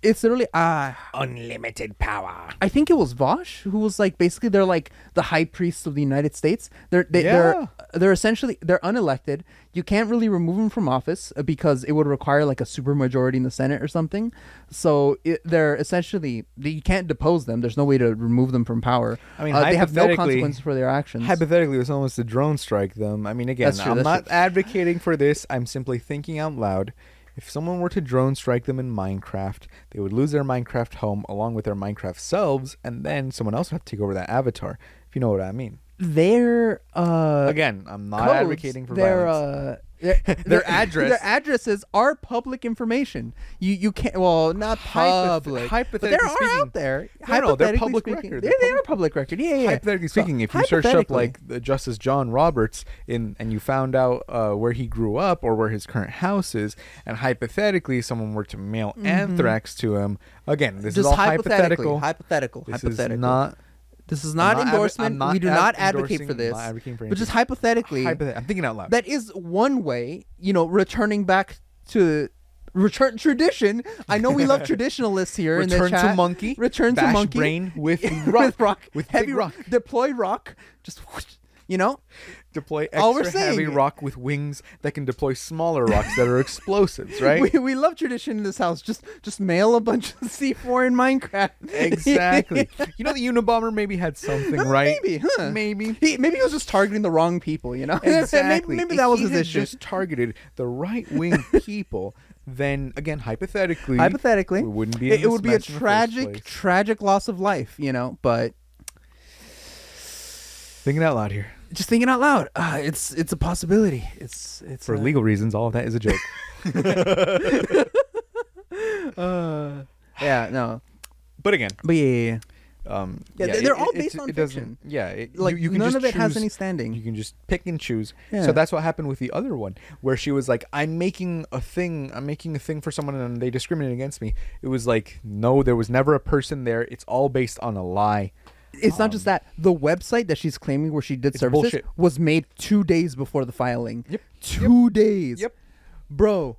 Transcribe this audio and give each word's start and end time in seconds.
It's 0.02 0.24
literally 0.24 0.48
ah. 0.54 0.98
Unlimited 1.14 2.00
power. 2.00 2.50
I 2.62 2.70
think 2.70 2.90
it 2.90 2.98
was 2.98 3.14
Vaush 3.14 3.62
who 3.64 3.80
was 3.80 4.00
like 4.00 4.18
basically 4.18 4.50
they're 4.50 4.66
like 4.66 4.92
the 5.14 5.24
high 5.24 5.46
priests 5.46 5.86
of 5.86 5.96
the 5.96 6.02
United 6.02 6.36
States. 6.36 6.70
They're 6.90 7.06
they, 7.10 7.24
Yeah. 7.26 7.34
they're 7.34 7.70
they're 7.94 8.12
essentially 8.12 8.58
they're 8.62 8.80
unelected. 8.84 9.42
You 9.74 9.84
can't 9.84 10.10
really 10.10 10.30
remove 10.30 10.58
them 10.58 10.70
from 10.70 10.88
office 10.88 11.34
uh, 11.36 11.44
because 11.44 11.84
it 11.84 11.92
would 11.92 12.08
require 12.08 12.46
like 12.46 12.62
a 12.62 12.64
supermajority 12.64 13.36
in 13.36 13.44
the 13.44 13.52
Senate 13.52 13.82
or 13.82 13.88
something. 13.90 14.32
So 14.70 15.18
it, 15.26 15.42
they're 15.44 15.76
essentially 15.76 16.46
you 16.58 16.82
can't 16.82 17.08
depose 17.08 17.46
them. 17.46 17.62
There's 17.62 17.78
no 17.78 17.86
way 17.86 17.98
to 17.98 18.16
remove 18.16 18.54
them 18.54 18.64
from 18.64 18.82
power. 18.82 19.20
I 19.38 19.44
mean, 19.44 19.56
uh, 19.56 19.66
they 19.66 19.76
have 19.76 19.94
no 19.94 20.16
consequences 20.16 20.62
for 20.62 20.74
their 20.74 20.88
actions. 20.88 21.26
Hypothetically, 21.26 21.84
someone 21.84 22.04
was 22.04 22.16
to 22.16 22.24
drone 22.24 22.58
strike 22.58 22.96
them, 22.96 23.28
I 23.28 23.34
mean, 23.34 23.50
again, 23.50 23.74
true, 23.74 23.92
I'm 23.92 24.04
not 24.04 24.26
true. 24.26 24.32
advocating 24.34 25.00
for 25.00 25.18
this. 25.18 25.46
I'm 25.50 25.66
simply 25.66 26.00
thinking 26.00 26.40
out 26.40 26.54
loud. 26.54 26.94
If 27.36 27.50
someone 27.50 27.80
were 27.80 27.90
to 27.90 28.02
drone 28.02 28.36
strike 28.36 28.66
them 28.66 28.80
in 28.80 28.96
Minecraft, 28.96 29.64
they 29.92 30.00
would 30.00 30.14
lose 30.14 30.32
their 30.32 30.44
Minecraft 30.44 30.96
home 30.96 31.26
along 31.28 31.54
with 31.54 31.66
their 31.66 31.76
Minecraft 31.76 32.18
selves, 32.18 32.78
and 32.84 33.04
then 33.04 33.32
someone 33.32 33.54
else 33.54 33.72
would 33.72 33.76
have 33.76 33.86
to 33.86 33.96
take 33.96 34.02
over 34.02 34.14
that 34.14 34.30
avatar. 34.30 34.80
If 35.10 35.16
you 35.16 35.20
know 35.20 35.30
what 35.30 35.42
I 35.42 35.52
mean. 35.52 35.80
their 35.98 36.82
uh, 36.94 37.48
Again, 37.48 37.86
I'm 37.88 38.10
not 38.10 38.28
codes, 38.28 38.40
advocating 38.42 38.86
for 38.86 38.96
their 38.96 39.26
violence. 39.26 39.80
uh 39.80 39.82
their, 40.26 40.36
Their 40.46 40.70
address- 40.70 41.10
their 41.10 41.20
addresses 41.22 41.84
are 41.94 42.16
public 42.16 42.64
information. 42.66 43.34
You 43.60 43.74
you 43.74 43.92
can't 43.92 44.18
well 44.18 44.54
not 44.54 44.78
Hypoth- 44.80 45.44
public, 45.44 45.92
but 45.92 46.02
there 46.02 46.14
are 46.24 46.30
speaking- 46.30 46.48
out 46.62 46.74
there. 46.74 47.10
No, 47.28 47.40
no, 47.40 47.56
they're 47.56 47.76
public 47.78 48.04
speaking, 48.06 48.30
record. 48.32 48.44
They, 48.44 48.48
They're 48.50 48.58
they 48.62 48.68
public- 48.68 48.80
are 48.80 48.84
public 48.84 49.16
record. 49.16 49.40
Yeah, 49.40 49.56
yeah. 49.56 49.70
Hypothetically 49.72 50.08
So, 50.08 50.22
speaking, 50.22 50.40
if 50.42 50.54
you 50.54 50.64
searched 50.66 50.86
up 50.88 51.10
like 51.10 51.48
the 51.48 51.60
Justice 51.60 51.98
John 51.98 52.30
Roberts 52.32 52.86
in 53.08 53.36
and 53.40 53.52
you 53.52 53.60
found 53.60 53.96
out 53.96 54.24
uh, 54.30 54.52
where 54.52 54.72
he 54.74 54.88
grew 54.88 55.18
up 55.18 55.44
or 55.44 55.56
where 55.56 55.70
his 55.70 55.86
current 55.86 56.12
house 56.12 56.56
is, 56.56 56.76
and 57.06 57.18
hypothetically 57.18 58.02
someone 58.02 58.34
were 58.34 58.44
to 58.46 58.58
mail 58.58 58.94
anthrax 59.04 59.76
to 59.76 59.96
him, 59.98 60.18
again, 60.48 60.82
this 60.82 60.94
Mm-hmm. 60.94 60.96
just 60.96 60.98
is 61.00 61.06
all 61.06 61.16
hypothetical. 61.16 62.00
hypothetical, 62.00 62.62
This 62.68 62.82
hypothetical. 62.82 63.16
is 63.16 63.20
not. 63.20 63.58
This 64.08 64.24
is 64.24 64.36
not 64.36 64.58
not 64.58 64.68
endorsement. 64.68 65.18
Not 65.18 65.34
we 65.34 65.40
do 65.40 65.48
not 65.48 65.76
advocate 65.78 66.26
for 66.28 66.34
this. 66.34 66.52
for 66.54 67.08
but 67.08 67.18
just 67.18 67.32
hypothetically, 67.32 68.04
Hypothet- 68.04 68.38
I'm 68.38 68.46
thinking 68.46 68.66
out 68.66 68.76
loud. 68.76 68.92
that 68.92 69.08
is 69.08 69.32
one 69.34 69.84
way. 69.84 70.26
You 70.38 70.54
know, 70.54 70.66
returning 70.66 71.26
back 71.26 71.60
to. 71.90 72.30
Return 72.74 73.16
tradition. 73.26 73.84
I 74.10 74.18
know 74.18 74.32
we 74.32 74.46
love 74.46 74.64
traditionalists 74.68 75.38
here 75.38 75.62
in 75.62 75.70
the 75.70 75.80
Return 75.80 76.10
to 76.10 76.14
monkey, 76.14 76.56
Return 76.58 76.94
to 76.96 77.08
monkey. 77.08 77.40
brain 77.40 77.72
with 77.74 78.02
with 78.04 78.28
rock, 78.28 78.60
rock, 78.60 78.80
with 78.94 79.10
heavy 79.12 79.32
rock. 79.32 79.54
Deploy 79.70 80.12
rock. 80.12 80.58
Just 80.84 81.00
you 81.68 81.78
know. 81.78 82.02
Deploy 82.56 82.88
All 82.94 83.14
we're 83.14 83.22
extra 83.22 83.40
heavy 83.42 83.66
rock 83.66 84.02
with 84.02 84.18
wings 84.18 84.64
that 84.82 84.94
can 84.94 85.06
deploy 85.06 85.34
smaller 85.34 85.86
rocks 85.86 86.16
that 86.16 86.28
are 86.28 86.40
explosives, 86.40 87.22
right? 87.22 87.36
We, 87.46 87.60
we 87.60 87.76
love 87.76 87.96
tradition 87.96 88.38
in 88.38 88.44
this 88.44 88.58
house. 88.58 88.82
Just 88.82 89.04
just 89.22 89.40
mail 89.40 89.76
a 89.76 89.82
bunch 89.82 90.14
of 90.14 90.20
C4 90.22 90.88
in 90.88 90.96
Minecraft. 90.96 91.52
exactly. 91.74 92.70
you 92.98 93.06
know, 93.06 93.14
the 93.14 93.28
Unabomber 93.28 93.72
maybe 93.72 93.98
had 93.98 94.18
something 94.18 94.56
right. 94.56 94.98
Maybe, 95.04 95.18
huh? 95.24 95.52
Maybe. 95.52 95.94
He, 96.00 96.18
maybe 96.18 96.38
he 96.38 96.42
was 96.42 96.54
just 96.54 96.70
targeting 96.70 97.02
the 97.04 97.12
wrong 97.12 97.40
people. 97.40 97.76
You 97.76 97.86
know. 97.86 98.00
Exactly. 98.02 98.76
maybe, 98.76 98.84
maybe 98.84 98.96
If 98.96 98.98
that 98.98 99.08
was 99.08 99.20
he 99.20 99.26
his 99.26 99.32
had 99.34 99.42
issue. 99.42 99.60
Just 99.60 99.80
targeted 99.82 100.34
the 100.56 100.66
right 100.66 101.10
wing 101.12 101.44
people. 101.64 102.16
Then 102.48 102.94
again, 102.96 103.20
hypothetically, 103.20 103.98
Hypothetically, 103.98 104.62
we 104.62 104.70
wouldn't 104.70 105.00
be. 105.00 105.10
it, 105.10 105.16
it 105.16 105.22
this 105.24 105.30
would 105.30 105.42
be 105.42 105.50
a 105.50 105.54
mess 105.54 105.68
in 105.68 105.74
the 105.74 105.80
first 105.80 105.80
tragic, 105.80 106.32
place. 106.34 106.44
tragic 106.46 107.02
loss 107.02 107.28
of 107.28 107.40
life. 107.40 107.76
You 107.78 107.92
know, 107.92 108.18
but 108.22 108.54
Thinking 110.86 111.02
out 111.02 111.16
loud 111.16 111.32
here. 111.32 111.55
Just 111.76 111.90
thinking 111.90 112.10
out 112.10 112.20
loud, 112.20 112.50
uh, 112.56 112.80
it's 112.82 113.12
it's 113.14 113.32
a 113.32 113.38
possibility. 113.38 114.08
It's 114.18 114.62
it's 114.66 114.86
For 114.86 114.96
uh, 114.96 115.00
legal 115.00 115.22
reasons, 115.24 115.54
all 115.54 115.68
of 115.68 115.74
that 115.74 115.86
is 115.86 115.94
a 115.96 116.00
joke. 116.00 116.20
Uh, 119.18 119.84
yeah, 120.22 120.50
no, 120.52 120.82
but 121.42 121.54
again, 121.54 121.70
but 121.84 121.96
yeah, 121.96 122.04
yeah, 122.06 122.40
yeah. 122.86 122.92
um, 123.02 123.22
Yeah, 123.38 123.46
yeah, 123.46 123.54
they're- 123.62 123.74
it- 123.74 123.80
all 123.80 123.94
based 123.94 124.20
on 124.20 124.30
it 124.30 124.36
doesn't- 124.36 124.56
fiction. 124.56 124.78
Yeah, 124.86 125.08
it, 125.10 125.38
like 125.38 125.54
you, 125.56 125.62
you 125.64 125.70
can 125.70 125.80
none 125.80 125.88
just 125.94 125.98
of 125.98 126.06
it 126.06 126.14
has 126.16 126.36
any 126.36 126.50
standing. 126.50 126.94
You 126.94 127.02
can 127.02 127.16
just 127.16 127.36
pick 127.48 127.66
and 127.68 127.80
choose. 127.80 128.14
Yeah. 128.32 128.44
So 128.46 128.52
that's 128.52 128.72
what 128.72 128.84
happened 128.84 129.08
with 129.08 129.20
the 129.20 129.32
other 129.32 129.56
one, 129.56 129.78
where 130.02 130.18
she 130.18 130.32
was 130.32 130.50
like, 130.50 130.66
"I'm 130.74 130.98
making 130.98 131.46
a 131.52 131.62
thing. 131.62 132.12
I'm 132.14 132.26
making 132.26 132.56
a 132.56 132.60
thing 132.60 132.82
for 132.82 132.92
someone, 132.92 133.16
and 133.16 133.42
they 133.42 133.50
discriminate 133.50 133.94
against 133.94 134.20
me." 134.22 134.34
It 134.62 134.68
was 134.68 134.86
like, 134.88 135.20
no, 135.24 135.64
there 135.64 135.76
was 135.76 135.90
never 135.90 136.14
a 136.16 136.20
person 136.20 136.64
there. 136.66 136.82
It's 136.84 137.06
all 137.06 137.30
based 137.30 137.60
on 137.60 137.78
a 137.78 137.84
lie. 137.86 138.32
It's 138.82 139.00
not 139.00 139.12
just 139.12 139.26
that. 139.26 139.46
The 139.58 139.74
website 139.74 140.28
that 140.28 140.38
she's 140.38 140.58
claiming 140.58 140.92
where 140.92 141.02
she 141.02 141.16
did 141.16 141.36
Um, 141.36 141.40
services 141.40 141.62
bullshit. 141.62 141.86
was 141.98 142.20
made 142.20 142.46
two 142.58 142.84
days 142.84 143.16
before 143.16 143.46
the 143.46 143.52
filing. 143.52 144.06
Yep. 144.10 144.22
Two 144.42 144.90
days. 144.90 145.42
Yep. 145.42 145.56
Bro, 146.10 146.58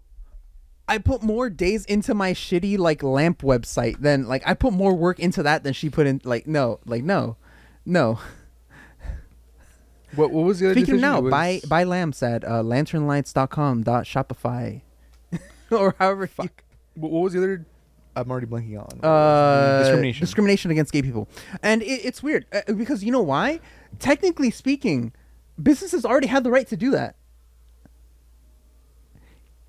I 0.88 0.98
put 0.98 1.22
more 1.22 1.50
days 1.50 1.84
into 1.86 2.14
my 2.14 2.32
shitty 2.32 2.78
like 2.78 3.02
lamp 3.02 3.42
website 3.42 3.98
than 4.00 4.26
like 4.26 4.42
I 4.46 4.54
put 4.54 4.72
more 4.72 4.94
work 4.94 5.18
into 5.20 5.42
that 5.42 5.62
than 5.64 5.72
she 5.72 5.90
put 5.90 6.06
in. 6.06 6.20
Like 6.24 6.46
no, 6.46 6.80
like 6.86 7.02
no, 7.04 7.36
no. 7.84 8.18
What, 10.14 10.30
what 10.30 10.44
was 10.46 10.60
the 10.60 10.70
other 10.70 10.80
Speaking 10.80 11.00
now, 11.00 11.20
was- 11.20 11.30
buy 11.30 11.60
buy 11.68 11.84
lamps 11.84 12.22
at 12.22 12.42
uh, 12.44 12.62
lanternlights.com 12.62 13.82
dot 13.82 14.04
shopify, 14.04 14.80
or 15.70 15.94
however. 15.98 16.26
Fuck. 16.26 16.62
What 16.94 17.10
what 17.12 17.20
was 17.24 17.32
the 17.34 17.40
other? 17.40 17.66
I'm 18.16 18.30
already 18.30 18.46
blanking 18.46 18.78
on. 18.78 19.04
uh, 19.04 19.80
discrimination. 19.80 20.20
discrimination 20.24 20.70
against 20.70 20.92
gay 20.92 21.02
people, 21.02 21.28
and 21.62 21.82
it, 21.82 21.86
it's 22.04 22.22
weird 22.22 22.46
uh, 22.52 22.72
because 22.72 23.04
you 23.04 23.12
know 23.12 23.20
why? 23.22 23.60
Technically 23.98 24.50
speaking, 24.50 25.12
businesses 25.62 26.04
already 26.04 26.26
had 26.26 26.42
the 26.42 26.50
right 26.50 26.66
to 26.68 26.76
do 26.76 26.90
that. 26.92 27.16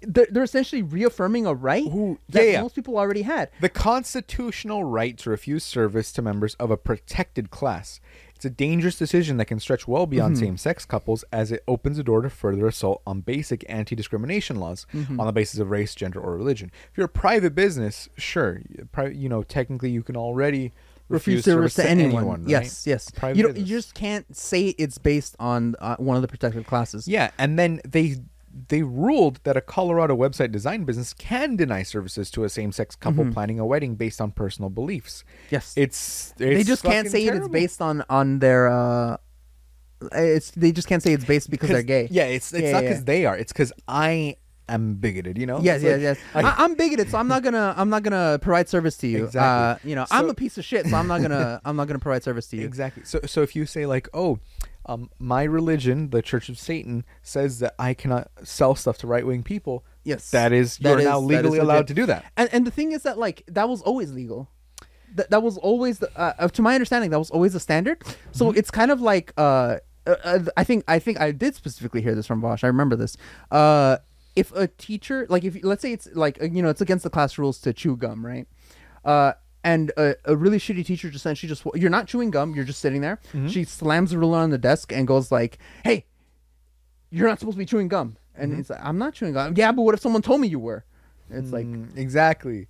They're, 0.01 0.27
they're 0.29 0.43
essentially 0.43 0.83
reaffirming 0.83 1.47
a 1.47 1.53
right 1.55 1.87
Ooh, 1.87 2.19
that 2.29 2.45
yeah, 2.45 2.51
yeah. 2.51 2.61
most 2.61 2.75
people 2.75 2.97
already 2.97 3.23
had. 3.23 3.49
The 3.61 3.69
constitutional 3.69 4.83
right 4.83 5.17
to 5.17 5.29
refuse 5.31 5.63
service 5.63 6.11
to 6.13 6.21
members 6.21 6.53
of 6.55 6.69
a 6.69 6.77
protected 6.77 7.49
class. 7.49 7.99
It's 8.37 8.45
a 8.45 8.49
dangerous 8.51 8.97
decision 8.97 9.37
that 9.37 9.45
can 9.45 9.59
stretch 9.59 9.87
well 9.87 10.05
beyond 10.05 10.35
Mm-hmm. 10.35 10.45
same 10.45 10.57
sex 10.57 10.85
couples 10.85 11.25
as 11.33 11.51
it 11.51 11.63
opens 11.67 11.97
the 11.97 12.03
door 12.03 12.21
to 12.21 12.29
further 12.29 12.67
assault 12.67 13.01
on 13.07 13.21
basic 13.21 13.65
anti 13.67 13.95
discrimination 13.95 14.57
laws 14.57 14.85
Mm-hmm. 14.93 15.19
on 15.19 15.25
the 15.25 15.33
basis 15.33 15.59
of 15.59 15.71
race, 15.71 15.95
gender, 15.95 16.19
or 16.19 16.37
religion. 16.37 16.71
If 16.91 16.97
you're 16.97 17.07
a 17.07 17.09
private 17.09 17.55
business, 17.55 18.09
sure, 18.15 18.61
pri- 18.91 19.09
you 19.09 19.27
know, 19.27 19.41
technically 19.43 19.89
you 19.89 20.03
can 20.03 20.15
already 20.15 20.71
refuse 21.09 21.45
service 21.45 21.73
to, 21.75 21.89
anyone. 21.89 22.27
right? 22.27 22.49
Yes, 22.49 22.85
yes. 22.85 23.09
Private 23.09 23.37
you 23.37 23.43
don't, 23.43 23.57
you 23.57 23.65
just 23.65 23.93
can't 23.95 24.35
say 24.35 24.67
it's 24.77 24.97
based 24.97 25.35
on 25.39 25.75
uh, 25.79 25.95
one 25.97 26.15
of 26.15 26.21
the 26.21 26.27
protected 26.27 26.67
classes. 26.67 27.07
Yeah, 27.07 27.31
and 27.39 27.57
then 27.57 27.81
they 27.87 28.17
they 28.69 28.83
ruled 28.83 29.39
that 29.43 29.55
a 29.57 29.61
Colorado 29.61 30.15
website 30.15 30.51
design 30.51 30.83
business 30.83 31.13
can 31.13 31.55
deny 31.55 31.83
services 31.83 32.29
to 32.31 32.43
a 32.43 32.49
same-sex 32.49 32.95
couple 32.95 33.31
planning 33.31 33.59
a 33.59 33.65
wedding 33.65 33.95
based 33.95 34.19
on 34.21 34.31
personal 34.31 34.69
beliefs. 34.69 35.23
Mm-hmm. 35.23 35.55
Yes. 35.55 35.73
It's, 35.75 36.33
they 36.37 36.63
just 36.63 36.83
can't 36.83 37.09
say 37.09 37.25
it 37.25 37.35
it's 37.35 37.47
based 37.47 37.81
on 37.81 38.03
on 38.09 38.39
their. 38.39 38.67
uh 38.67 39.17
It's 40.11 40.51
they 40.51 40.71
just 40.71 40.87
can't 40.87 41.01
say 41.01 41.13
it's 41.13 41.25
based 41.25 41.49
because 41.49 41.69
they're 41.69 41.83
gay. 41.83 42.07
Yeah, 42.11 42.25
it's 42.25 42.53
it's 42.53 42.63
Yeah, 42.63 42.71
not 42.71 42.83
yeah. 42.83 42.89
because 42.89 43.03
they 43.05 43.25
are. 43.25 43.37
It's 43.37 43.51
because 43.51 43.73
I 43.87 44.37
am 44.69 44.95
bigoted. 44.95 45.37
You 45.37 45.45
know. 45.45 45.59
Yes, 45.61 45.81
yes, 45.81 46.01
yes. 46.01 46.17
I- 46.35 46.55
I'm 46.63 46.75
bigoted, 46.75 47.09
so 47.09 47.17
I'm 47.17 47.27
not 47.27 47.43
gonna. 47.43 47.73
I'm 47.77 47.89
not 47.89 48.03
gonna 48.03 48.39
provide 48.41 48.69
service 48.69 48.97
to 48.97 49.07
you. 49.07 49.25
Exactly. 49.25 49.87
Uh, 49.87 49.89
you 49.89 49.95
know, 49.95 50.05
I'm 50.11 50.29
a 50.29 50.33
piece 50.33 50.57
of 50.57 50.65
shit, 50.65 50.85
so 50.87 50.95
I'm 50.95 51.07
not 51.07 51.21
gonna. 51.21 51.61
I'm 51.65 51.75
not 51.75 51.87
gonna 51.87 51.99
provide 51.99 52.23
service 52.23 52.47
to 52.47 52.57
you. 52.57 52.65
Exactly. 52.65 53.03
So 53.05 53.19
so 53.25 53.41
if 53.41 53.55
you 53.55 53.65
say 53.65 53.85
like, 53.85 54.07
oh, 54.13 54.39
um, 54.85 55.09
my 55.19 55.43
religion, 55.43 56.09
the 56.11 56.21
Church 56.21 56.47
of 56.49 56.57
Satan, 56.57 57.03
says 57.21 57.59
that 57.59 57.75
I 57.77 57.93
cannot 57.93 58.29
sell 58.43 58.73
stuff 58.75 58.97
to 58.99 59.07
right 59.07 59.25
wing 59.25 59.43
people. 59.43 59.83
Yes, 60.03 60.31
That 60.31 60.53
is, 60.53 60.79
you're 60.79 61.01
now 61.01 61.19
legally 61.19 61.59
allowed 61.59 61.79
legit. 61.79 61.87
to 61.87 61.93
do 61.93 62.05
that. 62.05 62.23
And 62.37 62.49
and 62.53 62.65
the 62.65 62.71
thing 62.71 62.93
is 62.93 63.03
that 63.03 63.17
like 63.17 63.43
that 63.47 63.67
was 63.67 63.81
always 63.81 64.11
legal. 64.13 64.49
That 65.15 65.29
that 65.31 65.43
was 65.43 65.57
always 65.57 65.99
the 65.99 66.09
uh, 66.17 66.33
uh, 66.39 66.47
to 66.49 66.61
my 66.61 66.73
understanding 66.75 67.09
that 67.11 67.19
was 67.19 67.29
always 67.31 67.53
the 67.53 67.59
standard. 67.59 68.03
So 68.31 68.45
Mm-hmm. 68.49 68.59
it's 68.59 68.71
kind 68.71 68.91
of 68.91 69.01
like 69.01 69.33
uh, 69.37 69.77
uh, 70.05 70.15
uh, 70.23 70.39
I 70.55 70.63
think 70.63 70.85
I 70.87 70.99
think 70.99 71.19
I 71.19 71.31
did 71.31 71.55
specifically 71.55 72.01
hear 72.01 72.15
this 72.15 72.25
from 72.27 72.41
Vaush. 72.41 72.63
I 72.63 72.67
remember 72.67 72.95
this. 72.95 73.17
Uh, 73.51 73.97
if 74.37 74.53
a 74.55 74.67
teacher 74.67 75.25
like 75.29 75.43
if 75.43 75.57
let's 75.63 75.81
say 75.81 75.91
it's 75.91 76.07
like 76.13 76.37
you 76.41 76.61
know 76.61 76.69
it's 76.69 76.79
against 76.81 77.03
the 77.03 77.09
class 77.09 77.37
rules 77.37 77.59
to 77.61 77.73
chew 77.73 77.95
gum, 77.97 78.25
right? 78.25 78.47
Uh, 79.03 79.33
and 79.63 79.91
a, 79.97 80.15
a 80.25 80.35
really 80.35 80.59
shitty 80.59 80.85
teacher 80.85 81.09
just 81.09 81.23
essentially 81.23 81.49
just 81.49 81.63
you're 81.75 81.89
not 81.89 82.07
chewing 82.07 82.29
gum, 82.31 82.53
you're 82.55 82.63
just 82.63 82.79
sitting 82.79 83.01
there. 83.01 83.19
Mm-hmm. 83.33 83.47
She 83.47 83.63
slams 83.63 84.11
the 84.11 84.17
ruler 84.19 84.37
on 84.39 84.51
the 84.51 84.57
desk 84.57 84.93
and 84.93 85.07
goes 85.07 85.31
like, 85.31 85.57
"Hey, 85.83 86.05
you're 87.09 87.27
not 87.27 87.39
supposed 87.39 87.55
to 87.55 87.59
be 87.59 87.65
chewing 87.65 87.87
gum, 87.87 88.17
and 88.35 88.53
Mhm. 88.53 88.59
it's 88.59 88.69
like 88.69 88.79
I'm 88.83 88.97
not 88.97 89.13
chewing 89.13 89.33
gum. 89.33 89.53
Yeah, 89.57 89.71
but 89.71 89.81
what 89.81 89.93
if 89.95 89.99
someone 90.01 90.21
told 90.21 90.41
me 90.41 90.47
you 90.47 90.59
were? 90.59 90.85
It's 91.29 91.51
like 91.51 91.65
Mm, 91.65 91.97
exactly. 91.97 92.67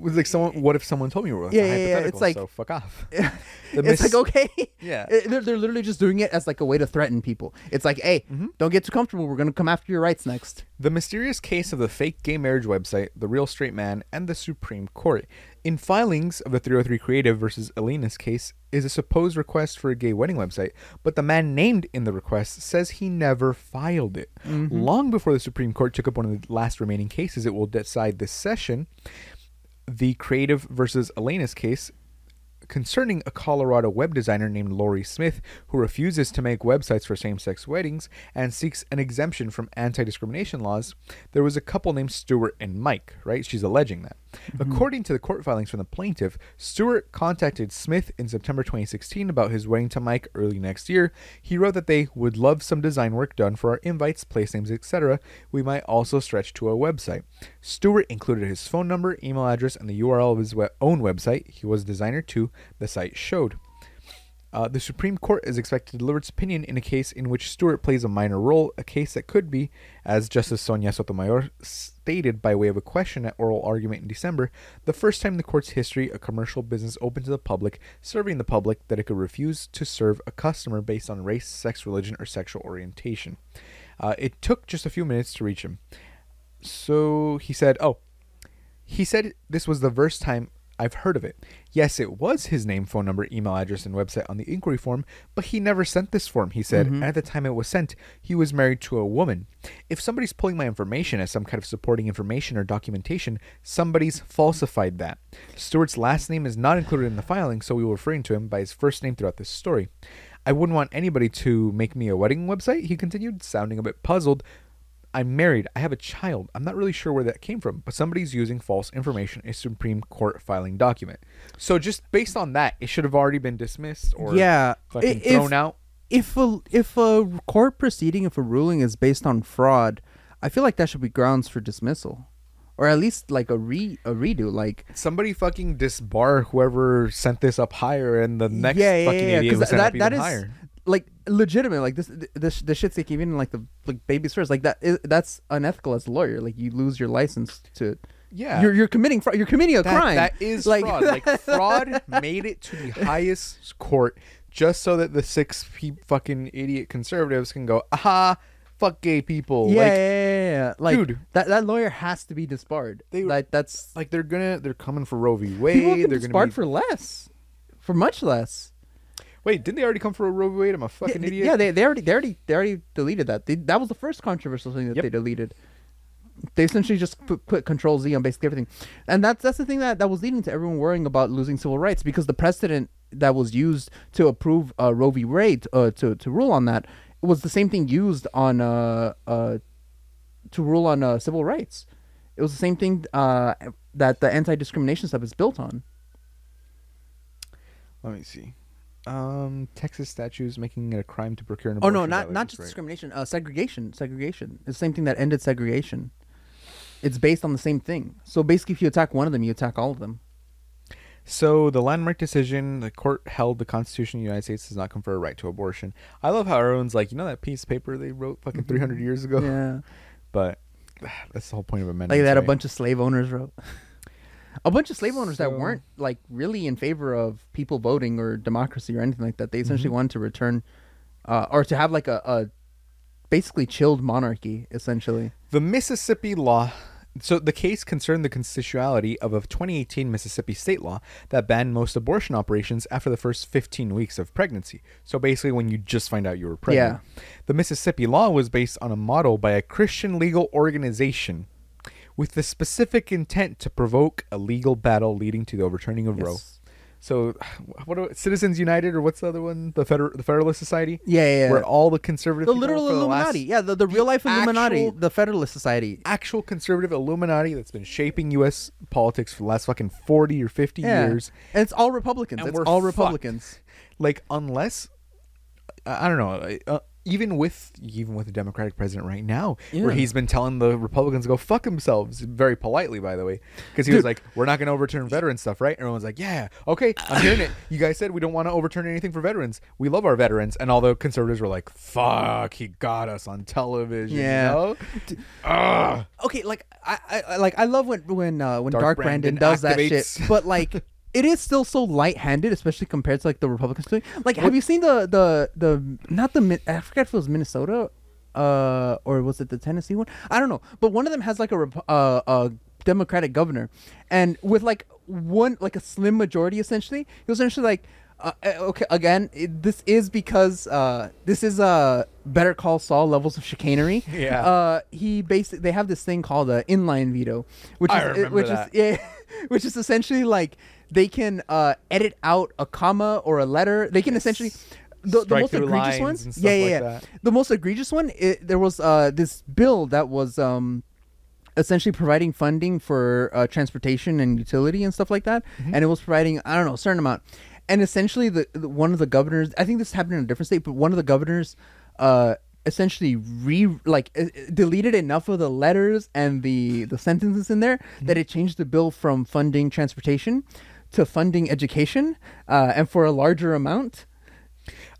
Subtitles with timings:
[0.00, 0.62] Was like someone.
[0.62, 1.52] What if someone told me were?
[1.52, 3.06] Yeah, a yeah, yeah, it's like- so fuck off.
[3.12, 3.30] it's
[3.72, 4.48] mis- like okay.
[4.80, 5.06] Yeah.
[5.10, 7.54] It- they're, they're literally just doing it as like a way to threaten people.
[7.70, 8.48] It's like, hey, Mhm.
[8.58, 9.26] don't get too comfortable.
[9.26, 10.64] We're gonna come after your rights next.
[10.80, 14.34] The mysterious case of the fake gay marriage website, The Real Straight Man, and the
[14.34, 15.26] Supreme Court.
[15.64, 19.94] In filings of the 303 Creative versus Elenis case is a supposed request for a
[19.94, 20.70] gay wedding website,
[21.04, 24.30] but the man named in the request says he never filed it.
[24.44, 27.66] Long before the Supreme Court took up one of the last remaining cases it will
[27.66, 28.88] decide this session,
[29.90, 31.90] the Creative versus Elenis case
[32.68, 37.38] concerning a Colorado web designer named Lorie Smith who refuses to make websites for same
[37.38, 40.94] sex weddings and seeks an exemption from anti discrimination laws,
[41.32, 43.44] there was a couple named Stewart and Mike, right?
[43.44, 44.16] She's alleging that.
[44.32, 44.62] Mm-hmm.
[44.62, 49.50] According to the court filings from the plaintiff, Stewart contacted Smith in September 2016 about
[49.50, 51.12] his wedding to Mike early next year.
[51.40, 54.70] He wrote that they would love some design work done for our invites, place names,
[54.70, 55.20] etc.
[55.50, 57.24] We might also stretch to a website.
[57.60, 61.48] Stewart included his phone number, email address, and the URL of his own website.
[61.48, 63.58] He was a designer too, the site showed.
[64.52, 67.50] Uh, the Supreme Court is expected to deliver its opinion in a case in which
[67.50, 69.70] Stewart plays a minor role, a case that could be,
[70.04, 74.50] as Justice Sonia Sotomayor stated by way of a question at oral argument in December,
[74.84, 78.36] the first time in the court's history a commercial business open to the public, serving
[78.36, 82.14] the public that it could refuse to serve a customer based on race, sex, religion,
[82.18, 83.38] or sexual orientation.
[83.98, 85.78] Uh, it took just a few minutes to reach him.
[86.60, 87.98] So he said, Oh,
[88.84, 90.50] he said this was the first time
[90.82, 91.36] I've heard of it.
[91.70, 95.04] Yes, it was his name, phone number, email address, and website on the inquiry form,
[95.36, 96.86] but he never sent this form, he said.
[96.88, 99.46] And at the time it was sent, he was married to a woman.
[99.88, 104.98] If somebody's pulling my information as some kind of supporting information or documentation, somebody's falsified
[104.98, 105.18] that.
[105.54, 108.48] Stewart's last name is not included in the filing, so we will referring to him
[108.48, 109.88] by his first name throughout this story.
[110.44, 114.02] I wouldn't want anybody to make me a wedding website, he continued, sounding a bit
[114.02, 114.42] puzzled.
[115.14, 115.66] I'm married.
[115.76, 116.50] I have a child.
[116.54, 119.54] I'm not really sure where that came from, but somebody's using false information in a
[119.54, 121.20] Supreme Court filing document.
[121.58, 125.28] So just based on that, it should have already been dismissed or yeah, fucking i-
[125.30, 125.76] thrown out.
[126.08, 130.00] If a if a court proceeding, if a ruling is based on fraud,
[130.42, 132.28] I feel like that should be grounds for dismissal,
[132.76, 134.52] or at least like a re a redo.
[134.52, 139.20] Like Somebody fucking disbar whoever sent this up higher, and the next yeah, yeah, fucking
[139.22, 140.50] yeah, yeah, idiot send that even is higher.
[140.84, 141.80] Like legitimate.
[141.80, 144.50] Like this this the shit's like even like the like babies first.
[144.50, 146.40] Like that is, that's unethical as a lawyer.
[146.40, 147.98] Like you lose your license to.
[148.34, 148.62] Yeah.
[148.62, 149.36] you're you're committing fraud.
[149.36, 150.16] You're committing a That, crime.
[150.16, 151.02] that is Like- fraud.
[151.04, 154.16] Like fraud made it to the highest court
[154.50, 158.36] just so that the six pe- fucking idiot conservatives can go, aha,
[158.78, 159.68] fuck gay people.
[159.68, 160.74] Yeah, like, yeah, yeah, yeah.
[160.78, 161.18] Like dude.
[161.32, 163.02] that that lawyer has to be disbarred.
[163.10, 165.54] They- like that's like they're gonna, they're coming for Roe v.
[165.58, 165.82] Wade.
[165.84, 167.28] They're gonna disbarred be, for less,
[167.80, 168.71] for much less.
[169.44, 170.56] Wait, didn't they already come for a Roe v.
[170.56, 170.74] Wade?
[170.74, 171.46] I'm a fucking yeah, idiot.
[171.46, 173.46] Yeah, they, they already they already they already deleted that.
[173.46, 175.02] They, that was the first controversial thing that Yep.
[175.02, 175.54] they deleted.
[176.54, 178.66] They essentially just put, put Control Z on basically everything,
[179.06, 181.78] and that's that's the thing that, that was leading to everyone worrying about losing civil
[181.78, 185.24] rights because the precedent that was used to approve uh, Roe v.
[185.24, 186.86] Wade uh, to to rule on that
[187.20, 189.58] was the same thing used on uh, uh,
[190.50, 191.86] to rule on uh, civil rights.
[192.36, 193.54] It was the same thing uh,
[193.94, 195.82] that the anti discrimination stuff is built on.
[198.02, 198.54] Let me see.
[199.06, 201.96] Um, Texas statutes making it a crime to procure an abortion.
[201.96, 202.66] Oh no, not not just right.
[202.66, 203.12] discrimination.
[203.12, 203.92] Uh, segregation.
[203.92, 204.58] Segregation.
[204.60, 206.10] It's the same thing that ended segregation.
[207.02, 208.16] It's based on the same thing.
[208.22, 210.20] So basically, if you attack one of them, you attack all of them.
[211.24, 214.90] So the landmark decision, the court held the Constitution of the United States does not
[214.90, 215.94] confer a right to abortion.
[216.22, 218.98] I love how everyone's like, you know that piece of paper they wrote fucking 300
[218.98, 219.40] years ago?
[219.40, 219.80] Yeah,
[220.32, 220.58] But
[221.32, 222.18] that's the whole point of amendments.
[222.18, 222.38] like that.
[222.38, 223.52] A bunch of slave owners wrote.
[224.64, 228.36] a bunch of slave owners that weren't like really in favor of people voting or
[228.36, 229.52] democracy or anything like that.
[229.52, 229.94] They essentially Mhm.
[229.94, 230.62] wanted to return,
[231.26, 232.50] uh, or to have like a, a
[233.30, 234.66] basically chilled monarchy.
[234.70, 236.72] Essentially, The Mississippi law.
[237.20, 240.98] So the case concerned the constitutionality of a 2018 Mississippi state law
[241.28, 244.80] that banned most abortion operations after the first 15 weeks of pregnancy.
[245.04, 247.00] So basically, when you just find out you were pregnant.
[247.44, 251.48] The Mississippi law was based on a model by a Christian legal organization
[252.16, 256.32] with the specific intent to provoke a legal battle leading to the overturning of Roe.
[256.32, 256.58] Yes.
[257.00, 257.34] So,
[257.84, 259.72] what are, Citizens United or what's the other one?
[259.74, 261.38] The Feder- the Federalist Society, Yeah, yeah.
[261.46, 261.50] yeah.
[261.50, 263.40] where all the conservative the literal for the last- Illuminati.
[263.40, 266.00] yeah, the, the real life Illuminati, actual- the Federalist Society.
[266.04, 268.70] actual conservative Illuminati that's been shaping U.S.
[268.90, 271.08] politics for the last fucking forty or fifty Yeah.
[271.08, 271.32] years.
[271.52, 272.40] And it's all Republicans.
[272.40, 272.96] And it's we're all fucked.
[272.98, 273.58] Republicans.
[273.98, 274.88] Like, unless
[275.84, 279.90] I I don't know, uh, even with even with the Democratic president right now, where
[279.90, 283.40] he's been telling the Republicans to go fuck themselves, very politely, by the way,
[283.70, 286.48] because he was like, "We're not going to overturn veteran stuff, right?" Everyone's like, "Yeah,
[286.68, 287.50] okay, I'm hearing it.
[287.70, 289.60] You guys said we don't want to overturn anything for veterans.
[289.78, 293.44] We love our veterans." And all the conservatives were like, "Fuck, he got us on
[293.44, 294.74] television." Yeah.
[295.08, 296.06] you know?
[296.24, 299.36] Okay, like I, I like I love when when uh, when Dark Dark, Brandon Brandon,
[299.36, 300.84] does that shit, but like
[301.14, 304.02] it is still so light-handed, especially compared to like the Republicans doing.
[304.24, 307.90] Like, have you seen the the the not the I forget if it was Minnesota,
[308.34, 310.06] uh, or was it the Tennessee one?
[310.30, 312.52] I don't know, but one of them has like a uh, a
[312.84, 313.68] Democratic governor,
[314.10, 317.84] and with like one like a slim majority, essentially, he was essentially like.
[318.20, 323.08] Uh, uh, okay, again, it, this is because uh, this is uh, Better Call Saul
[323.08, 324.04] levels of chicanery.
[324.12, 324.46] Yeah.
[324.46, 327.44] Uh, he basically they have this thing called a inline veto,
[327.78, 328.68] which I is remember which that.
[328.68, 329.06] is yeah,
[329.48, 330.56] which is essentially like
[330.92, 333.88] they can uh, edit out a comma or a letter.
[333.90, 334.50] They can essentially
[335.02, 336.20] the, the most egregious ones.
[336.20, 337.08] stuff Yeah, yeah, like that.
[337.22, 338.12] The most egregious one.
[338.16, 340.82] It, there was uh, this bill that was um,
[341.56, 345.74] essentially providing funding for uh, transportation and utility and stuff like that, Mm-hmm.
[345.74, 347.22] and it was providing I don't know a certain amount,
[347.68, 350.46] and essentially the, the one of the governors I think this happened in a different
[350.46, 351.56] state, but one of the governors
[351.98, 357.58] uh essentially re like uh, deleted enough of the letters and the the sentences in
[357.60, 358.06] there Mm-hmm.
[358.06, 360.44] that it changed the bill from funding transportation
[360.92, 362.16] to funding education
[362.48, 364.06] uh, and for a larger amount.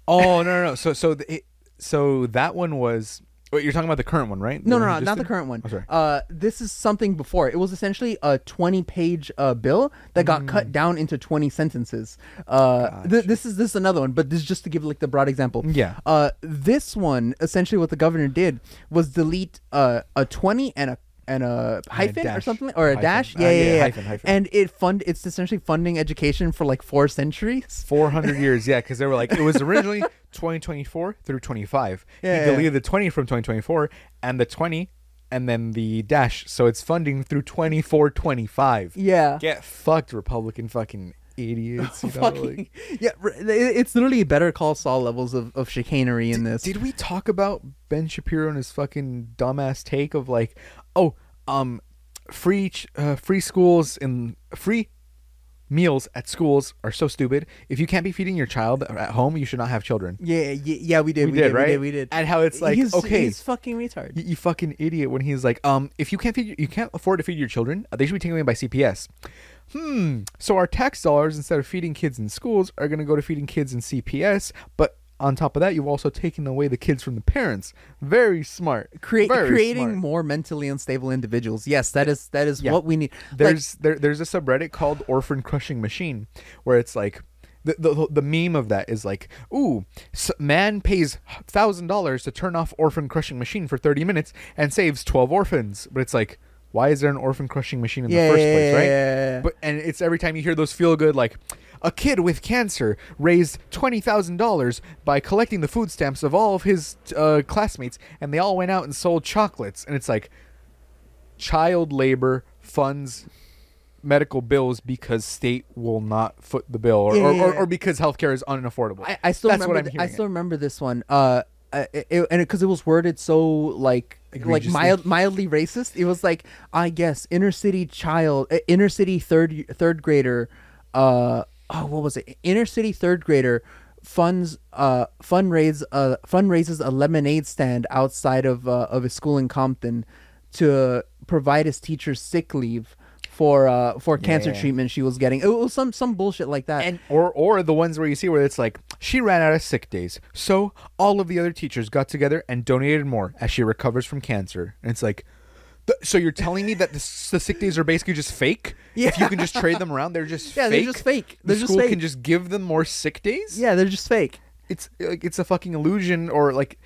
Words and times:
Oh 0.09 0.43
no, 0.43 0.45
no, 0.45 0.65
no. 0.65 0.75
So 0.75 0.93
so 0.93 1.15
the, 1.15 1.33
it, 1.35 1.45
so 1.79 2.27
that 2.29 2.55
one 2.55 2.79
was. 2.79 3.23
Wait, 3.53 3.65
you're 3.65 3.73
talking 3.75 3.87
about 3.87 3.99
the 3.99 4.05
current 4.05 4.31
one, 4.31 4.41
right? 4.41 4.65
No, 4.65 4.77
The 4.77 4.81
no, 4.81 4.87
no, 4.87 4.93
not 5.01 5.05
just 5.05 5.19
the 5.19 5.25
current 5.27 5.47
one. 5.47 5.61
Oh, 5.63 5.69
sorry. 5.69 5.85
Uh, 5.87 6.21
this 6.31 6.63
is 6.63 6.73
something 6.73 7.17
before. 7.17 7.51
It 7.51 7.59
was 7.59 7.71
essentially 7.71 8.17
a 8.23 8.39
20 8.39 8.83
page 8.85 9.31
uh, 9.37 9.53
bill 9.53 9.93
that 10.15 10.25
got 10.25 10.41
Mm. 10.43 10.49
cut 10.49 10.73
down 10.73 10.97
into 10.97 11.19
20 11.19 11.51
sentences. 11.51 12.17
Uh, 12.49 13.07
th- 13.07 13.27
this 13.27 13.45
is 13.45 13.57
this 13.57 13.73
is 13.73 13.77
another 13.77 14.01
one, 14.01 14.13
but 14.13 14.31
this 14.31 14.41
is 14.41 14.47
just 14.47 14.65
to 14.65 14.71
give 14.71 14.85
like 14.85 15.01
the 15.01 15.09
broad 15.09 15.29
example. 15.29 15.63
Yeah. 15.69 15.97
Uh, 16.07 16.31
this 16.41 16.97
one 16.97 17.35
essentially 17.43 17.79
what 17.79 17.91
the 17.91 17.97
governor 17.97 18.27
did 18.27 18.59
was 18.89 19.11
delete 19.11 19.61
uh, 19.71 20.01
a 20.17 20.25
20 20.25 20.73
and 20.75 20.89
a 20.89 20.99
and 21.33 21.43
a 21.43 21.83
hyphen 21.91 22.27
or 22.29 22.41
something 22.41 22.71
or 22.77 22.89
a 22.91 22.95
Hyphen. 22.95 23.03
dash. 23.03 23.37
Uh, 23.37 23.41
Yeah, 23.43 23.51
yeah, 23.51 23.63
yeah, 23.65 23.75
yeah. 23.75 23.81
hyphen, 23.83 24.05
hyphen. 24.05 24.31
And 24.31 24.49
it 24.53 24.71
fund 24.71 25.03
it's 25.07 25.25
essentially 25.27 25.59
funding 25.59 25.99
education 25.99 26.53
for 26.53 26.65
like 26.65 26.83
four 26.83 27.09
centuries. 27.09 27.85
400 27.89 28.37
years, 28.39 28.67
yeah, 28.67 28.81
because 28.81 28.99
they 28.99 29.07
were 29.07 29.15
like, 29.17 29.33
it 29.33 29.41
was 29.41 29.57
originally 29.63 30.01
2024 30.33 31.17
through 31.23 31.41
25. 31.41 32.07
Yeah, 32.23 32.35
he 32.35 32.41
yeah. 32.41 32.47
deleted 32.51 32.73
the 32.75 32.81
20 32.81 33.11
from 33.11 33.25
2024 33.27 33.91
and 34.23 34.39
the 34.41 34.47
20 34.47 34.91
and 35.31 35.49
then 35.49 35.73
the 35.73 36.03
dash. 36.03 36.45
So 36.49 36.67
it's 36.67 36.83
funding 36.83 37.23
through 37.25 37.43
24 37.43 38.11
25. 38.11 38.97
Yeah. 38.97 39.39
Get 39.41 39.65
fucked, 39.65 40.13
Republican 40.13 40.69
fucking 40.69 41.15
idiots. 41.39 42.03
You 42.05 42.11
know, 42.15 42.21
Fucking, 42.21 42.57
like- 42.91 43.01
yeah, 43.01 43.11
it's 43.25 43.95
literally 43.95 44.23
better 44.25 44.53
call 44.53 44.75
Saul 44.75 45.03
levels 45.03 45.33
of, 45.33 45.51
of 45.57 45.71
chicanery 45.71 46.31
in 46.31 46.45
this. 46.45 46.63
Did 46.63 46.83
we 46.83 46.93
talk 46.93 47.29
about 47.29 47.63
Ben 47.89 48.09
Shapiro 48.09 48.49
and 48.49 48.57
his 48.59 48.71
fucking 48.71 49.29
dumbass 49.37 49.83
take 49.83 50.13
of 50.13 50.29
like, 50.29 50.59
oh, 50.95 51.15
um, 51.49 51.81
free 52.31 52.73
uh, 52.97 53.17
free 53.17 53.41
schools 53.41 53.97
and 53.99 54.37
free 54.55 54.89
meals 55.73 56.07
at 56.15 56.29
schools 56.29 56.75
are 56.85 56.93
so 56.93 57.09
stupid. 57.09 57.47
If 57.69 57.81
you 57.81 57.87
can't 57.87 58.05
be 58.05 58.13
feeding 58.13 58.37
your 58.37 58.47
child 58.47 58.83
at 58.83 59.11
home, 59.11 59.37
you 59.37 59.47
should 59.47 59.59
not 59.59 59.71
have 59.71 59.83
children. 59.83 60.19
Yeah, 60.21 60.51
yeah, 60.51 60.77
yeah, 60.81 61.01
we 61.01 61.13
did. 61.13 61.27
We 61.27 61.33
We, 61.33 61.39
did, 61.39 61.45
did, 61.49 61.55
right? 61.55 61.67
We 61.67 61.73
did. 61.73 61.81
We 61.81 61.91
did. 61.91 62.09
And 62.13 62.29
how 62.29 62.41
it's 62.41 62.61
like, 62.61 62.77
he's, 62.77 62.95
okay. 62.95 63.25
he's 63.25 63.41
fucking 63.41 63.77
retard. 63.77 64.17
You, 64.17 64.25
you 64.25 64.37
fucking 64.37 64.77
idiot! 64.79 65.11
When 65.11 65.23
he's 65.23 65.45
like, 65.45 65.67
um, 65.67 65.91
if 65.99 66.13
you 66.13 66.19
can't 66.19 66.37
feed, 66.37 66.55
you 66.59 66.69
can't 66.69 66.91
afford 66.95 67.19
to 67.19 67.25
feed 67.25 67.39
your 67.39 67.49
children, 67.49 67.87
uh, 67.91 67.97
they 67.97 68.07
should 68.07 68.13
be 68.13 68.19
taken 68.19 68.33
away 68.33 68.43
by 68.43 68.53
CPS. 68.53 69.09
Hmm. 69.73 70.23
So 70.39 70.57
our 70.57 70.67
tax 70.67 71.03
dollars, 71.03 71.37
instead 71.37 71.59
of 71.59 71.67
feeding 71.67 71.95
kids 71.95 72.19
in 72.19 72.29
schools, 72.29 72.73
are 72.77 72.89
going 72.89 72.99
to 72.99 73.05
go 73.07 73.17
to 73.17 73.23
feeding 73.23 73.47
kids 73.47 73.73
in 73.73 73.81
CPS. 73.81 74.53
But 74.77 74.99
on 75.23 75.37
top 75.37 75.57
of 75.57 75.61
that, 75.61 75.75
you've 75.75 75.87
also 75.87 76.11
taken 76.11 76.47
away 76.47 76.69
the 76.69 76.77
kids 76.77 77.03
from 77.03 77.15
the 77.15 77.21
parents. 77.21 77.73
Very 78.01 78.43
smart. 78.43 78.91
Create, 79.01 79.29
Very 79.29 79.49
creating 79.49 79.85
smart. 79.91 79.97
more 79.97 80.23
mentally 80.23 80.69
unstable 80.69 81.11
individuals. 81.11 81.67
Yes, 81.67 81.91
that 81.93 82.09
is 82.09 82.29
that 82.29 82.47
is 82.49 82.61
Yeah. 82.63 82.73
what 82.73 82.85
we 82.85 82.97
need. 82.97 83.13
Like, 83.31 83.39
There's 83.39 83.75
there, 83.77 83.99
there's 83.99 84.21
a 84.21 84.25
subreddit 84.25 84.73
called 84.73 85.03
Orphan 85.07 85.43
Crushing 85.43 85.81
Machine 85.81 86.27
where 86.65 86.79
it's 86.79 86.97
like 86.97 87.23
the, 87.65 87.77
the, 87.79 88.09
the 88.11 88.23
meme 88.23 88.57
of 88.57 88.69
that 88.71 88.89
is 88.89 89.05
like, 89.05 89.29
ooh, 89.55 89.85
man 90.39 90.81
pays 90.81 91.19
thousand 91.47 91.87
dollars 91.87 92.25
to 92.25 92.33
turn 92.33 92.57
off 92.57 92.75
orphan 92.77 93.09
crushing 93.09 93.39
machine 93.39 93.69
for 93.69 93.79
thirty 93.79 94.05
minutes 94.05 94.33
and 94.57 94.73
saves 94.73 95.05
twelve 95.05 95.31
orphans. 95.31 95.87
But 95.93 96.01
it's 96.01 96.13
like, 96.13 96.41
why 96.73 96.89
is 96.89 97.01
there 97.01 97.11
an 97.11 97.17
orphan 97.17 97.47
crushing 97.47 97.81
machine 97.81 98.05
in 98.05 98.11
yeah, 98.11 98.25
the 98.27 98.33
first 98.33 98.43
place, 98.43 98.75
right? 98.75 98.83
yeah, 98.85 99.15
yeah. 99.37 99.41
But 99.43 99.55
and 99.63 99.79
it's 99.79 100.03
every 100.03 100.19
time 100.19 100.35
you 100.35 100.43
hear 100.43 100.55
those 100.57 100.73
feel 100.73 100.97
good 100.97 101.15
like. 101.15 101.37
A 101.85 101.91
kid 101.91 102.21
with 102.21 102.43
cancer 102.43 102.97
raised 103.19 103.59
twenty 103.71 104.01
thousand 104.01 104.37
dollars 104.37 104.81
by 105.05 105.19
collecting 105.21 105.61
the 105.61 105.69
food 105.69 105.91
stamps 105.91 106.23
of 106.23 106.35
all 106.35 106.55
of 106.55 106.63
his 106.63 106.97
uh, 107.17 107.43
classmates, 107.47 107.99
and 108.21 108.33
they 108.33 108.39
all 108.39 108.57
went 108.57 108.71
out 108.71 108.85
and 108.85 108.95
sold 108.95 109.25
chocolates. 109.25 109.85
And 109.85 109.97
it's 109.97 110.09
like, 110.09 110.31
child 111.39 111.93
labor 111.93 112.45
funds 112.61 113.27
medical 114.03 114.41
bills 114.43 114.81
because 114.81 115.25
state 115.25 115.65
will 115.75 116.01
not 116.01 116.43
foot 116.43 116.65
the 116.69 116.79
bill 116.79 116.97
or, 116.99 117.17
Yeah, 117.17 117.23
or, 117.23 117.33
or, 117.33 117.55
or 117.55 117.67
because 117.67 118.01
healthcare 118.01 118.33
is 118.33 118.43
unaffordable. 118.49 119.05
I, 119.07 119.19
I 119.23 119.33
still 119.33 119.51
That's 119.51 119.61
remember. 119.63 119.75
what 119.75 119.85
I'm 119.87 119.91
th- 119.91 120.01
I 120.01 120.13
still 120.13 120.25
remember 120.25 120.57
this 120.57 120.81
one. 120.81 121.05
Uh, 121.09 121.43
uh, 121.73 121.85
it, 121.93 122.07
it- 122.11 122.27
and 122.31 122.41
because 122.43 122.63
it, 122.63 122.67
was 122.67 122.85
worded 122.85 123.19
so 123.19 123.41
like 123.49 124.19
like 124.45 124.65
mild, 124.67 125.05
mildly 125.05 125.47
racist. 125.49 125.97
It 125.97 126.05
was 126.05 126.23
like 126.25 126.45
I 126.73 126.91
guess 126.91 127.27
inner 127.31 127.53
city 127.53 127.87
child, 127.87 128.49
uh, 128.53 128.59
inner 128.67 128.89
city 128.89 129.19
third 129.19 129.67
third 129.73 130.03
grader. 130.03 130.49
Uh, 130.95 131.45
oh, 131.73 131.87
what 131.87 132.03
was 132.03 132.17
it? 132.17 132.39
Inner 132.43 132.67
city 132.67 132.93
third 132.93 133.25
grader 133.25 133.63
funds 134.03 134.59
uh 134.73 135.07
fundraise 135.23 135.83
uh 135.93 136.17
fundraises 136.27 136.85
a 136.85 136.91
lemonade 136.91 137.47
stand 137.47 137.87
outside 137.89 138.45
of 138.45 138.67
uh, 138.67 138.89
of 138.91 139.05
his 139.05 139.13
school 139.13 139.39
in 139.39 139.47
Compton 139.49 140.05
to 140.55 141.05
provide 141.29 141.67
his 141.67 141.79
teacher 141.79 142.15
sick 142.15 142.53
leave 142.53 142.97
for 143.31 143.69
uh 143.69 143.99
for 144.01 144.19
cancer 144.19 144.51
Yeah. 144.51 144.61
treatment 144.61 144.91
she 144.91 145.03
was 145.03 145.19
getting. 145.19 145.41
It 145.41 145.47
was 145.47 145.73
some 145.73 145.93
some 145.93 146.15
bullshit 146.15 146.49
like 146.49 146.67
that. 146.67 146.85
and 146.85 146.99
or 147.09 147.31
or 147.33 147.63
the 147.63 147.73
ones 147.73 147.99
where 147.99 148.09
you 148.09 148.15
see 148.17 148.29
where 148.29 148.43
it's 148.43 148.59
like 148.59 148.79
she 148.99 149.21
ran 149.21 149.41
out 149.41 149.55
of 149.55 149.63
sick 149.63 149.89
days, 149.89 150.21
so 150.33 150.73
all 150.99 151.21
of 151.21 151.29
the 151.29 151.39
other 151.39 151.53
teachers 151.53 151.89
got 151.89 152.09
together 152.09 152.45
and 152.49 152.65
donated 152.65 153.07
more 153.07 153.35
as 153.41 153.51
she 153.51 153.63
recovers 153.63 154.05
from 154.05 154.21
cancer. 154.21 154.75
And 154.83 154.91
it's 154.91 155.03
like, 155.03 155.25
so 156.03 156.17
you're 156.19 156.33
telling 156.33 156.67
me 156.67 156.75
that 156.75 156.91
the, 156.93 156.99
the 157.31 157.41
sick 157.41 157.59
days 157.61 157.77
are 157.79 157.85
basically 157.85 158.15
just 158.15 158.33
fake? 158.33 158.75
Yeah. 158.95 159.09
If 159.09 159.19
you 159.19 159.29
can 159.29 159.39
just 159.39 159.57
trade 159.57 159.79
them 159.79 159.93
around, 159.93 160.13
they're 160.13 160.27
just 160.27 160.57
Yeah, 160.57 160.69
fake. 160.69 160.85
they're 160.85 160.93
just 160.93 161.05
fake. 161.05 161.39
The 161.43 161.47
They're 161.49 161.57
just 161.57 161.67
school 161.73 161.81
fake. 161.81 161.91
can 161.91 162.01
just 162.01 162.23
give 162.23 162.49
them 162.51 162.63
more 162.63 162.85
sick 162.85 163.23
days. 163.23 163.59
yeah, 163.59 163.75
they're 163.75 163.87
just 163.87 164.09
fake. 164.09 164.41
it's 164.69 164.89
like 165.01 165.25
it's 165.25 165.39
a 165.39 165.45
fucking 165.45 165.75
illusion 165.75 166.29
or 166.31 166.53
like 166.53 166.79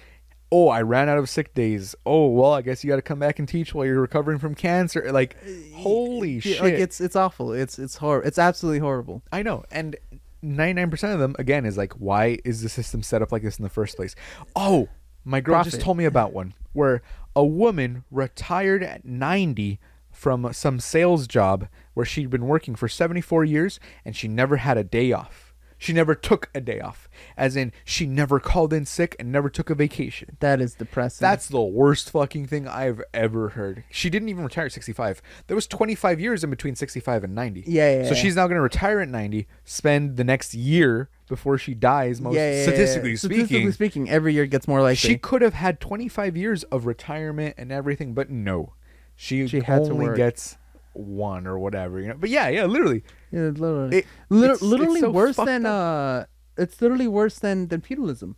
oh 0.53 0.69
i 0.69 0.81
ran 0.81 1.09
out 1.09 1.19
of 1.19 1.29
sick 1.29 1.53
days 1.55 1.95
oh 2.07 2.29
well 2.29 2.53
i 2.53 2.63
guess 2.63 2.85
you 2.85 2.89
got 2.89 2.95
to 2.97 3.03
come 3.03 3.19
back 3.19 3.41
and 3.41 3.49
teach 3.49 3.75
while 3.75 3.85
you're 3.85 4.01
recovering 4.01 4.39
from 4.39 4.55
cancer 4.55 5.11
like 5.13 5.37
uh, 5.45 5.77
holy 5.77 6.35
Yeah, 6.35 6.41
shit 6.41 6.61
Like 6.63 6.75
it's 6.75 7.01
it's 7.01 7.17
awful. 7.17 7.53
It's 7.53 7.79
it's 7.81 7.97
horrible. 7.97 8.29
It's 8.29 8.39
absolutely 8.39 8.79
horrible. 8.79 9.23
i 9.33 9.43
know 9.43 9.65
and 9.73 9.97
99% 10.45 11.13
of 11.13 11.19
them 11.19 11.35
again 11.39 11.65
is 11.67 11.77
like 11.77 11.93
why 11.95 12.39
is 12.45 12.63
the 12.63 12.69
system 12.69 13.03
set 13.03 13.23
up 13.23 13.33
like 13.33 13.43
this 13.43 13.59
in 13.59 13.65
the 13.65 13.69
first 13.69 13.97
place 13.97 14.15
oh 14.55 14.89
my 15.25 15.41
girl 15.41 15.63
just 15.65 15.81
told 15.81 15.97
me 15.97 16.05
about 16.05 16.33
one 16.33 16.55
where 16.73 17.03
a 17.37 17.45
woman 17.45 18.03
retired 18.11 18.83
at 18.83 19.05
90 19.05 19.79
from 20.11 20.51
some 20.55 20.81
sales 20.81 21.27
job 21.27 21.69
where 21.93 22.07
she'd 22.07 22.31
been 22.31 22.47
working 22.47 22.75
for 22.75 22.89
74 22.89 23.45
years 23.45 23.79
and 24.07 24.17
she 24.17 24.27
never 24.27 24.57
had 24.57 24.79
a 24.79 24.83
day 24.83 25.13
off 25.13 25.46
She 25.79 25.93
never 25.93 26.15
took 26.15 26.51
a 26.55 26.61
day 26.61 26.81
off. 26.81 27.09
As 27.37 27.57
in, 27.57 27.73
she 27.85 28.07
never 28.07 28.41
called 28.41 28.73
in 28.73 28.87
sick 28.87 29.15
and 29.19 29.31
never 29.31 29.51
took 29.51 29.69
a 29.69 29.75
vacation. 29.75 30.37
That 30.41 30.61
is 30.61 30.75
depressing. 30.75 31.25
That's 31.25 31.49
the 31.49 31.61
worst 31.61 32.11
fucking 32.11 32.47
thing 32.47 32.67
I've 32.67 33.03
ever 33.13 33.51
heard. 33.51 33.85
She 33.91 34.09
didn't 34.09 34.29
even 34.29 34.45
retire 34.45 34.67
at 34.67 34.73
65. 34.73 35.21
There 35.47 35.55
was 35.55 35.67
25 35.67 36.21
years 36.21 36.43
in 36.43 36.51
between 36.51 36.75
65 36.77 37.25
and 37.25 37.35
90. 37.35 37.65
Yeah, 37.67 37.99
yeah, 37.99 38.03
So 38.05 38.11
yeah. 38.11 38.15
she's 38.15 38.37
now 38.37 38.47
going 38.47 38.57
to 38.57 38.63
retire 38.63 39.01
at 39.01 39.09
90, 39.09 39.47
spend 39.65 40.17
the 40.17 40.25
next 40.25 40.55
year 40.55 41.11
before 41.29 41.59
she 41.59 41.75
dies, 41.75 42.21
most 42.21 42.35
yeah, 42.35 42.53
yeah, 42.53 42.63
statistically 42.63 43.11
yeah. 43.11 43.17
speaking. 43.17 43.47
Statistically 43.47 43.73
speaking, 43.73 44.11
every 44.11 44.33
year 44.33 44.47
gets 44.47 44.67
more 44.67 44.81
likely. 44.81 44.97
She 44.97 45.19
could 45.19 45.43
have 45.43 45.55
had 45.55 45.81
25 45.81 46.37
years 46.37 46.63
of 46.65 46.87
retirement 46.87 47.55
and 47.59 47.73
everything, 47.73 48.15
but 48.15 48.31
no. 48.31 48.75
She, 49.17 49.47
She 49.49 49.61
had 49.61 49.85
to 49.85 49.93
only 49.93 50.15
gets 50.17 50.57
one 50.99 51.47
or 51.47 51.59
whatever, 51.59 52.01
you 52.01 52.09
know. 52.09 52.15
But 52.19 52.31
yeah, 52.31 52.49
yeah, 52.49 52.65
literally. 52.67 53.03
yeah, 53.31 53.51
literally, 53.55 53.99
It- 53.99 54.07
Lit- 54.31 54.45
it's- 54.45 54.55
it's 54.57 54.63
literally 54.63 55.01
so 55.01 55.11
worse 55.11 55.37
than 55.37 55.67
uh, 55.67 56.27
it's 56.57 56.81
literally 56.81 57.09
worse 57.09 57.39
than 57.39 57.69
than 57.69 57.81
feudalism. 57.81 58.37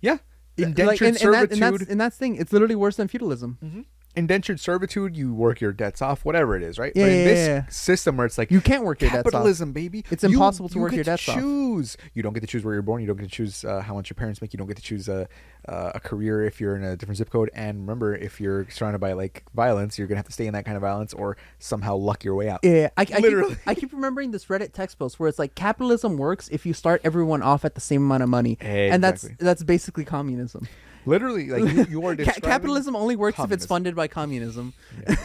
Yeah. 0.00 0.18
Indentured 0.56 0.86
like, 0.86 1.00
and, 1.02 1.22
and, 1.22 1.34
that, 1.34 1.52
and 1.52 1.62
that's 1.62 1.90
and 1.90 2.00
that's 2.00 2.16
thing. 2.16 2.34
It's 2.36 2.52
literally 2.52 2.74
worse 2.74 2.96
than 2.96 3.06
feudalism. 3.08 3.86
Indentured 4.18 4.60
servitude, 4.60 5.16
you 5.16 5.32
work 5.32 5.60
your 5.60 5.72
debts 5.72 6.02
off, 6.02 6.24
whatever 6.24 6.56
it 6.56 6.62
is, 6.62 6.78
right? 6.78 6.92
Yeah, 6.94 7.04
but 7.04 7.12
in 7.12 7.18
yeah, 7.18 7.24
this 7.24 7.46
yeah, 7.48 7.66
system 7.68 8.16
where 8.16 8.26
it's 8.26 8.36
like 8.36 8.50
You 8.50 8.60
can't 8.60 8.84
work 8.84 9.00
your 9.00 9.10
debts 9.10 9.26
off. 9.26 9.32
capitalism, 9.32 9.72
baby, 9.72 10.04
It's 10.10 10.22
you- 10.22 10.30
impossible 10.30 10.68
to 10.70 10.74
you 10.74 10.80
work 10.82 10.92
your 10.92 11.04
debts 11.04 11.28
off. 11.28 11.36
choose. 11.36 11.96
You 12.14 12.22
don't 12.22 12.32
get 12.34 12.40
to 12.40 12.46
choose 12.46 12.64
where 12.64 12.74
you're 12.74 12.82
born. 12.82 13.00
You 13.00 13.06
don't 13.06 13.16
get 13.16 13.24
to 13.24 13.30
choose 13.30 13.64
uh, 13.64 13.80
how 13.80 13.94
much 13.94 14.10
your 14.10 14.16
parents 14.16 14.42
make. 14.42 14.52
You 14.52 14.58
don't 14.58 14.66
get 14.66 14.76
to 14.76 14.82
choose 14.82 15.08
a 15.08 15.28
uh, 15.68 15.92
a 15.94 16.00
career 16.00 16.44
if 16.44 16.60
you're 16.60 16.76
in 16.76 16.82
a 16.82 16.96
different 16.96 17.18
zip 17.18 17.30
code. 17.30 17.50
And 17.54 17.80
remember, 17.80 18.14
if 18.14 18.40
you're 18.40 18.68
surrounded 18.70 19.00
by 19.00 19.12
like 19.12 19.44
violence, 19.54 19.98
you're 19.98 20.08
gonna 20.08 20.16
have 20.18 20.26
to 20.26 20.32
stay 20.32 20.46
in 20.46 20.54
that 20.54 20.64
kind 20.64 20.76
of 20.76 20.80
violence 20.80 21.12
or 21.12 21.36
somehow 21.58 21.94
luck 21.96 22.24
your 22.24 22.34
way 22.34 22.48
out. 22.48 22.60
Yeah, 22.62 22.88
I, 22.96 23.06
I, 23.14 23.18
Literally. 23.20 23.54
keep, 23.56 23.68
I 23.68 23.74
keep 23.74 23.92
remembering 23.92 24.30
this 24.30 24.46
Reddit 24.46 24.72
text 24.72 24.98
post 24.98 25.20
where 25.20 25.28
it's 25.28 25.38
like 25.38 25.54
capitalism 25.54 26.16
works 26.16 26.48
if 26.48 26.64
you 26.64 26.72
start 26.72 27.00
everyone 27.04 27.42
off 27.42 27.64
at 27.64 27.74
the 27.74 27.80
same 27.80 28.02
amount 28.02 28.22
of 28.22 28.28
money, 28.28 28.56
and 28.60 29.02
that's 29.04 29.28
that's 29.38 29.62
basically 29.62 30.04
communism. 30.04 30.66
Literally, 31.06 31.48
like 31.48 31.72
you, 31.72 31.84
you 31.90 32.06
are 32.06 32.14
describing 32.16 32.42
capitalism 32.42 32.96
only 32.96 33.16
works 33.16 33.38
if 33.38 33.52
it's 33.52 33.66
communism. 33.66 33.68
funded 33.68 33.96
by 33.96 34.08
communism. 34.08 34.74
Yeah. 35.08 35.16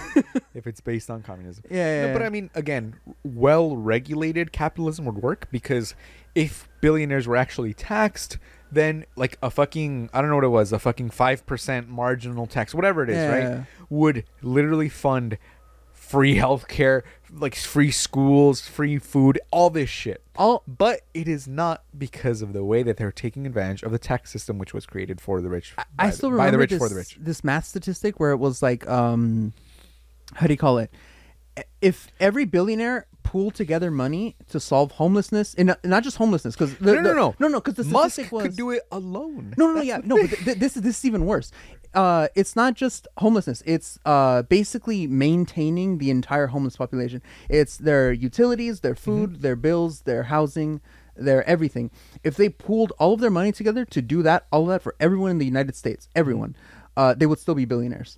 if 0.54 0.68
it's 0.68 0.82
based 0.82 1.10
on 1.10 1.22
communism. 1.24 1.64
Yeah, 1.70 1.78
yeah, 2.02 2.08
No, 2.08 2.14
but 2.14 2.22
yeah. 2.22 2.28
I 2.28 2.30
mean, 2.30 2.50
again, 2.56 2.96
well 3.24 3.76
regulated 3.76 4.52
capitalism 4.52 5.06
would 5.06 5.18
work 5.18 5.48
because 5.52 5.96
if 6.36 6.68
billionaires 6.82 7.28
were 7.28 7.36
actually 7.36 7.74
taxed, 7.74 8.38
then 8.72 9.06
like 9.16 9.38
a 9.44 9.50
fucking 9.52 10.10
I 10.14 10.22
don't 10.22 10.30
know 10.30 10.36
what 10.36 10.44
it 10.46 10.50
was, 10.50 10.72
a 10.72 10.80
fucking 10.80 11.10
five 11.12 11.46
percent 11.46 11.90
marginal 11.90 12.48
tax, 12.48 12.74
whatever 12.74 13.04
it 13.04 13.10
is, 13.10 13.16
Yeah. 13.18 13.30
right, 13.58 13.66
would 13.90 14.26
literally 14.42 14.90
fund 14.90 15.38
free 15.92 16.36
healthcare, 16.36 17.02
like 17.36 17.56
free 17.56 17.92
schools, 17.92 18.62
free 18.62 19.00
food, 19.00 19.40
all 19.52 19.70
this 19.70 19.90
shit. 19.90 20.22
All 20.36 20.64
But 20.68 21.02
it 21.14 21.28
is 21.28 21.48
not 21.48 21.84
because 21.98 22.42
of 22.42 22.54
the 22.54 22.64
way 22.64 22.84
that 22.84 22.98
they're 22.98 23.12
taking 23.12 23.46
advantage 23.46 23.84
of 23.84 23.92
the 23.92 24.00
tax 24.00 24.32
system, 24.32 24.58
which 24.58 24.74
was 24.74 24.86
created 24.86 25.20
for 25.22 25.42
the 25.42 25.50
rich. 25.50 25.74
I 25.98 26.08
the- 26.08 26.14
still 26.14 26.30
by 26.30 26.36
remember 26.36 26.52
the 26.52 26.58
rich 26.60 26.70
this, 26.72 26.80
for 26.80 26.90
the 26.90 26.96
rich. 26.96 27.18
this 27.20 27.44
math 27.44 27.66
statistic 27.66 28.20
where 28.20 28.32
it 28.32 28.38
was 28.38 28.62
like, 28.62 28.88
um, 28.90 29.54
how 30.36 30.48
do 30.48 30.54
you 30.54 30.58
call 30.58 30.78
it? 30.78 30.92
If 31.82 32.08
every 32.20 32.46
billionaire 32.46 33.06
pooled 33.22 33.54
together 33.56 33.92
money 33.92 34.36
to 34.50 34.60
solve 34.60 34.92
homelessness, 34.94 35.54
and 35.56 35.76
not- 35.84 36.04
just 36.04 36.18
homelessness, 36.18 36.56
because 36.56 36.80
No, 36.82 36.94
no, 36.96 37.02
no, 37.14 37.36
no, 37.40 37.48
no, 37.48 37.60
because 37.62 37.76
the 37.76 37.84
Musk 37.92 38.14
statistic 38.14 38.32
was 38.32 38.44
could 38.44 38.56
do 38.56 38.72
it 38.72 38.82
alone. 38.92 39.54
no, 39.58 39.68
no, 39.68 39.74
no, 39.76 39.82
yeah, 39.82 40.02
no. 40.04 40.18
But 40.18 40.30
th- 40.32 40.58
this 40.58 40.76
is 40.76 40.82
this 40.84 41.00
is 41.00 41.06
even 41.06 41.26
worse. 41.26 41.52
Uh, 41.94 42.28
it's 42.36 42.56
not 42.56 42.74
just 42.74 43.08
homelessness. 43.18 43.62
It's 43.66 44.00
uh 44.06 44.42
basically 44.44 45.06
maintaining 45.08 45.98
the 46.00 46.10
entire 46.10 46.48
homeless 46.48 46.76
population. 46.78 47.22
It's 47.50 47.78
their 47.78 48.12
utilities, 48.12 48.80
their 48.80 48.96
food, 48.96 49.42
their 49.42 49.56
bills, 49.56 50.02
their 50.02 50.24
housing, 50.24 50.82
their 51.16 51.44
everything. 51.48 51.92
If 52.24 52.36
they 52.36 52.50
pooled 52.50 52.92
all 52.98 53.14
of 53.14 53.20
their 53.20 53.30
money 53.30 53.52
together 53.52 53.86
to 53.86 54.02
do 54.02 54.24
that, 54.24 54.48
all 54.52 54.64
of 54.64 54.68
that 54.70 54.82
for 54.82 54.96
everyone 55.00 55.32
in 55.32 55.38
the 55.38 55.46
United 55.46 55.76
States, 55.76 56.10
everyone, 56.16 56.56
uh, 56.98 57.14
they 57.14 57.26
would 57.28 57.40
still 57.40 57.54
be 57.56 57.66
billionaires. 57.66 58.18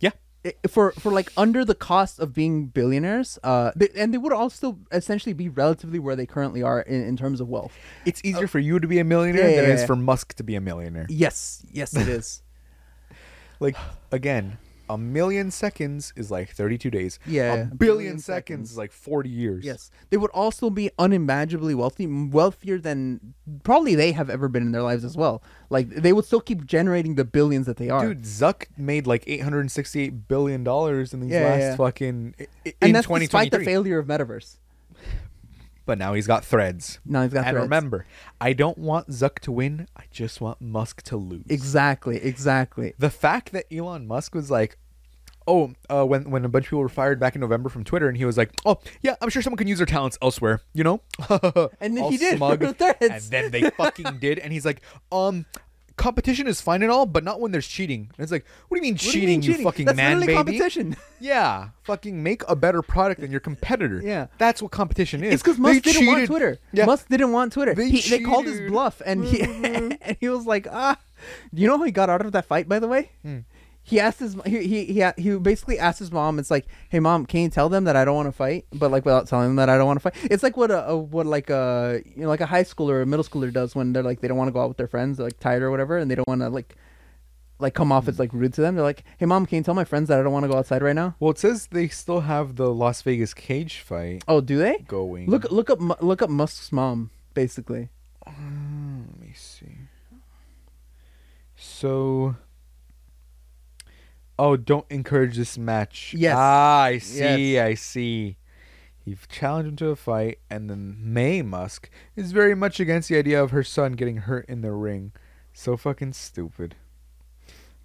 Yeah. 0.00 0.12
I- 0.46 0.54
For 0.68 0.92
for 0.92 1.12
like 1.12 1.30
under 1.36 1.64
the 1.66 1.74
cost 1.74 2.18
of 2.18 2.32
being 2.32 2.66
billionaires, 2.68 3.38
uh, 3.44 3.72
they, 3.76 3.88
and 3.94 4.12
they 4.14 4.18
would 4.18 4.32
all 4.32 4.48
still 4.48 4.78
essentially 4.90 5.34
be 5.34 5.48
relatively 5.50 5.98
where 5.98 6.16
they 6.16 6.24
currently 6.26 6.62
are 6.62 6.80
in, 6.80 7.02
in 7.04 7.16
terms 7.18 7.40
of 7.42 7.48
wealth. 7.48 7.74
It's 8.06 8.22
easier 8.24 8.46
for 8.48 8.58
you 8.58 8.80
to 8.80 8.88
be 8.88 8.98
a 9.00 9.04
millionaire 9.04 9.44
Uh, 9.44 9.48
yeah, 9.48 9.56
than 9.56 9.64
yeah, 9.66 9.70
it 9.70 9.74
is 9.74 9.80
yeah. 9.82 9.86
for 9.86 9.96
Musk 9.96 10.34
to 10.36 10.42
be 10.42 10.54
a 10.56 10.60
millionaire. 10.62 11.06
Yes, 11.10 11.62
yes, 11.70 11.94
it 11.94 12.08
is. 12.08 12.42
Like 13.62 13.76
again, 14.10 14.58
a 14.90 14.98
million 14.98 15.50
seconds 15.50 16.12
is 16.16 16.30
like 16.30 16.50
32 16.50 16.90
days. 16.90 17.18
Yeah, 17.24 17.42
a 17.52 17.56
billion, 17.56 17.76
billion 17.78 18.18
seconds. 18.18 18.24
seconds. 18.24 18.70
is 18.72 18.76
like 18.76 18.92
40 18.92 19.30
years. 19.30 19.64
Yes, 19.64 19.90
they 20.10 20.16
would 20.18 20.30
also 20.32 20.68
be 20.68 20.90
unimaginably 20.98 21.74
wealthy, 21.74 22.06
wealthier 22.06 22.78
than 22.78 23.34
probably 23.62 23.94
they 23.94 24.12
have 24.12 24.28
ever 24.28 24.48
been 24.48 24.64
in 24.64 24.72
their 24.72 24.82
lives 24.82 25.04
as 25.04 25.16
well. 25.16 25.42
Like 25.70 25.88
they 25.88 26.12
would 26.12 26.24
still 26.26 26.40
keep 26.40 26.66
generating 26.66 27.14
the 27.14 27.24
billions 27.24 27.66
that 27.66 27.76
they 27.76 27.88
are. 27.88 28.04
Dude, 28.06 28.22
Zuck 28.24 28.66
made 28.76 29.06
like 29.06 29.24
868 29.26 30.28
billion 30.28 30.64
dollars 30.64 31.14
in 31.14 31.20
these 31.20 31.30
Yeah, 31.32 31.44
last 31.46 31.60
yeah. 31.60 31.76
fucking 31.76 32.34
i- 32.38 32.42
i- 32.66 32.74
and 32.82 32.88
in 32.88 32.92
that's 32.92 33.06
despite 33.06 33.50
the 33.52 33.60
failure 33.60 33.98
of 33.98 34.06
metaverse. 34.06 34.56
But 35.86 35.98
now 35.98 36.14
he's 36.14 36.26
got 36.26 36.44
threads. 36.44 36.98
Now 37.04 37.22
he's 37.22 37.32
got 37.32 37.42
threads. 37.42 37.46
and 37.48 37.54
threads. 37.56 37.64
remember, 37.64 38.06
I 38.40 38.52
don't 38.52 38.78
want 38.78 39.08
Zuck 39.08 39.38
to 39.40 39.52
win. 39.52 39.88
I 39.96 40.04
just 40.10 40.40
want 40.40 40.60
Musk 40.60 41.02
to 41.04 41.16
lose. 41.16 41.44
Exactly, 41.48 42.16
exactly. 42.16 42.94
the 42.98 43.10
fact 43.10 43.52
that 43.52 43.66
Elon 43.72 44.06
Musk 44.06 44.34
was 44.34 44.50
like, 44.50 44.78
oh, 45.46 45.72
uh, 45.90 46.04
when 46.04 46.30
when 46.30 46.44
a 46.44 46.48
bunch 46.48 46.66
of 46.66 46.70
people 46.70 46.80
were 46.80 46.88
fired 46.88 47.18
back 47.18 47.34
in 47.34 47.40
November 47.40 47.68
from 47.68 47.82
Twitter, 47.84 48.08
and 48.08 48.16
he 48.16 48.24
was 48.24 48.36
like, 48.38 48.52
oh 48.64 48.78
yeah, 49.02 49.16
I'm 49.20 49.28
sure 49.28 49.42
someone 49.42 49.58
can 49.58 49.66
use 49.66 49.78
their 49.78 49.86
talents 49.86 50.16
elsewhere, 50.22 50.60
you 50.72 50.84
know? 50.84 51.00
And 51.80 51.96
then 51.96 52.04
All 52.04 52.10
he 52.10 52.16
did 52.16 52.36
smug. 52.36 52.62
and 52.62 53.20
then 53.30 53.50
they 53.50 53.70
fucking 53.70 54.18
did, 54.18 54.38
and 54.38 54.52
he's 54.52 54.64
like, 54.64 54.82
um. 55.10 55.46
Competition 56.02 56.46
is 56.48 56.60
fine 56.60 56.82
and 56.82 56.90
all, 56.90 57.06
but 57.06 57.22
not 57.22 57.40
when 57.40 57.52
there's 57.52 57.68
cheating. 57.68 58.10
And 58.16 58.22
it's 58.24 58.32
like, 58.32 58.44
what 58.68 58.76
do 58.76 58.78
you 58.78 58.82
mean 58.82 58.94
What 58.94 59.00
do 59.02 59.06
you 59.06 59.12
cheating, 59.12 59.28
mean 59.28 59.42
you, 59.42 59.52
cheating? 59.52 59.64
fucking 59.64 59.86
That's 59.86 59.96
man 59.96 60.18
literally 60.20 60.44
baby? 60.44 60.58
competition. 60.58 60.96
Yeah, 61.22 61.68
fucking 61.84 62.20
make 62.20 62.42
a 62.48 62.56
better 62.56 62.82
product 62.82 63.20
than 63.20 63.30
your 63.30 63.38
competitor. 63.38 64.00
Yeah. 64.02 64.26
that's 64.38 64.60
what 64.60 64.72
competition 64.72 65.22
is. 65.22 65.34
It's 65.34 65.42
because 65.44 65.56
They 65.58 65.62
Musk 65.62 65.82
didn't 65.84 66.06
want. 66.08 66.26
Twitter. 66.26 66.58
Yeah, 66.72 66.86
Musk 66.86 67.08
didn't 67.08 67.30
want 67.30 67.52
Twitter. 67.52 67.74
They 67.74 67.90
He, 67.90 68.10
they 68.10 68.24
called 68.24 68.46
his. 68.46 68.68
Bluff, 68.68 69.00
and 69.06 69.24
he 69.24 69.40
and 69.42 69.98
he 70.18 70.28
was 70.28 70.44
like, 70.46 70.66
ah. 70.68 70.98
Do 71.54 71.62
you 71.62 71.68
know 71.68 71.78
how 71.78 71.84
he 71.84 71.92
got 71.92 72.10
out 72.10 72.26
of 72.26 72.32
that 72.32 72.46
fight? 72.46 72.68
By 72.68 72.80
the 72.80 72.88
way, 72.88 73.12
Hmm. 73.22 73.38
He 73.84 73.98
asked 73.98 74.20
his 74.20 74.36
he 74.46 74.66
he 74.66 74.84
he, 74.86 75.04
he 75.16 75.36
basically 75.38 75.78
asked 75.78 75.98
his 75.98 76.12
mom. 76.12 76.38
It's 76.38 76.50
like, 76.50 76.66
hey 76.88 77.00
mom, 77.00 77.26
can 77.26 77.40
you 77.40 77.48
tell 77.48 77.68
them 77.68 77.84
that 77.84 77.96
I 77.96 78.04
don't 78.04 78.14
want 78.14 78.28
to 78.28 78.32
fight? 78.32 78.66
But 78.72 78.90
like 78.90 79.04
without 79.04 79.26
telling 79.26 79.48
them 79.48 79.56
that 79.56 79.68
I 79.68 79.76
don't 79.76 79.86
want 79.86 79.96
to 80.00 80.10
fight. 80.10 80.14
It's 80.30 80.42
like 80.42 80.56
what 80.56 80.70
a, 80.70 80.88
a 80.88 80.96
what 80.96 81.26
like 81.26 81.50
a 81.50 82.02
you 82.04 82.22
know 82.22 82.28
like 82.28 82.40
a 82.40 82.46
high 82.46 82.64
schooler 82.64 82.90
or 82.92 83.02
a 83.02 83.06
middle 83.06 83.24
schooler 83.24 83.52
does 83.52 83.74
when 83.74 83.92
they're 83.92 84.02
like 84.02 84.20
they 84.20 84.28
don't 84.28 84.36
want 84.38 84.48
to 84.48 84.52
go 84.52 84.60
out 84.62 84.68
with 84.68 84.76
their 84.76 84.86
friends, 84.88 85.16
they're 85.18 85.26
like 85.26 85.40
tired 85.40 85.62
or 85.62 85.70
whatever, 85.70 85.98
and 85.98 86.10
they 86.10 86.14
don't 86.14 86.28
want 86.28 86.40
to 86.42 86.48
like 86.48 86.76
like 87.58 87.74
come 87.74 87.92
off 87.92 88.08
as 88.08 88.18
like 88.18 88.32
rude 88.32 88.52
to 88.54 88.60
them. 88.60 88.74
They're 88.74 88.84
like, 88.84 89.04
hey 89.18 89.26
mom, 89.26 89.46
can 89.46 89.58
you 89.58 89.62
tell 89.64 89.74
my 89.74 89.84
friends 89.84 90.08
that 90.08 90.18
I 90.18 90.22
don't 90.22 90.32
want 90.32 90.44
to 90.44 90.48
go 90.48 90.58
outside 90.58 90.82
right 90.82 90.96
now? 90.96 91.14
Well, 91.20 91.30
it 91.30 91.38
says 91.38 91.66
they 91.66 91.88
still 91.88 92.20
have 92.20 92.56
the 92.56 92.72
Las 92.72 93.02
Vegas 93.02 93.34
cage 93.34 93.80
fight 93.80 94.24
Oh, 94.28 94.40
do 94.40 94.58
they? 94.58 94.78
going. 94.86 95.28
Look 95.28 95.50
look 95.50 95.70
up 95.70 95.80
look 96.02 96.22
up 96.22 96.30
Musk's 96.30 96.70
mom 96.72 97.10
basically. 97.34 97.88
Mm, 98.28 99.06
let 99.10 99.20
me 99.20 99.32
see. 99.34 99.78
So. 101.56 102.36
Oh, 104.38 104.56
don't 104.56 104.86
encourage 104.90 105.36
this 105.36 105.56
match. 105.58 106.14
Yes. 106.16 106.36
Ah, 106.38 106.82
I 106.84 106.98
see. 106.98 107.52
Yes. 107.54 107.66
I 107.68 107.74
see. 107.74 108.36
You've 109.04 109.28
challenged 109.28 109.68
him 109.70 109.76
to 109.76 109.88
a 109.90 109.96
fight, 109.96 110.38
and 110.48 110.70
then 110.70 110.96
Maye 111.00 111.42
Musk 111.42 111.90
is 112.16 112.32
very 112.32 112.54
much 112.54 112.78
against 112.80 113.08
the 113.08 113.16
idea 113.18 113.42
of 113.42 113.50
her 113.50 113.64
son 113.64 113.92
getting 113.92 114.18
hurt 114.18 114.46
in 114.48 114.60
the 114.62 114.70
ring. 114.72 115.12
So 115.52 115.76
fucking 115.76 116.12
stupid. 116.14 116.76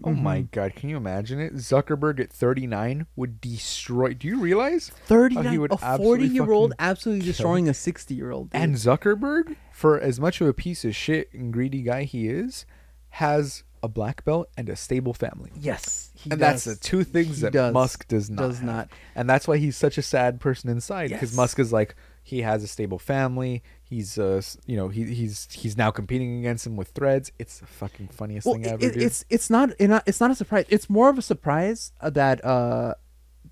Oh 0.04 0.12
my 0.14 0.42
Mhm. 0.44 0.52
god, 0.52 0.76
can 0.76 0.90
you 0.90 0.98
imagine 0.98 1.40
it? 1.40 1.56
Zuckerberg 1.56 2.20
at 2.20 2.32
39 2.32 3.08
would 3.16 3.42
destroy. 3.42 4.14
Do 4.14 4.28
you 4.28 4.40
realize? 4.40 4.90
39 4.90 5.60
would 5.60 5.72
a 5.72 5.78
40 5.78 6.28
year 6.28 6.52
old 6.52 6.74
absolutely 6.78 7.22
kill 7.26 7.32
destroying 7.34 7.68
a 7.68 7.74
60 7.74 8.14
year 8.14 8.30
old 8.30 8.50
And 8.54 8.76
Zuckerberg, 8.76 9.56
for 9.74 10.00
as 10.00 10.20
much 10.20 10.40
of 10.40 10.48
a 10.48 10.54
piece 10.54 10.86
of 10.86 10.96
shit 10.96 11.34
and 11.34 11.52
greedy 11.52 11.82
guy 11.82 12.04
he 12.04 12.28
is, 12.30 12.68
has 13.10 13.64
a 13.84 13.88
black 13.88 14.24
belt 14.26 14.50
and 14.58 14.70
a 14.70 14.76
stable 14.76 15.14
family. 15.14 15.52
yes 15.60 16.12
he 16.16 16.32
and 16.32 16.40
that's 16.42 16.64
the 16.64 16.76
two 16.76 17.04
things 17.04 17.38
He 17.38 17.42
that 17.44 17.54
does. 17.54 17.74
Musk 17.74 18.08
does 18.08 18.30
not. 18.30 18.42
does 18.42 18.58
have. 18.58 18.66
not 18.66 18.90
And 19.16 19.30
that's 19.30 19.48
why 19.48 19.58
he's 19.58 19.78
such 19.78 19.98
a 19.98 20.02
sad 20.02 20.40
person 20.40 20.70
inside 20.70 21.10
because 21.10 21.32
Yes. 21.32 21.38
Musk 21.38 21.60
is 21.60 21.72
like 21.72 21.96
he 22.24 22.42
has 22.42 22.62
a 22.64 22.68
stable 22.68 23.00
family. 23.00 23.64
He's 23.84 24.18
uh 24.18 24.38
s- 24.38 24.58
you 24.66 24.76
know 24.76 24.88
he 24.90 25.04
he's 25.06 25.48
he's 25.52 25.78
now 25.78 25.92
competing 25.92 26.40
against 26.40 26.66
him 26.68 26.76
with 26.76 26.90
threads. 26.90 27.32
It's 27.40 27.60
the 27.60 27.68
fucking 27.68 28.08
funniest 28.10 28.46
well, 28.46 28.56
thing 28.56 28.66
ever. 28.68 28.84
it- 28.86 28.94
dude. 28.96 29.04
it's 29.04 29.24
it's 29.30 29.50
not 29.50 29.70
it 29.80 29.88
not- 29.88 30.04
it's 30.06 30.20
not 30.20 30.32
a 30.32 30.36
surprise 30.36 30.66
it's 30.70 30.90
more 30.90 31.10
of 31.10 31.18
a 31.18 31.22
surprise 31.22 31.92
uh, 32.02 32.10
that 32.10 32.44
uh 32.44 32.96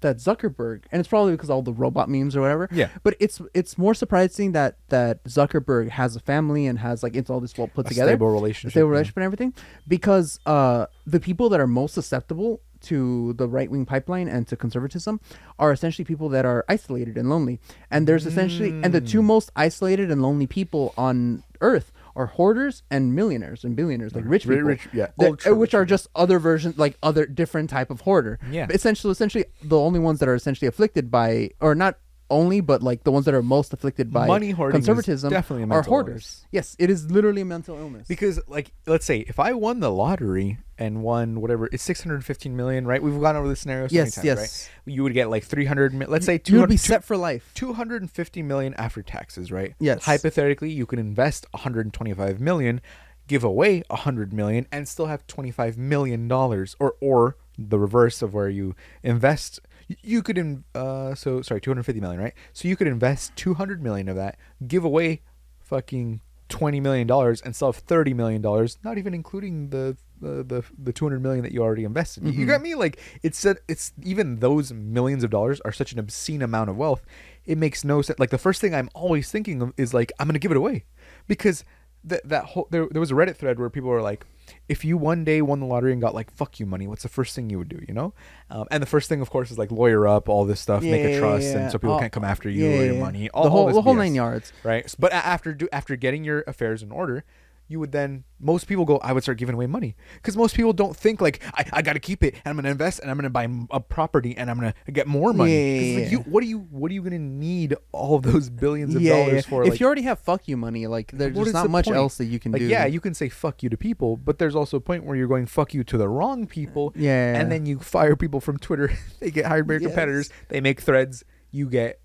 that 0.01 0.17
Zuckerberg 0.17 0.83
and 0.91 0.99
it's 0.99 1.07
probably 1.09 1.31
because 1.33 1.49
all 1.49 1.61
the 1.61 1.73
robot 1.73 2.09
memes 2.09 2.35
or 2.35 2.41
whatever 2.41 2.67
Yeah. 2.71 2.89
but 3.03 3.15
it's 3.19 3.41
it's 3.53 3.77
more 3.77 3.93
surprising 3.93 4.51
that 4.53 4.77
that 4.89 5.23
Zuckerberg 5.25 5.89
has 5.89 6.15
a 6.15 6.19
family 6.19 6.67
and 6.67 6.79
has 6.79 7.03
like 7.03 7.15
it's 7.15 7.29
all 7.29 7.39
this 7.39 7.57
well 7.57 7.67
put 7.67 7.85
a 7.85 7.89
together 7.89 8.11
stable 8.11 8.29
relationship. 8.29 8.71
stable 8.71 8.87
yeah. 8.87 8.91
relationship 8.91 9.17
and 9.17 9.23
everything 9.25 9.53
because 9.87 10.39
uh 10.45 10.85
the 11.05 11.19
people 11.19 11.49
that 11.49 11.59
are 11.59 11.67
most 11.67 11.93
susceptible 11.93 12.61
to 12.81 13.33
the 13.33 13.47
right 13.47 13.71
wing 13.71 13.83
pipeline 13.85 14.27
and 14.27 14.47
to 14.47 14.55
conservatism 14.55 15.19
are 15.57 15.71
essentially 15.71 16.05
people 16.05 16.29
that 16.29 16.45
are 16.45 16.63
isolated 16.69 17.17
and 17.17 17.29
lonely. 17.31 17.59
And 17.89 18.05
there's 18.05 18.27
essentially 18.27 18.69
and 18.69 18.93
the 18.93 19.01
two 19.01 19.23
most 19.23 19.49
isolated 19.55 20.11
and 20.11 20.21
lonely 20.21 20.45
people 20.45 20.93
on 20.95 21.41
earth 21.61 21.91
are 22.15 22.27
hoarders 22.27 22.83
and 22.89 23.13
millionaires 23.13 23.63
and 23.63 23.75
billionaires, 23.75 24.15
like 24.15 24.23
rich 24.25 24.43
people, 24.43 24.57
rich- 24.63 24.87
yeah, 24.93 25.07
that- 25.17 25.27
ultra 25.29 25.51
uh, 25.51 25.55
which 25.55 25.73
rich 25.73 25.75
are 25.75 25.85
just 25.85 26.07
other 26.15 26.39
versions, 26.39 26.77
like 26.77 26.97
other 27.03 27.25
different 27.25 27.69
type 27.69 27.89
of 27.89 28.01
hoarder. 28.01 28.39
Yeah. 28.49 28.67
Essentially, 28.69 29.11
essentially, 29.11 29.45
the 29.63 29.77
only 29.77 29.99
ones 29.99 30.19
that 30.19 30.29
are 30.29 30.35
essentially 30.35 30.67
afflicted 30.67 31.11
by, 31.11 31.51
or 31.59 31.75
not 31.75 31.97
only, 32.29 32.59
but 32.59 32.81
like 32.81 33.03
the 33.03 33.11
ones 33.11 33.25
that 33.25 33.33
are 33.33 33.43
most 33.43 33.71
afflicted 33.73 34.11
by 34.11 34.25
Money 34.27 34.51
hoarding 34.51 34.79
is 34.79 34.85
conservatism 34.85 35.29
definitely 35.29 35.63
a 35.63 35.65
are 35.65 35.67
mental 35.67 35.89
hoarders. 35.91 36.13
illness. 36.13 36.45
Yes, 36.51 36.75
it 36.79 36.89
is 36.89 37.11
literally 37.11 37.41
a 37.41 37.45
mental 37.45 37.77
illness. 37.77 38.07
Because, 38.07 38.39
like, 38.47 38.71
let's 38.87 39.05
say 39.05 39.19
if 39.27 39.39
I 39.39 39.53
won 39.53 39.79
the 39.79 39.91
lottery 39.91 40.57
and 40.77 41.03
won 41.03 41.39
whatever, 41.41 41.69
it's 41.71 41.83
615 41.83 42.55
million, 42.55 42.87
right? 42.87 43.01
We've 43.01 43.19
gone 43.19 43.35
over 43.35 43.47
the 43.47 43.55
scenario 43.55 43.87
so 43.87 43.93
Yes, 43.95 44.17
many 44.17 44.29
times, 44.29 44.39
yes. 44.41 44.69
right? 44.87 44.93
You 44.93 45.03
would 45.03 45.13
get 45.13 45.29
like 45.29 45.43
300, 45.43 45.93
mi- 45.93 46.05
let's 46.07 46.25
say 46.25 46.33
you 46.33 46.39
200, 46.39 46.61
would 46.61 46.69
be 46.69 46.77
set 46.77 47.03
for 47.03 47.15
life. 47.15 47.51
250 47.55 48.41
million 48.41 48.73
after 48.73 49.01
taxes, 49.03 49.51
right? 49.51 49.75
Yes. 49.79 50.03
Hypothetically, 50.05 50.71
you 50.71 50.85
could 50.85 50.99
invest 50.99 51.45
125 51.51 52.39
million, 52.41 52.81
give 53.27 53.43
away 53.43 53.83
100 53.89 54.33
million, 54.33 54.65
and 54.71 54.87
still 54.87 55.05
have 55.05 55.25
25 55.27 55.77
million 55.77 56.27
dollars, 56.27 56.75
or 56.79 56.95
or 57.01 57.37
the 57.57 57.79
reverse 57.79 58.21
of 58.21 58.33
where 58.33 58.49
you 58.49 58.75
invest. 59.03 59.59
You 59.87 60.23
could 60.23 60.37
in 60.37 60.63
uh 60.73 61.13
so 61.15 61.41
sorry 61.41 61.61
250 61.61 61.99
million, 62.01 62.19
right? 62.19 62.33
So 62.53 62.67
you 62.67 62.75
could 62.75 62.87
invest 62.87 63.35
200 63.35 63.81
million 63.83 64.07
of 64.09 64.15
that, 64.15 64.37
give 64.67 64.83
away 64.83 65.21
fucking 65.59 66.21
20 66.49 66.79
million 66.79 67.07
dollars, 67.07 67.41
and 67.41 67.55
still 67.55 67.71
have 67.71 67.81
30 67.81 68.13
million 68.13 68.41
dollars, 68.41 68.77
not 68.83 68.97
even 68.97 69.13
including 69.13 69.69
the 69.69 69.97
the 70.21 70.43
the, 70.43 70.63
the 70.77 70.93
200 70.93 71.21
million 71.21 71.43
that 71.43 71.51
you 71.51 71.61
already 71.61 71.83
invested. 71.83 72.23
You- 72.23 72.31
You 72.31 72.45
got 72.45 72.61
me? 72.61 72.73
Like 72.75 72.99
it's 73.23 73.37
said 73.37 73.57
it's 73.67 73.93
even 74.03 74.39
those 74.39 74.71
millions 74.73 75.23
of 75.23 75.29
dollars 75.29 75.59
are 75.61 75.71
such 75.71 75.91
an 75.91 75.99
obscene 75.99 76.41
amount 76.41 76.69
of 76.69 76.77
wealth. 76.77 77.03
It 77.45 77.57
makes 77.57 77.83
no 77.83 78.01
sense. 78.01 78.17
Like 78.19 78.29
the 78.31 78.37
first 78.37 78.61
thing 78.61 78.73
I'm 78.73 78.89
always 78.93 79.29
thinking 79.29 79.61
of 79.61 79.73
is 79.77 79.93
like 79.93 80.11
I'm 80.19 80.27
gonna 80.27 80.39
give 80.39 80.51
it 80.51 80.57
away 80.57 80.85
because 81.27 81.63
that 82.03 82.27
that 82.29 82.45
whole 82.45 82.67
there, 82.71 82.87
there 82.89 82.99
was 83.01 83.11
a 83.11 83.15
Reddit 83.15 83.35
thread 83.35 83.59
where 83.59 83.69
people 83.69 83.89
were 83.89 84.01
like, 84.01 84.25
if 84.67 84.83
you 84.85 84.97
one 84.97 85.23
day 85.23 85.41
won 85.41 85.59
the 85.59 85.65
lottery 85.65 85.91
and 85.91 86.01
got 86.01 86.13
like 86.13 86.31
fuck 86.31 86.59
you 86.59 86.65
money, 86.65 86.87
what's 86.87 87.03
the 87.03 87.09
first 87.09 87.35
thing 87.35 87.49
you 87.49 87.57
would 87.57 87.69
do? 87.69 87.83
You 87.87 87.93
know, 87.93 88.13
um, 88.49 88.67
and 88.71 88.81
the 88.81 88.87
first 88.87 89.09
thing 89.09 89.21
of 89.21 89.29
course 89.29 89.51
is 89.51 89.57
like 89.57 89.71
lawyer 89.71 90.07
up 90.07 90.29
all 90.29 90.45
this 90.45 90.59
stuff, 90.59 90.83
make 90.83 91.03
a 91.03 91.19
trust, 91.19 91.47
yeah. 91.47 91.59
and 91.59 91.71
so 91.71 91.77
people 91.77 91.99
can't 91.99 92.13
come 92.13 92.23
after 92.23 92.49
you 92.49 92.65
yeah, 92.65 92.79
or 92.79 92.85
your 92.85 92.93
yeah. 92.95 92.99
money. 92.99 93.29
All, 93.29 93.43
the 93.43 93.49
whole 93.49 93.67
all 93.67 93.73
the 93.73 93.81
whole 93.81 93.95
BS 93.95 93.97
nine 93.97 94.15
yards. 94.15 94.53
right? 94.63 94.93
But 94.97 95.13
after 95.13 95.53
do 95.53 95.67
after 95.71 95.95
getting 95.95 96.23
your 96.23 96.43
affairs 96.47 96.83
in 96.83 96.91
order, 96.91 97.23
you 97.67 97.79
would 97.79 97.91
then 97.91 98.23
most 98.39 98.67
people 98.67 98.85
go. 98.85 98.97
I 98.97 99.11
would 99.11 99.23
start 99.23 99.37
giving 99.39 99.55
away 99.55 99.65
money 99.65 99.95
because 100.15 100.37
most 100.37 100.55
people 100.55 100.71
don't 100.71 100.95
think 100.95 101.19
like 101.19 101.41
I, 101.53 101.65
I 101.73 101.81
got 101.81 101.93
to 101.93 101.99
keep 101.99 102.23
it 102.23 102.35
and 102.35 102.41
I'm 102.45 102.55
gonna 102.55 102.69
invest 102.69 102.99
and 102.99 103.09
I'm 103.09 103.17
gonna 103.17 103.29
buy 103.31 103.47
a 103.71 103.79
property 103.79 104.37
and 104.37 104.51
I'm 104.51 104.57
gonna 104.57 104.73
get 104.91 105.07
more 105.07 105.33
money 105.33 105.53
Yeah, 105.53 105.95
like, 106.01 106.05
yeah, 106.05 106.11
you, 106.11 106.17
what 106.19 106.43
are 106.43 106.45
you 106.47 106.59
what 106.69 106.91
are 106.91 106.93
you 106.93 107.01
gonna 107.01 107.17
need 107.17 107.75
all 107.91 108.15
of 108.15 108.21
those 108.23 108.49
billions 108.51 108.93
of 108.93 109.01
Yeah, 109.01 109.17
dollars 109.17 109.33
yeah. 109.33 109.41
for? 109.49 109.63
if 109.63 109.71
like, 109.71 109.79
you 109.79 109.85
already 109.87 110.03
have 110.03 110.19
fuck 110.19 110.47
you 110.47 110.57
money, 110.57 110.85
like 110.85 111.11
there's 111.11 111.35
just 111.35 111.53
not 111.53 111.63
the 111.63 111.69
much 111.69 111.85
point? 111.85 111.97
else 111.97 112.17
that 112.17 112.25
you 112.25 112.37
can 112.39 112.51
like 112.51 112.59
do. 112.59 112.67
yeah, 112.67 112.85
you 112.85 112.99
can 112.99 113.13
say 113.15 113.29
fuck 113.29 113.63
you 113.63 113.69
to 113.69 113.77
people, 113.77 114.15
but 114.17 114.37
there's 114.37 114.55
also 114.55 114.77
a 114.77 114.81
point 114.81 115.03
where 115.03 115.15
you're 115.15 115.27
going 115.27 115.47
fuck 115.47 115.73
you 115.73 115.83
to 115.85 115.97
the 115.97 116.07
wrong 116.07 116.45
people, 116.45 116.93
Yeah. 116.95 117.39
and 117.39 117.51
then 117.51 117.65
you 117.65 117.79
fire 117.79 118.15
people 118.15 118.41
from 118.41 118.57
Twitter. 118.59 118.91
they 119.19 119.31
get 119.31 119.45
hired 119.45 119.65
by 119.67 119.73
your 119.73 119.81
Yes. 119.81 119.89
competitors. 119.91 120.29
They 120.49 120.61
make 120.61 120.81
threads. 120.81 121.23
You 121.51 121.67
get 121.69 121.99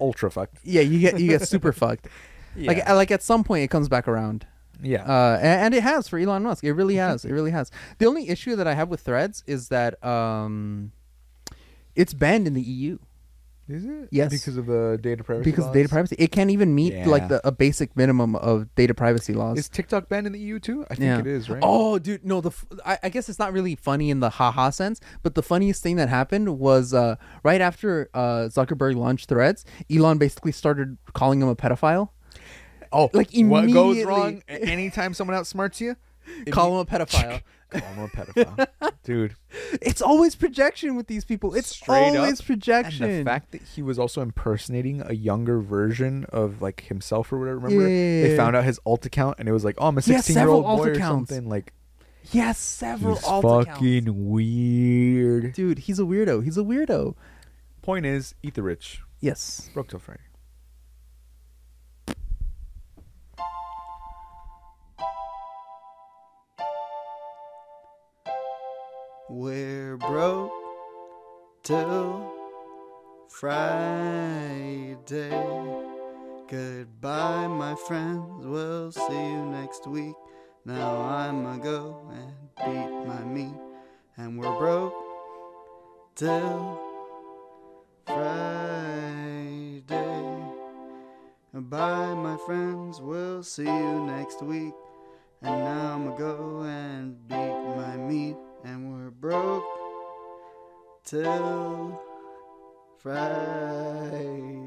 ultra 0.00 0.30
fucked. 0.30 0.58
yeah, 0.62 0.82
you 0.82 1.00
get 1.00 1.18
you 1.18 1.26
get 1.28 1.48
super 1.48 1.72
fucked. 1.82 2.06
Like 2.56 2.88
like 2.88 3.10
at 3.10 3.22
some 3.22 3.44
point 3.44 3.64
it 3.64 3.68
comes 3.70 3.88
back 3.88 4.06
around. 4.08 4.46
Yeah. 4.82 5.02
Uh, 5.04 5.38
a- 5.40 5.44
and, 5.44 5.74
it 5.74 5.82
has 5.82 6.08
for 6.08 6.18
Elon 6.18 6.42
Musk. 6.42 6.64
It 6.64 6.72
really 6.72 6.96
has. 6.96 7.24
It 7.24 7.32
really 7.32 7.50
has. 7.50 7.70
The 7.98 8.06
only 8.06 8.28
issue 8.28 8.56
that 8.56 8.66
I 8.66 8.74
have 8.74 8.88
with 8.88 9.00
Threads 9.00 9.42
is 9.46 9.68
that 9.68 10.02
um, 10.04 10.92
it's 11.94 12.14
banned 12.14 12.46
in 12.46 12.54
the 12.54 12.62
EU 12.62 12.98
Is 13.68 13.84
it? 13.84 14.08
yes. 14.10 14.30
Because 14.30 14.56
of 14.56 14.66
the 14.66 14.98
data 15.00 15.22
privacy. 15.24 15.50
because 15.50 15.66
of 15.66 15.72
data 15.72 15.88
privacy. 15.88 16.16
It 16.18 16.32
can't 16.32 16.50
even 16.50 16.74
meet 16.74 16.92
Yeah. 16.92 17.06
like 17.08 17.28
the 17.28 17.46
a 17.46 17.52
basic 17.52 17.96
minimum 17.96 18.34
of 18.36 18.72
data 18.74 18.94
privacy 18.94 19.32
laws. 19.32 19.58
Is 19.58 19.68
TikTok 19.68 20.08
banned 20.08 20.26
in 20.26 20.32
the 20.32 20.38
EU 20.40 20.58
too? 20.58 20.84
I 20.90 20.94
think 20.94 21.00
Yeah. 21.06 21.18
it 21.20 21.26
is, 21.26 21.48
right? 21.50 21.60
Oh, 21.62 21.98
dude, 21.98 22.24
no. 22.24 22.40
The 22.40 22.50
f- 22.50 22.66
I, 22.84 22.98
I 23.04 23.08
guess 23.10 23.28
it's 23.28 23.38
not 23.38 23.52
really 23.52 23.74
funny 23.76 24.10
in 24.10 24.20
the 24.20 24.30
haha 24.30 24.70
sense, 24.70 25.00
but 25.22 25.34
the 25.34 25.42
funniest 25.42 25.82
thing 25.82 25.96
that 25.96 26.08
happened 26.08 26.58
was 26.58 26.94
uh, 26.94 27.16
right 27.42 27.60
after 27.60 28.08
uh, 28.14 28.48
Zuckerberg 28.48 28.96
launched 28.96 29.28
Threads, 29.28 29.64
Elon 29.90 30.18
basically 30.18 30.52
started 30.52 30.96
calling 31.12 31.40
him 31.42 31.48
a 31.48 31.56
pedophile. 31.56 32.10
Oh, 32.92 33.08
like, 33.12 33.32
immediately. 33.34 33.72
what 33.74 33.94
goes 33.94 34.04
wrong 34.04 34.42
anytime 34.48 35.14
someone 35.14 35.36
outsmarts 35.36 35.80
you? 35.80 35.96
Call 36.50 36.72
him 36.74 36.78
a 36.78 36.84
pedophile. 36.84 37.42
Call 37.70 37.80
him 37.82 38.04
a 38.04 38.08
pedophile, 38.08 38.92
dude. 39.04 39.36
it's 39.80 40.02
always 40.02 40.34
projection 40.34 40.96
with 40.96 41.06
these 41.06 41.24
people. 41.24 41.54
It's 41.54 41.68
Straight 41.68 42.16
up. 42.16 42.44
projection. 42.44 43.04
And 43.04 43.20
the 43.20 43.24
fact 43.30 43.52
that 43.52 43.62
he 43.62 43.80
was 43.82 43.98
also 43.98 44.20
impersonating 44.22 45.02
a 45.06 45.12
younger 45.12 45.60
version 45.60 46.26
of 46.30 46.60
like 46.60 46.82
himself 46.82 47.32
or 47.32 47.38
whatever. 47.38 47.58
Remember, 47.60 47.88
Yeah. 47.88 48.22
they 48.28 48.36
found 48.36 48.56
out 48.56 48.64
his 48.64 48.80
alt 48.84 49.06
account, 49.06 49.36
and 49.38 49.48
it 49.48 49.52
was 49.52 49.64
like, 49.64 49.76
oh, 49.78 49.86
I'm 49.88 49.98
a 49.98 50.02
16 50.02 50.36
year 50.36 50.48
old 50.48 50.64
boy 50.64 50.88
or 50.88 50.92
accounts. 50.92 51.30
something. 51.30 51.48
Like, 51.48 51.72
he 52.22 52.38
has 52.38 52.58
several 52.58 53.14
he's 53.14 53.24
alt 53.24 53.42
fucking 53.66 53.98
accounts. 54.08 54.10
weird. 54.20 55.52
Dude, 55.54 55.78
he's 55.80 55.98
a 55.98 56.02
weirdo. 56.04 56.42
He's 56.44 56.58
a 56.58 56.62
weirdo. 56.62 57.14
Point 57.82 58.04
is, 58.04 58.34
eat 58.42 58.54
the 58.54 58.62
rich. 58.62 59.00
Yes. 59.20 59.70
Broke 59.74 59.88
till 59.88 59.98
Friday. 60.00 60.20
We're 69.32 69.96
broke 69.96 70.50
till 71.62 72.32
Friday. 73.28 74.96
Goodbye, 76.48 77.46
my 77.46 77.76
friends. 77.86 78.44
We'll 78.44 78.90
see 78.90 79.30
you 79.30 79.46
next 79.46 79.86
week. 79.86 80.16
Now 80.64 81.00
I'ma 81.02 81.58
go 81.58 82.10
and 82.12 82.34
beat 82.56 82.90
my 83.06 83.22
meat. 83.22 83.54
And 84.16 84.36
we're 84.36 84.58
broke 84.58 84.94
till 86.16 86.80
Friday. 88.06 89.84
Goodbye, 91.54 92.14
my 92.14 92.36
friends. 92.46 93.00
We'll 93.00 93.44
see 93.44 93.62
you 93.62 94.06
next 94.06 94.42
week. 94.42 94.74
And 95.40 95.60
now 95.60 95.94
I'ma 95.94 96.16
go 96.16 96.62
and 96.62 97.28
beat 97.28 97.76
my 97.76 97.96
meat. 97.96 98.36
And 98.64 98.92
we're 98.92 99.10
broke 99.10 99.64
till 101.04 101.98
Friday. 102.98 104.59